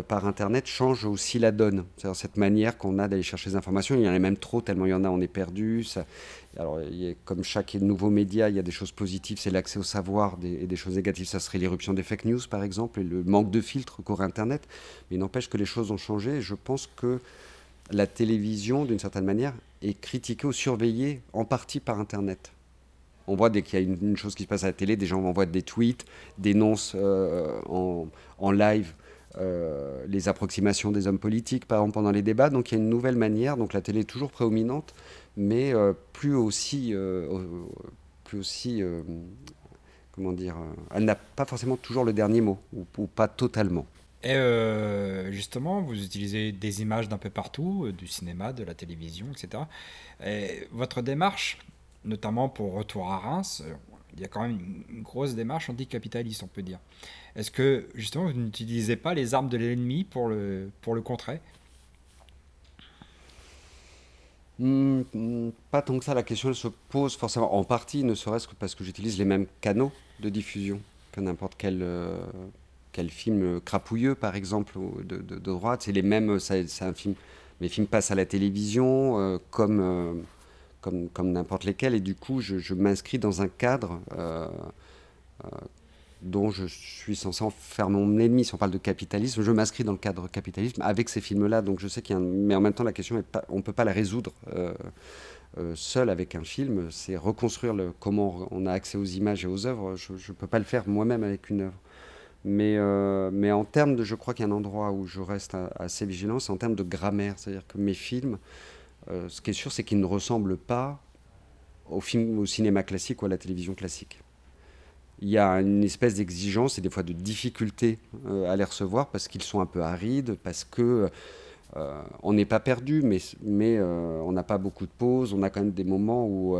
par 0.00 0.26
Internet 0.26 0.66
change 0.66 1.04
aussi 1.04 1.38
la 1.38 1.52
donne. 1.52 1.84
C'est-à-dire 1.96 2.16
cette 2.16 2.36
manière 2.38 2.78
qu'on 2.78 2.98
a 2.98 3.08
d'aller 3.08 3.22
chercher 3.22 3.50
des 3.50 3.56
informations. 3.56 3.94
Il 3.94 4.02
y 4.02 4.08
en 4.08 4.14
a 4.14 4.18
même 4.18 4.38
trop, 4.38 4.62
tellement 4.62 4.86
il 4.86 4.90
y 4.90 4.94
en 4.94 5.04
a, 5.04 5.10
on 5.10 5.20
est 5.20 5.28
perdu. 5.28 5.84
Alors, 6.58 6.78
comme 7.24 7.44
chaque 7.44 7.74
nouveau 7.74 8.10
média, 8.10 8.48
il 8.48 8.56
y 8.56 8.58
a 8.58 8.62
des 8.62 8.70
choses 8.70 8.92
positives, 8.92 9.38
c'est 9.38 9.50
l'accès 9.50 9.78
au 9.78 9.82
savoir, 9.82 10.36
des- 10.38 10.60
et 10.62 10.66
des 10.66 10.76
choses 10.76 10.96
négatives, 10.96 11.26
ça 11.26 11.40
serait 11.40 11.58
l'éruption 11.58 11.92
des 11.94 12.02
fake 12.02 12.24
news, 12.26 12.40
par 12.48 12.62
exemple, 12.62 13.00
et 13.00 13.04
le 13.04 13.22
manque 13.24 13.50
de 13.50 13.60
filtres 13.60 14.02
qu'aurait 14.04 14.24
Internet. 14.24 14.62
Mais 15.10 15.16
il 15.16 15.20
n'empêche 15.20 15.48
que 15.50 15.56
les 15.58 15.64
choses 15.66 15.90
ont 15.90 15.96
changé. 15.98 16.36
Et 16.36 16.40
je 16.40 16.54
pense 16.54 16.88
que 16.96 17.20
la 17.90 18.06
télévision, 18.06 18.84
d'une 18.84 18.98
certaine 18.98 19.24
manière, 19.24 19.54
est 19.82 19.98
critiquée 20.00 20.46
ou 20.46 20.52
surveillée 20.52 21.20
en 21.32 21.44
partie 21.44 21.80
par 21.80 21.98
Internet. 22.00 22.52
On 23.26 23.36
voit 23.36 23.50
dès 23.50 23.62
qu'il 23.62 23.78
y 23.78 23.82
a 23.82 23.84
une, 23.84 23.98
une 24.02 24.16
chose 24.16 24.34
qui 24.34 24.42
se 24.44 24.48
passe 24.48 24.64
à 24.64 24.68
la 24.68 24.72
télé, 24.72 24.96
des 24.96 25.06
gens 25.06 25.22
envoient 25.22 25.46
des 25.46 25.62
tweets, 25.62 26.04
dénoncent 26.38 26.94
euh, 26.96 27.60
en, 27.66 28.08
en 28.38 28.50
live 28.50 28.94
euh, 29.38 30.04
les 30.08 30.28
approximations 30.28 30.92
des 30.92 31.06
hommes 31.06 31.18
politiques, 31.18 31.66
par 31.66 31.78
exemple 31.78 31.94
pendant 31.94 32.10
les 32.10 32.22
débats. 32.22 32.50
Donc 32.50 32.70
il 32.70 32.74
y 32.74 32.78
a 32.78 32.82
une 32.82 32.90
nouvelle 32.90 33.16
manière. 33.16 33.56
Donc 33.56 33.72
la 33.72 33.80
télé 33.80 34.00
est 34.00 34.04
toujours 34.04 34.30
prédominante, 34.30 34.94
mais 35.36 35.74
euh, 35.74 35.92
plus 36.12 36.34
aussi, 36.34 36.90
euh, 36.92 37.26
plus 38.24 38.38
aussi, 38.38 38.82
comment 40.12 40.32
dire, 40.32 40.56
elle 40.94 41.04
n'a 41.04 41.14
pas 41.14 41.44
forcément 41.44 41.76
toujours 41.76 42.04
le 42.04 42.12
dernier 42.12 42.40
mot, 42.40 42.58
ou, 42.72 43.06
pas 43.06 43.28
totalement. 43.28 43.86
Et 44.24 44.36
justement, 45.32 45.82
vous 45.82 46.00
utilisez 46.00 46.52
des 46.52 46.82
images 46.82 47.08
d'un 47.08 47.18
peu 47.18 47.30
partout, 47.30 47.90
du 47.90 48.06
cinéma, 48.06 48.52
de 48.52 48.62
la 48.62 48.74
télévision, 48.74 49.26
etc. 49.32 49.64
Et 50.24 50.68
votre 50.70 51.02
démarche, 51.02 51.58
notamment 52.04 52.48
pour 52.48 52.74
Retour 52.74 53.10
à 53.10 53.18
Reims, 53.18 53.64
il 54.14 54.20
y 54.20 54.24
a 54.24 54.28
quand 54.28 54.42
même 54.42 54.84
une 54.88 55.02
grosse 55.02 55.34
démarche 55.34 55.70
anticapitaliste, 55.70 56.42
on 56.42 56.46
peut 56.46 56.62
dire. 56.62 56.78
Est-ce 57.34 57.50
que 57.50 57.86
justement 57.94 58.26
vous 58.26 58.32
n'utilisez 58.32 58.96
pas 58.96 59.14
les 59.14 59.34
armes 59.34 59.48
de 59.48 59.56
l'ennemi 59.56 60.04
pour 60.04 60.28
le, 60.28 60.70
pour 60.82 60.94
le 60.94 61.00
contrer? 61.00 61.40
Hmm, 64.58 65.02
hmm, 65.14 65.50
pas 65.70 65.82
tant 65.82 65.98
que 65.98 66.04
ça, 66.04 66.14
la 66.14 66.22
question 66.22 66.52
se 66.52 66.68
pose 66.88 67.16
forcément 67.16 67.54
en 67.54 67.64
partie, 67.64 68.04
ne 68.04 68.14
serait-ce 68.14 68.46
que 68.46 68.54
parce 68.54 68.74
que 68.74 68.84
j'utilise 68.84 69.18
les 69.18 69.24
mêmes 69.24 69.46
canaux 69.60 69.92
de 70.20 70.28
diffusion 70.28 70.80
que 71.10 71.20
n'importe 71.20 71.54
quel, 71.56 71.82
euh, 71.82 72.18
film 73.08 73.60
crapouilleux, 73.62 74.14
par 74.14 74.36
exemple, 74.36 74.78
de, 75.04 75.38
droite. 75.38 75.82
C'est 75.82 75.92
les 75.92 76.02
mêmes, 76.02 76.38
c'est 76.38 76.82
un 76.82 76.94
film, 76.94 77.14
mes 77.60 77.68
films 77.68 77.86
passent 77.86 78.10
à 78.10 78.14
la 78.14 78.26
télévision 78.26 79.18
euh, 79.18 79.38
comme, 79.50 79.80
euh, 79.80 81.08
comme, 81.12 81.32
n'importe 81.32 81.64
lesquels, 81.64 81.94
et 81.94 82.00
du 82.00 82.14
coup, 82.14 82.40
je, 82.40 82.74
m'inscris 82.74 83.18
dans 83.18 83.40
un 83.40 83.48
cadre 83.48 84.00
dont 86.22 86.50
je 86.50 86.64
suis 86.66 87.16
censé 87.16 87.44
en 87.44 87.50
faire 87.50 87.90
mon 87.90 88.18
ennemi. 88.18 88.44
Si 88.44 88.54
on 88.54 88.58
parle 88.58 88.70
de 88.70 88.78
capitalisme, 88.78 89.42
je 89.42 89.52
m'inscris 89.52 89.84
dans 89.84 89.92
le 89.92 89.98
cadre 89.98 90.28
capitalisme 90.28 90.82
avec 90.82 91.08
ces 91.08 91.20
films-là. 91.20 91.62
Donc 91.62 91.80
je 91.80 91.88
sais 91.88 92.02
qu'il 92.02 92.14
y 92.14 92.18
a. 92.18 92.20
Mais 92.20 92.54
en 92.54 92.60
même 92.60 92.72
temps, 92.72 92.84
la 92.84 92.92
question, 92.92 93.22
on 93.48 93.56
ne 93.56 93.62
peut 93.62 93.72
pas 93.72 93.84
la 93.84 93.92
résoudre 93.92 94.32
euh, 94.54 94.72
euh, 95.58 95.72
seul 95.74 96.08
avec 96.08 96.34
un 96.34 96.44
film. 96.44 96.90
C'est 96.90 97.16
reconstruire 97.16 97.74
comment 98.00 98.48
on 98.50 98.66
a 98.66 98.72
accès 98.72 98.96
aux 98.96 99.04
images 99.04 99.44
et 99.44 99.48
aux 99.48 99.66
œuvres. 99.66 99.96
Je 99.96 100.12
ne 100.12 100.36
peux 100.36 100.46
pas 100.46 100.58
le 100.58 100.64
faire 100.64 100.88
moi-même 100.88 101.24
avec 101.24 101.50
une 101.50 101.62
œuvre. 101.62 101.78
Mais, 102.44 102.76
euh, 102.76 103.30
mais 103.32 103.52
en 103.52 103.64
termes 103.64 103.94
de... 103.94 104.02
Je 104.02 104.14
crois 104.14 104.34
qu'il 104.34 104.44
y 104.44 104.48
a 104.48 104.52
un 104.52 104.56
endroit 104.56 104.90
où 104.90 105.06
je 105.06 105.20
reste 105.20 105.56
assez 105.76 106.06
vigilant, 106.06 106.38
c'est 106.38 106.52
en 106.52 106.56
termes 106.56 106.74
de 106.74 106.82
grammaire. 106.82 107.34
C'est-à-dire 107.36 107.66
que 107.66 107.78
mes 107.78 107.94
films, 107.94 108.38
euh, 109.10 109.28
ce 109.28 109.40
qui 109.40 109.50
est 109.50 109.54
sûr, 109.54 109.70
c'est 109.70 109.84
qu'ils 109.84 110.00
ne 110.00 110.06
ressemblent 110.06 110.56
pas 110.56 111.00
au, 111.88 112.00
film, 112.00 112.38
au 112.38 112.46
cinéma 112.46 112.82
classique 112.82 113.22
ou 113.22 113.26
à 113.26 113.28
la 113.28 113.38
télévision 113.38 113.74
classique 113.74 114.21
il 115.22 115.28
y 115.28 115.38
a 115.38 115.60
une 115.60 115.84
espèce 115.84 116.16
d'exigence 116.16 116.78
et 116.78 116.80
des 116.80 116.90
fois 116.90 117.04
de 117.04 117.12
difficulté 117.12 117.98
euh, 118.26 118.50
à 118.50 118.56
les 118.56 118.64
recevoir 118.64 119.06
parce 119.06 119.28
qu'ils 119.28 119.42
sont 119.42 119.60
un 119.60 119.66
peu 119.66 119.80
arides, 119.80 120.34
parce 120.42 120.64
que 120.64 121.08
euh, 121.76 122.02
on 122.24 122.32
n'est 122.32 122.44
pas 122.44 122.58
perdu, 122.58 123.02
mais, 123.02 123.18
mais 123.40 123.76
euh, 123.78 124.20
on 124.24 124.32
n'a 124.32 124.42
pas 124.42 124.58
beaucoup 124.58 124.84
de 124.84 124.90
pauses. 124.90 125.32
On 125.32 125.44
a 125.44 125.48
quand 125.48 125.60
même 125.60 125.70
des 125.70 125.84
moments 125.84 126.26
où, 126.26 126.58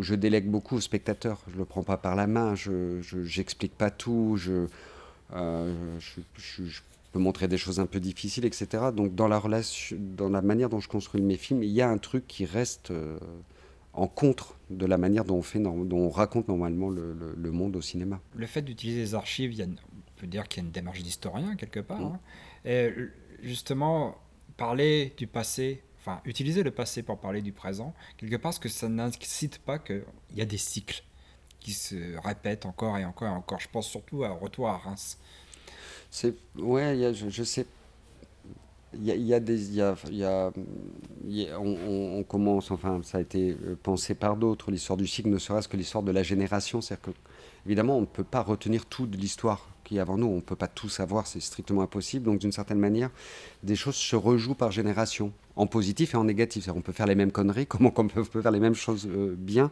je 0.00 0.14
délègue 0.14 0.48
beaucoup 0.50 0.76
au 0.76 0.80
spectateur. 0.80 1.40
Je 1.48 1.54
ne 1.54 1.60
le 1.60 1.64
prends 1.64 1.82
pas 1.82 1.96
par 1.96 2.14
la 2.14 2.26
main, 2.26 2.54
je 2.54 3.00
n'explique 3.38 3.74
pas 3.74 3.90
tout, 3.90 4.36
je, 4.36 4.66
je, 5.32 6.20
je- 6.36 6.80
peux 7.12 7.18
montrer 7.18 7.48
des 7.48 7.56
choses 7.56 7.80
un 7.80 7.86
peu 7.86 8.00
difficiles, 8.00 8.44
etc. 8.44 8.66
Donc 8.94 9.14
dans 9.14 9.28
la, 9.28 9.38
relation, 9.38 9.96
dans 10.16 10.28
la 10.28 10.42
manière 10.42 10.68
dont 10.68 10.80
je 10.80 10.88
construis 10.88 11.22
mes 11.22 11.36
films, 11.38 11.62
il 11.62 11.70
y 11.70 11.80
a 11.80 11.88
un 11.88 11.98
truc 11.98 12.26
qui 12.26 12.44
reste 12.44 12.92
en 13.96 14.06
contre 14.08 14.56
de 14.70 14.86
la 14.86 14.98
manière 14.98 15.24
dont 15.24 15.36
on, 15.36 15.42
fait, 15.42 15.58
dont 15.60 15.86
on 15.92 16.10
raconte 16.10 16.48
normalement 16.48 16.88
le, 16.90 17.12
le- 17.12 17.34
le 17.36 17.50
monde 17.52 17.76
au 17.76 17.80
cinéma. 17.80 18.20
Le 18.34 18.46
fait 18.46 18.62
d'utiliser 18.62 19.00
les 19.00 19.14
archives, 19.14 19.52
il 19.52 19.58
y 19.58 19.62
a 19.62 19.66
on 19.66 20.20
peut 20.20 20.26
dire 20.26 20.48
qu'il 20.48 20.62
y 20.62 20.64
a 20.64 20.66
une 20.66 20.72
démarche 20.72 21.02
d'historien 21.02 21.56
quelque 21.56 21.80
part. 21.80 22.00
Hein. 22.00 22.18
Et 22.64 22.90
justement, 23.42 24.16
parler 24.56 25.12
du 25.18 25.26
passé, 25.26 25.82
enfin, 25.98 26.20
utiliser 26.24 26.62
le 26.62 26.70
passé 26.70 27.02
pour 27.02 27.18
parler 27.18 27.42
du 27.42 27.52
présent, 27.52 27.94
quelque 28.16 28.36
part, 28.36 28.54
ce 28.54 28.60
que 28.60 28.68
ça 28.70 28.88
n'incite 28.88 29.58
pas 29.58 29.78
qu'il 29.78 30.02
y 30.34 30.40
a 30.40 30.46
des 30.46 30.56
cycles 30.56 31.02
qui 31.60 31.72
se 31.72 32.16
répètent 32.24 32.64
encore 32.64 32.96
et 32.96 33.04
encore 33.04 33.28
et 33.28 33.32
encore. 33.32 33.60
Je 33.60 33.68
pense 33.68 33.88
surtout 33.88 34.24
à 34.24 34.30
Retour 34.30 34.68
à 34.68 34.78
Reims. 34.78 35.18
C'est 36.10 36.34
ouais, 36.56 36.96
y 36.96 37.04
a- 37.04 37.12
je, 37.12 37.28
je 37.28 37.42
sais. 37.42 37.66
Il 39.00 39.26
y 39.26 39.34
a, 39.34 39.40
des, 39.40 39.82
on, 41.58 42.22
commence, 42.22 42.70
enfin, 42.70 43.00
ça 43.02 43.18
a 43.18 43.20
été 43.20 43.50
euh, 43.50 43.76
pensé 43.82 44.14
par 44.14 44.36
d'autres, 44.36 44.70
l'histoire 44.70 44.96
du 44.96 45.06
cycle, 45.06 45.28
ne 45.28 45.38
serait-ce 45.38 45.68
que 45.68 45.76
l'histoire 45.76 46.02
de 46.02 46.12
la 46.12 46.22
génération. 46.22 46.80
C'est-à-dire 46.80 47.06
que, 47.06 47.10
évidemment, 47.66 47.96
on 47.96 48.02
ne 48.02 48.06
peut 48.06 48.24
pas 48.24 48.42
retenir 48.42 48.86
tout 48.86 49.06
de 49.06 49.16
l'histoire 49.16 49.68
qui 49.84 49.96
est 49.96 50.00
avant 50.00 50.16
nous. 50.16 50.26
On 50.26 50.36
ne 50.36 50.40
peut 50.40 50.56
pas 50.56 50.68
tout 50.68 50.88
savoir, 50.88 51.26
c'est 51.26 51.40
strictement 51.40 51.82
impossible. 51.82 52.24
Donc, 52.24 52.38
d'une 52.38 52.52
certaine 52.52 52.78
manière, 52.78 53.10
des 53.62 53.76
choses 53.76 53.96
se 53.96 54.16
rejouent 54.16 54.54
par 54.54 54.72
génération, 54.72 55.32
en 55.56 55.66
positif 55.66 56.14
et 56.14 56.16
en 56.16 56.24
négatif. 56.24 56.68
On 56.74 56.80
peut 56.80 56.92
faire 56.92 57.06
les 57.06 57.14
mêmes 57.14 57.32
conneries, 57.32 57.66
comme 57.68 57.86
on 57.86 57.90
peut, 57.90 58.24
faire 58.24 58.50
les 58.50 58.60
mêmes 58.60 58.74
choses 58.74 59.06
euh, 59.06 59.34
bien. 59.36 59.70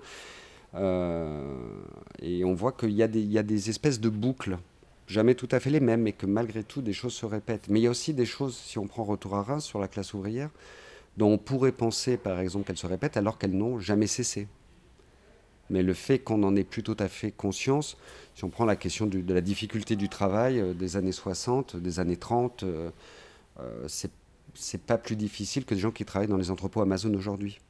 Euh, 0.75 1.57
et 2.21 2.45
on 2.45 2.55
voit 2.55 2.73
qu'il 2.73 2.91
y, 2.91 2.97
y 2.97 3.39
a 3.39 3.43
des 3.43 3.71
espèces 3.71 4.01
de 4.01 4.09
boucles 4.09 4.59
jamais 5.07 5.35
tout 5.35 5.49
à 5.51 5.61
fait 5.61 5.71
les 5.71 5.81
mêmes, 5.81 6.03
mais 6.03 6.13
que 6.13 6.27
malgré 6.27 6.65
tout, 6.65 6.83
des 6.83 6.93
choses 6.93 7.15
se 7.15 7.27
répètent. 7.27 7.69
Mais 7.69 7.81
il 7.81 7.85
y 7.85 7.87
a 7.87 7.91
aussi 7.91 8.15
des 8.15 8.27
choses, 8.27 8.57
si 8.57 8.79
on 8.79 8.87
prend 8.87 9.05
Retour 9.05 9.35
à 9.37 9.43
Reims 9.43 9.65
sur 9.65 9.79
la 9.79 9.89
classe 9.89 10.15
ouvrière, 10.15 10.51
dont 11.17 11.33
on 11.33 11.39
pourrait 11.39 11.73
penser, 11.73 12.17
par 12.17 12.41
exemple, 12.41 12.67
qu'elles 12.67 12.77
se 12.79 12.87
répètent 12.87 13.17
alors 13.17 13.39
qu'elles 13.39 13.57
n'ont 13.57 13.79
jamais 13.79 14.07
cessé. 14.07 14.49
Mais 15.71 15.83
le 15.83 15.95
fait 15.95 16.19
qu'on 16.19 16.43
en 16.43 16.57
ait 16.57 16.65
plus 16.65 16.83
tout 16.83 16.97
à 16.99 17.09
fait 17.09 17.31
conscience, 17.31 17.97
si 18.35 18.45
on 18.45 18.51
prend 18.51 18.65
la 18.65 18.77
question 18.77 19.07
de 19.07 19.33
la 19.33 19.41
difficulté 19.41 19.97
du 19.97 20.09
travail 20.09 20.61
euh, 20.61 20.75
des 20.75 20.97
années 20.97 21.13
60, 21.13 21.77
des 21.77 22.01
années 22.01 22.17
30, 22.17 22.65
euh, 22.65 22.91
euh, 23.61 23.87
c'est 24.55 24.83
pas 24.83 24.99
plus 24.99 25.17
difficile 25.17 25.65
que 25.65 25.75
des 25.75 25.81
gens 25.81 25.91
qui 25.91 26.05
travaillent 26.05 26.29
dans 26.29 26.37
les 26.37 26.51
entrepôts 26.51 26.83
Amazon 26.83 27.15
aujourd'hui. 27.15 27.61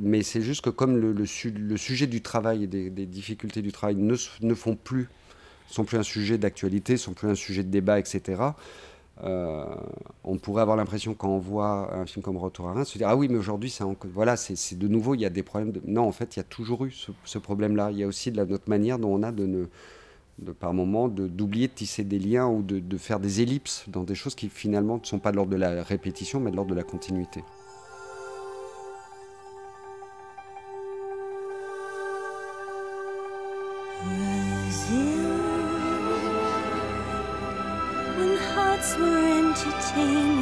Mais 0.00 0.22
c'est 0.22 0.42
juste 0.42 0.62
que 0.62 0.70
comme 0.70 0.96
le, 0.96 1.12
le 1.12 1.26
su- 1.26 1.52
le 1.52 1.76
sujet 1.76 2.06
du 2.08 2.20
travail 2.20 2.64
et 2.64 2.66
des, 2.66 3.06
difficultés 3.06 3.62
du 3.62 3.70
travail 3.70 3.94
ne 3.96 4.54
font 4.54 4.74
plus, 4.74 5.08
sont 5.68 5.84
plus 5.84 5.98
un 5.98 6.02
sujet 6.02 6.38
d'actualité, 6.38 6.96
sont 6.96 7.12
plus 7.12 7.28
un 7.28 7.34
sujet 7.34 7.62
de 7.62 7.70
débat, 7.70 7.98
etc. 7.98 8.42
euh, 9.22 9.64
on 10.24 10.38
pourrait 10.38 10.62
avoir 10.62 10.76
l'impression 10.76 11.14
quand 11.14 11.28
on 11.28 11.38
voit 11.38 11.94
un 11.94 12.06
film 12.06 12.22
comme 12.22 12.36
Retour 12.36 12.68
à 12.68 12.72
Reims, 12.72 12.88
se 12.88 12.98
dire 12.98 13.08
ah 13.08 13.16
oui 13.16 13.28
mais 13.28 13.38
aujourd'hui 13.38 13.70
c'est 13.70 13.84
voilà 14.12 14.36
c'est 14.36 14.76
de 14.76 14.88
nouveau 14.88 15.14
il 15.14 15.20
y 15.20 15.24
a 15.24 15.30
des 15.30 15.44
problèmes 15.44 15.72
non 15.86 16.02
en 16.02 16.12
fait 16.12 16.34
il 16.34 16.40
y 16.40 16.40
a 16.40 16.44
toujours 16.44 16.84
eu 16.84 16.92
ce, 17.24 17.38
problème-là 17.38 17.90
il 17.92 17.98
y 17.98 18.02
a 18.02 18.08
aussi 18.08 18.32
notre 18.32 18.68
manière 18.68 18.98
dont 18.98 19.14
on 19.14 19.22
a 19.22 19.32
par 20.58 20.74
moment 20.74 21.06
d'oublier 21.06 21.68
de, 21.68 21.72
tisser 21.72 22.02
des 22.02 22.18
liens 22.18 22.48
ou 22.48 22.62
de 22.62 22.98
faire 22.98 23.20
des 23.20 23.40
ellipses 23.40 23.84
dans 23.86 24.02
des 24.02 24.16
choses 24.16 24.34
qui 24.34 24.48
finalement 24.48 24.98
ne 24.98 25.06
sont 25.06 25.20
pas 25.20 25.30
de 25.30 25.36
l'ordre 25.36 25.52
de 25.52 25.56
la 25.56 25.84
répétition 25.84 26.40
mais 26.40 26.50
de 26.50 26.56
l'ordre 26.56 26.72
de 26.72 26.76
la 26.76 26.82
continuité. 26.82 27.44
changed. 39.94 40.33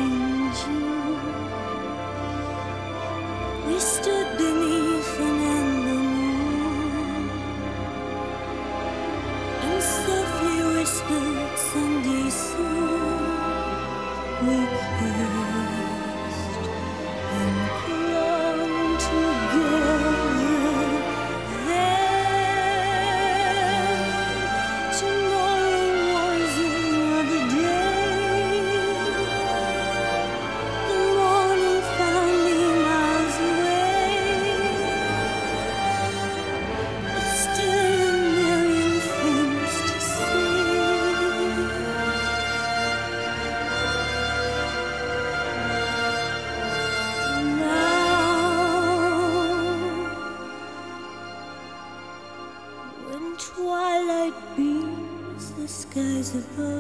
possible. 56.33 56.72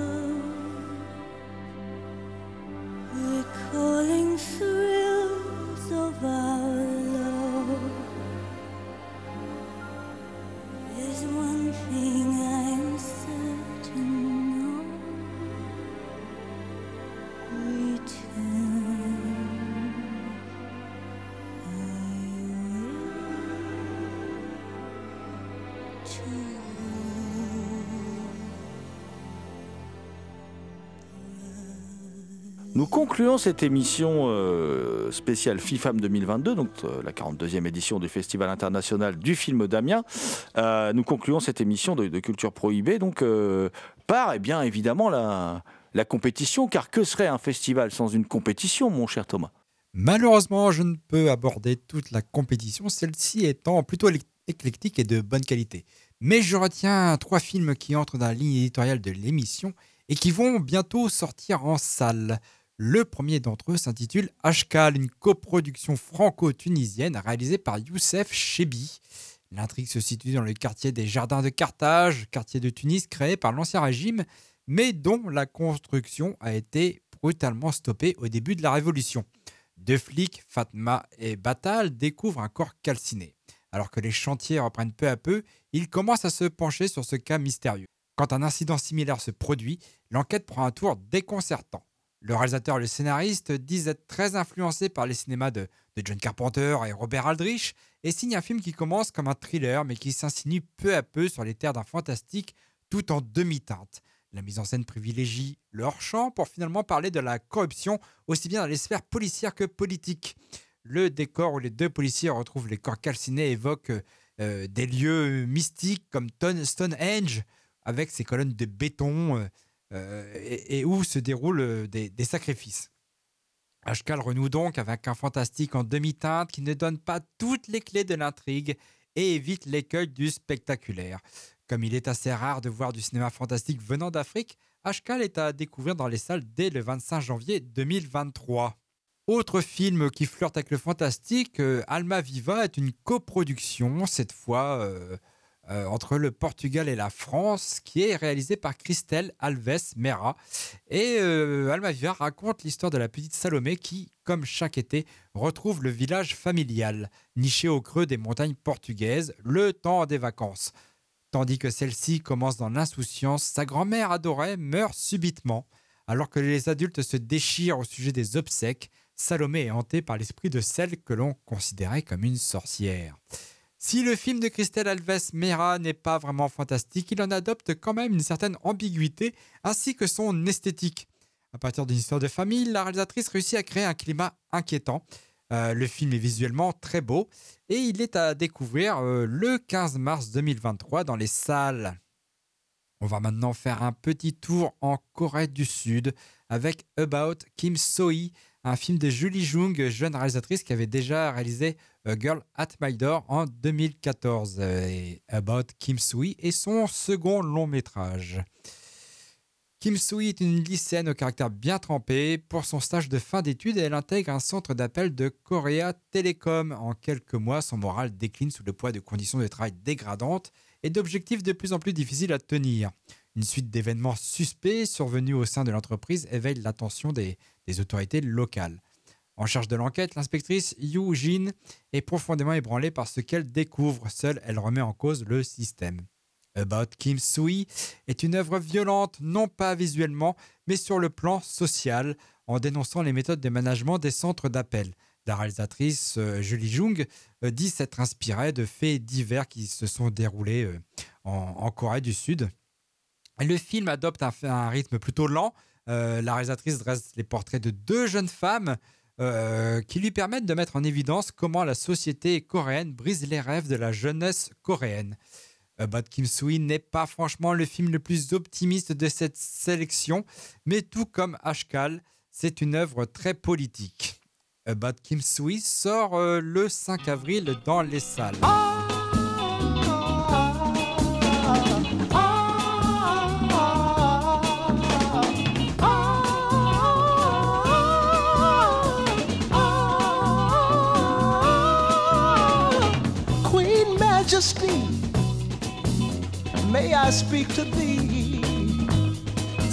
Nous 32.82 32.88
concluons 32.88 33.38
cette 33.38 33.62
émission 33.62 34.24
euh, 34.26 35.12
spéciale 35.12 35.60
FIFAM 35.60 36.00
2022, 36.00 36.56
donc 36.56 36.68
euh, 36.82 37.00
la 37.04 37.12
42e 37.12 37.64
édition 37.64 38.00
du 38.00 38.08
Festival 38.08 38.50
international 38.50 39.16
du 39.20 39.36
film 39.36 39.68
d'Amiens. 39.68 40.02
Euh, 40.56 40.92
nous 40.92 41.04
concluons 41.04 41.38
cette 41.38 41.60
émission 41.60 41.94
de, 41.94 42.08
Culture 42.18 42.52
Prohibée 42.52 42.98
donc, 42.98 43.22
par, 44.08 44.34
eh 44.34 44.40
bien, 44.40 44.62
évidemment, 44.62 45.10
la, 45.10 45.62
la 45.94 46.04
compétition, 46.04 46.66
car 46.66 46.90
que 46.90 47.04
serait 47.04 47.28
un 47.28 47.38
festival 47.38 47.92
sans 47.92 48.08
une 48.08 48.24
compétition, 48.24 48.90
mon 48.90 49.06
cher 49.06 49.28
Thomas? 49.28 49.52
Malheureusement, 49.94 50.72
je 50.72 50.82
ne 50.82 50.96
peux 51.06 51.30
aborder 51.30 51.76
toute 51.76 52.10
la 52.10 52.20
compétition, 52.20 52.88
celle-ci 52.88 53.46
étant 53.46 53.84
plutôt 53.84 54.10
éclectique 54.48 54.98
et 54.98 55.04
de 55.04 55.20
bonne 55.20 55.42
qualité. 55.42 55.84
Mais 56.20 56.42
je 56.42 56.56
retiens 56.56 57.16
trois 57.16 57.38
films 57.38 57.76
qui 57.76 57.94
entrent 57.94 58.18
dans 58.18 58.26
la 58.26 58.34
ligne 58.34 58.56
éditoriale 58.56 59.00
de 59.00 59.12
l'émission 59.12 59.72
et 60.08 60.16
qui 60.16 60.32
vont 60.32 60.58
bientôt 60.58 61.08
sortir 61.08 61.64
en 61.64 61.78
salle. 61.78 62.40
Le 62.84 63.04
premier 63.04 63.38
d'entre 63.38 63.70
eux 63.70 63.76
s'intitule 63.76 64.30
Ashkal, 64.42 64.96
une 64.96 65.08
coproduction 65.08 65.94
franco-tunisienne 65.94 67.16
réalisée 67.16 67.56
par 67.56 67.78
Youssef 67.78 68.32
Chebi. 68.32 69.00
L'intrigue 69.52 69.86
se 69.86 70.00
situe 70.00 70.32
dans 70.32 70.42
le 70.42 70.52
quartier 70.52 70.90
des 70.90 71.06
Jardins 71.06 71.42
de 71.42 71.48
Carthage, 71.48 72.26
quartier 72.32 72.58
de 72.58 72.70
Tunis 72.70 73.06
créé 73.06 73.36
par 73.36 73.52
l'Ancien 73.52 73.80
Régime, 73.82 74.24
mais 74.66 74.92
dont 74.92 75.28
la 75.28 75.46
construction 75.46 76.36
a 76.40 76.54
été 76.54 77.02
brutalement 77.20 77.70
stoppée 77.70 78.16
au 78.18 78.26
début 78.26 78.56
de 78.56 78.64
la 78.64 78.72
Révolution. 78.72 79.24
Deux 79.76 79.96
flics, 79.96 80.42
Fatma 80.48 81.06
et 81.18 81.36
Batal, 81.36 81.96
découvrent 81.96 82.40
un 82.40 82.48
corps 82.48 82.74
calciné. 82.82 83.36
Alors 83.70 83.92
que 83.92 84.00
les 84.00 84.10
chantiers 84.10 84.58
reprennent 84.58 84.92
peu 84.92 85.08
à 85.08 85.16
peu, 85.16 85.44
ils 85.72 85.88
commencent 85.88 86.24
à 86.24 86.30
se 86.30 86.46
pencher 86.46 86.88
sur 86.88 87.04
ce 87.04 87.14
cas 87.14 87.38
mystérieux. 87.38 87.86
Quand 88.16 88.32
un 88.32 88.42
incident 88.42 88.76
similaire 88.76 89.20
se 89.20 89.30
produit, 89.30 89.78
l'enquête 90.10 90.46
prend 90.46 90.64
un 90.64 90.72
tour 90.72 90.96
déconcertant. 90.96 91.86
Le 92.24 92.36
réalisateur 92.36 92.76
et 92.76 92.80
le 92.80 92.86
scénariste 92.86 93.50
disent 93.50 93.88
être 93.88 94.06
très 94.06 94.36
influencés 94.36 94.88
par 94.88 95.06
les 95.06 95.14
cinémas 95.14 95.50
de, 95.50 95.66
John 96.04 96.16
Carpenter 96.16 96.76
et 96.86 96.92
Robert 96.92 97.26
Aldrich 97.26 97.74
et 98.04 98.12
signent 98.12 98.36
un 98.36 98.40
film 98.40 98.60
qui 98.60 98.72
commence 98.72 99.10
comme 99.10 99.26
un 99.26 99.34
thriller 99.34 99.84
mais 99.84 99.96
qui 99.96 100.12
s'insinue 100.12 100.60
peu 100.76 100.94
à 100.94 101.02
peu 101.02 101.28
sur 101.28 101.42
les 101.42 101.54
terres 101.54 101.72
d'un 101.72 101.82
fantastique 101.82 102.54
tout 102.90 103.10
en 103.10 103.20
demi-teinte. 103.20 104.02
La 104.32 104.40
mise 104.40 104.60
en 104.60 104.64
scène 104.64 104.84
privilégie 104.84 105.58
leur 105.72 106.00
champ 106.00 106.30
pour 106.30 106.46
finalement 106.48 106.84
parler 106.84 107.10
de 107.10 107.18
la 107.20 107.40
corruption 107.40 107.98
aussi 108.28 108.48
bien 108.48 108.60
dans 108.62 108.68
les 108.68 108.76
sphères 108.76 109.02
policières 109.02 109.54
que 109.54 109.64
politiques. 109.64 110.36
Le 110.84 111.10
décor 111.10 111.54
où 111.54 111.58
les 111.58 111.70
deux 111.70 111.90
policiers 111.90 112.30
retrouvent 112.30 112.68
les 112.68 112.78
corps 112.78 113.00
calcinés 113.00 113.50
évoque 113.50 113.92
euh, 114.40 114.66
des 114.68 114.86
lieux 114.86 115.44
mystiques 115.46 116.06
comme 116.10 116.30
Ton- 116.30 116.64
Stonehenge 116.64 117.42
avec 117.84 118.10
ses 118.10 118.24
colonnes 118.24 118.54
de 118.54 118.64
béton 118.64 119.38
euh, 119.38 119.46
et, 119.94 120.78
et 120.78 120.84
où 120.84 121.04
se 121.04 121.18
déroulent 121.18 121.60
euh, 121.60 121.86
des, 121.86 122.24
sacrifices. 122.24 122.90
Ashkal 123.84 124.20
renoue 124.20 124.48
donc 124.48 124.78
avec 124.78 125.08
un 125.08 125.14
fantastique 125.14 125.74
en 125.74 125.84
demi-teinte 125.84 126.50
qui 126.52 126.62
ne 126.62 126.74
donne 126.74 126.98
pas 126.98 127.20
toutes 127.38 127.68
les 127.68 127.80
clés 127.80 128.04
de 128.04 128.14
l'intrigue 128.14 128.76
et 129.16 129.34
évite 129.34 129.66
l'écueil 129.66 130.08
du 130.08 130.30
spectaculaire. 130.30 131.20
Comme 131.68 131.84
il 131.84 131.94
est 131.94 132.08
assez 132.08 132.32
rare 132.32 132.60
de 132.60 132.68
voir 132.68 132.92
du 132.92 133.00
cinéma 133.00 133.30
fantastique 133.30 133.82
venant 133.82 134.10
d'Afrique, 134.10 134.58
Ashkal 134.84 135.22
est 135.22 135.38
à 135.38 135.52
découvrir 135.52 135.94
dans 135.94 136.08
les 136.08 136.18
salles 136.18 136.44
dès 136.54 136.70
le 136.70 136.80
25 136.80 137.20
janvier 137.20 137.60
2023. 137.60 138.76
Autre 139.28 139.60
film 139.60 140.10
qui 140.10 140.26
flirte 140.26 140.56
avec 140.56 140.70
le 140.70 140.78
fantastique, 140.78 141.60
euh, 141.60 141.82
Alma 141.86 142.20
Viva 142.20 142.64
est 142.64 142.76
une 142.76 142.92
coproduction, 142.92 144.06
cette 144.06 144.32
fois 144.32 144.80
euh, 144.80 145.16
euh, 145.70 145.86
entre 145.86 146.18
le 146.18 146.32
Portugal 146.32 146.88
et 146.88 146.96
la 146.96 147.08
France, 147.08 147.80
qui 147.84 148.02
est 148.02 148.16
réalisée 148.16 148.56
par 148.56 148.76
Christelle 148.76 149.32
Alves 149.38 149.94
Mera. 149.96 150.36
Et 150.90 151.18
euh, 151.20 151.70
Alma 151.70 151.92
Viva 151.92 152.12
raconte 152.12 152.64
l'histoire 152.64 152.90
de 152.90 152.98
la 152.98 153.08
petite 153.08 153.34
Salomé 153.34 153.76
qui, 153.76 154.10
comme 154.24 154.44
chaque 154.44 154.76
été, 154.76 155.06
retrouve 155.34 155.84
le 155.84 155.90
village 155.90 156.34
familial, 156.34 157.10
niché 157.36 157.68
au 157.68 157.80
creux 157.80 158.06
des 158.06 158.16
montagnes 158.16 158.56
portugaises, 158.56 159.34
le 159.44 159.72
temps 159.72 160.04
des 160.06 160.18
vacances. 160.18 160.72
Tandis 161.30 161.58
que 161.58 161.70
celle-ci 161.70 162.20
commence 162.20 162.56
dans 162.56 162.68
l'insouciance, 162.68 163.44
sa 163.44 163.64
grand-mère 163.64 164.10
adorée 164.10 164.56
meurt 164.56 164.94
subitement. 164.94 165.66
Alors 166.08 166.28
que 166.28 166.40
les 166.40 166.68
adultes 166.68 167.02
se 167.02 167.16
déchirent 167.16 167.78
au 167.78 167.84
sujet 167.84 168.12
des 168.12 168.36
obsèques, 168.36 168.90
Salomé 169.14 169.66
est 169.66 169.70
hantée 169.70 170.02
par 170.02 170.18
l'esprit 170.18 170.50
de 170.50 170.60
celle 170.60 171.00
que 171.00 171.14
l'on 171.14 171.34
considérait 171.44 172.02
comme 172.02 172.24
une 172.24 172.36
sorcière. 172.36 173.16
Si 173.84 174.04
le 174.04 174.14
film 174.14 174.38
de 174.38 174.46
Christelle 174.46 174.86
Alves 174.86 175.30
Mera 175.32 175.80
n'est 175.80 175.92
pas 175.92 176.16
vraiment 176.16 176.48
fantastique, 176.48 177.10
il 177.10 177.20
en 177.20 177.32
adopte 177.32 177.74
quand 177.74 177.94
même 177.94 178.12
une 178.12 178.20
certaine 178.20 178.56
ambiguïté 178.62 179.34
ainsi 179.64 179.96
que 179.96 180.06
son 180.06 180.46
esthétique. 180.46 181.08
À 181.52 181.58
partir 181.58 181.84
d'une 181.84 181.96
histoire 181.96 182.20
de 182.20 182.28
famille, 182.28 182.66
la 182.66 182.84
réalisatrice 182.84 183.26
réussit 183.26 183.58
à 183.58 183.64
créer 183.64 183.82
un 183.82 183.94
climat 183.94 184.38
inquiétant. 184.52 185.04
Euh, 185.52 185.74
le 185.74 185.88
film 185.88 186.12
est 186.12 186.18
visuellement 186.18 186.72
très 186.72 187.00
beau 187.00 187.28
et 187.68 187.74
il 187.74 188.00
est 188.00 188.14
à 188.14 188.34
découvrir 188.34 188.98
euh, 188.98 189.26
le 189.28 189.58
15 189.58 189.98
mars 189.98 190.30
2023 190.30 191.02
dans 191.02 191.16
les 191.16 191.26
salles. 191.26 191.98
On 193.00 193.06
va 193.06 193.18
maintenant 193.18 193.52
faire 193.52 193.82
un 193.82 193.92
petit 193.92 194.32
tour 194.32 194.76
en 194.80 194.96
Corée 195.12 195.48
du 195.48 195.64
Sud 195.64 196.14
avec 196.48 196.86
About 196.96 197.38
Kim 197.56 197.76
So-hee, 197.76 198.32
un 198.64 198.76
film 198.76 198.98
de 198.98 199.10
Julie 199.10 199.44
Jung, 199.44 199.88
jeune 199.88 200.14
réalisatrice 200.14 200.62
qui 200.62 200.72
avait 200.72 200.86
déjà 200.86 201.32
réalisé 201.32 201.76
A 202.04 202.16
Girl 202.18 202.42
at 202.54 202.68
My 202.80 202.94
Door 202.94 203.24
en 203.28 203.46
2014. 203.46 204.56
Euh, 204.60 204.88
Et 204.88 205.22
About 205.28 205.64
Kim 205.78 205.98
So-hee 205.98 206.36
est 206.38 206.52
son 206.52 206.86
second 206.86 207.42
long 207.42 207.66
métrage. 207.66 208.42
Kim 209.82 209.96
Soo-hee 209.96 210.28
est 210.28 210.40
une 210.40 210.62
lycéenne 210.62 211.08
au 211.08 211.14
caractère 211.14 211.50
bien 211.50 211.80
trempé. 211.80 212.38
Pour 212.38 212.64
son 212.64 212.78
stage 212.78 213.08
de 213.08 213.18
fin 213.18 213.42
d'études, 213.42 213.78
elle 213.78 213.94
intègre 213.94 214.30
un 214.30 214.38
centre 214.38 214.74
d'appel 214.74 215.12
de 215.12 215.28
Korea 215.28 215.92
Telecom. 216.12 216.70
En 216.70 216.94
quelques 216.94 217.34
mois, 217.34 217.62
son 217.62 217.78
moral 217.78 218.16
décline 218.16 218.52
sous 218.52 218.62
le 218.62 218.72
poids 218.72 218.92
de 218.92 219.00
conditions 219.00 219.40
de 219.40 219.48
travail 219.48 219.72
dégradantes 219.72 220.52
et 220.84 220.90
d'objectifs 220.90 221.42
de 221.42 221.50
plus 221.50 221.72
en 221.72 221.80
plus 221.80 221.92
difficiles 221.92 222.32
à 222.32 222.38
tenir. 222.38 222.92
Une 223.34 223.44
suite 223.44 223.70
d'événements 223.70 224.14
suspects 224.14 224.84
survenus 224.84 225.36
au 225.36 225.46
sein 225.46 225.64
de 225.64 225.70
l'entreprise 225.70 226.28
éveille 226.30 226.60
l'attention 226.60 227.12
des, 227.12 227.38
autorités 227.80 228.20
locales. 228.20 228.82
En 229.36 229.46
charge 229.46 229.68
de 229.68 229.76
l'enquête, 229.76 230.14
l'inspectrice 230.14 230.74
Yu 230.78 231.14
Jin 231.14 231.52
est 231.94 232.02
profondément 232.02 232.52
ébranlée 232.52 232.90
par 232.90 233.08
ce 233.08 233.22
qu'elle 233.22 233.50
découvre. 233.50 234.10
Seule, 234.10 234.42
elle 234.44 234.58
remet 234.58 234.82
en 234.82 234.92
cause 234.92 235.24
le 235.24 235.42
système. 235.42 236.02
About 236.54 236.90
Kim 236.98 237.18
Soo-hee 237.18 237.66
est 238.06 238.22
une 238.22 238.34
œuvre 238.34 238.58
violente, 238.58 239.16
non 239.22 239.48
pas 239.48 239.74
visuellement, 239.74 240.36
mais 240.66 240.76
sur 240.76 240.98
le 240.98 241.08
plan 241.08 241.40
social, 241.40 242.18
en 242.46 242.60
dénonçant 242.60 243.00
les 243.00 243.14
méthodes 243.14 243.40
de 243.40 243.48
management 243.48 243.98
des 243.98 244.10
centres 244.10 244.50
d'appel. 244.50 244.92
La 245.26 245.36
réalisatrice 245.36 246.16
euh, 246.18 246.42
Julie 246.42 246.68
Jung 246.68 247.06
euh, 247.42 247.50
dit 247.50 247.70
s'être 247.70 248.00
inspirée 248.00 248.52
de 248.52 248.66
faits 248.66 249.02
divers 249.02 249.48
qui 249.48 249.66
se 249.66 249.86
sont 249.86 250.10
déroulés 250.10 250.64
euh, 250.64 250.78
en 251.24 251.70
Corée 251.70 252.02
du 252.02 252.12
Sud. 252.12 252.50
Le 253.44 253.56
film 253.56 253.88
adopte 253.88 254.22
un, 254.22 254.68
rythme 254.68 254.98
plutôt 254.98 255.26
lent. 255.26 255.54
Euh, 255.88 256.22
la 256.22 256.34
réalisatrice 256.34 256.78
dresse 256.78 257.12
les 257.16 257.24
portraits 257.24 257.62
de 257.62 257.70
deux 257.70 258.06
jeunes 258.06 258.28
femmes 258.28 258.76
euh, 259.20 259.82
qui 259.82 260.00
lui 260.00 260.10
permettent 260.10 260.46
de 260.46 260.54
mettre 260.54 260.76
en 260.76 260.84
évidence 260.84 261.32
comment 261.32 261.64
la 261.64 261.74
société 261.74 262.40
coréenne 262.40 262.92
brise 262.92 263.28
les 263.28 263.40
rêves 263.40 263.68
de 263.68 263.76
la 263.76 263.92
jeunesse 263.92 264.50
coréenne. 264.62 265.16
About 265.78 266.02
Kim 266.10 266.26
Soo-hee 266.26 266.60
n'est 266.60 266.78
pas 266.78 267.06
franchement 267.06 267.52
le 267.52 267.64
film 267.64 267.90
le 267.90 267.98
plus 267.98 268.32
optimiste 268.32 268.92
de 268.92 269.08
cette 269.08 269.36
sélection, 269.36 270.24
mais 270.66 270.82
tout 270.82 271.06
comme 271.06 271.36
Ashkal, 271.42 272.02
c'est 272.30 272.60
une 272.60 272.74
œuvre 272.74 273.04
très 273.04 273.34
politique. 273.34 274.20
About 274.66 274.94
Kim 275.02 275.20
Soo-hee 275.20 275.60
sort 275.60 276.14
euh, 276.14 276.40
le 276.40 276.68
5 276.68 277.08
avril 277.08 277.56
dans 277.64 277.82
les 277.82 278.00
salles. 278.00 278.36
Queen 282.12 282.31
may 296.72 296.94
I 296.94 297.10
speak 297.10 297.48
to 297.54 297.64
thee? 297.64 298.41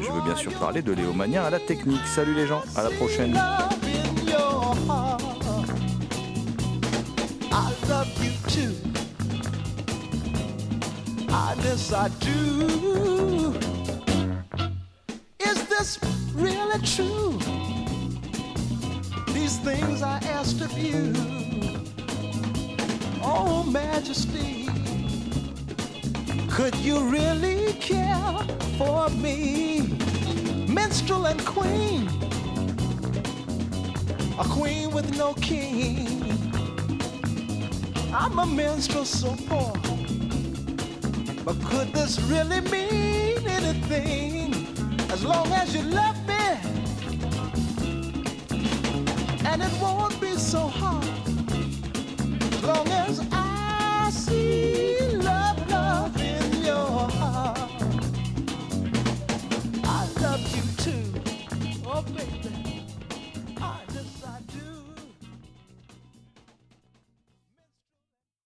je 0.00 0.10
veux 0.10 0.22
bien 0.22 0.36
sûr 0.36 0.52
parler 0.54 0.82
de 0.82 0.92
Léo 0.92 1.12
Mania 1.12 1.44
à 1.44 1.50
la 1.50 1.60
technique. 1.60 2.00
Salut 2.06 2.34
les 2.34 2.46
gens, 2.46 2.62
à 2.76 2.82
la 2.82 2.90
prochaine. 2.90 3.38
I 11.34 11.54
guess 11.62 11.92
I 11.92 12.08
do. 12.20 13.54
Is 15.40 15.66
this 15.68 15.98
really 16.34 16.80
true? 16.84 17.38
These 19.34 19.58
things 19.58 20.02
I 20.02 20.18
asked 20.24 20.60
of 20.60 20.72
you. 20.78 21.12
Oh, 23.22 23.62
Majesty, 23.64 24.68
Could 26.52 26.74
you 26.76 27.00
really 27.08 27.72
care 27.80 28.36
for 28.76 29.08
me? 29.08 29.80
Minstrel 30.68 31.24
and 31.24 31.42
queen, 31.46 32.06
a 34.38 34.44
queen 34.44 34.90
with 34.90 35.16
no 35.16 35.32
king. 35.32 36.06
I'm 38.12 38.38
a 38.38 38.44
minstrel 38.44 39.06
so 39.06 39.34
poor, 39.48 39.72
but 41.42 41.56
could 41.64 41.90
this 41.94 42.20
really 42.20 42.60
mean 42.60 43.48
anything? 43.48 44.52
As 45.10 45.24
long 45.24 45.50
as 45.52 45.74
you 45.74 45.80
love 45.80 46.18
me, 46.28 46.44
and 49.46 49.62
it 49.62 49.72
won't 49.80 50.20
be 50.20 50.34
so 50.36 50.66
hard. 50.68 51.08
As 52.52 52.62
long 52.62 52.86
as 52.88 53.01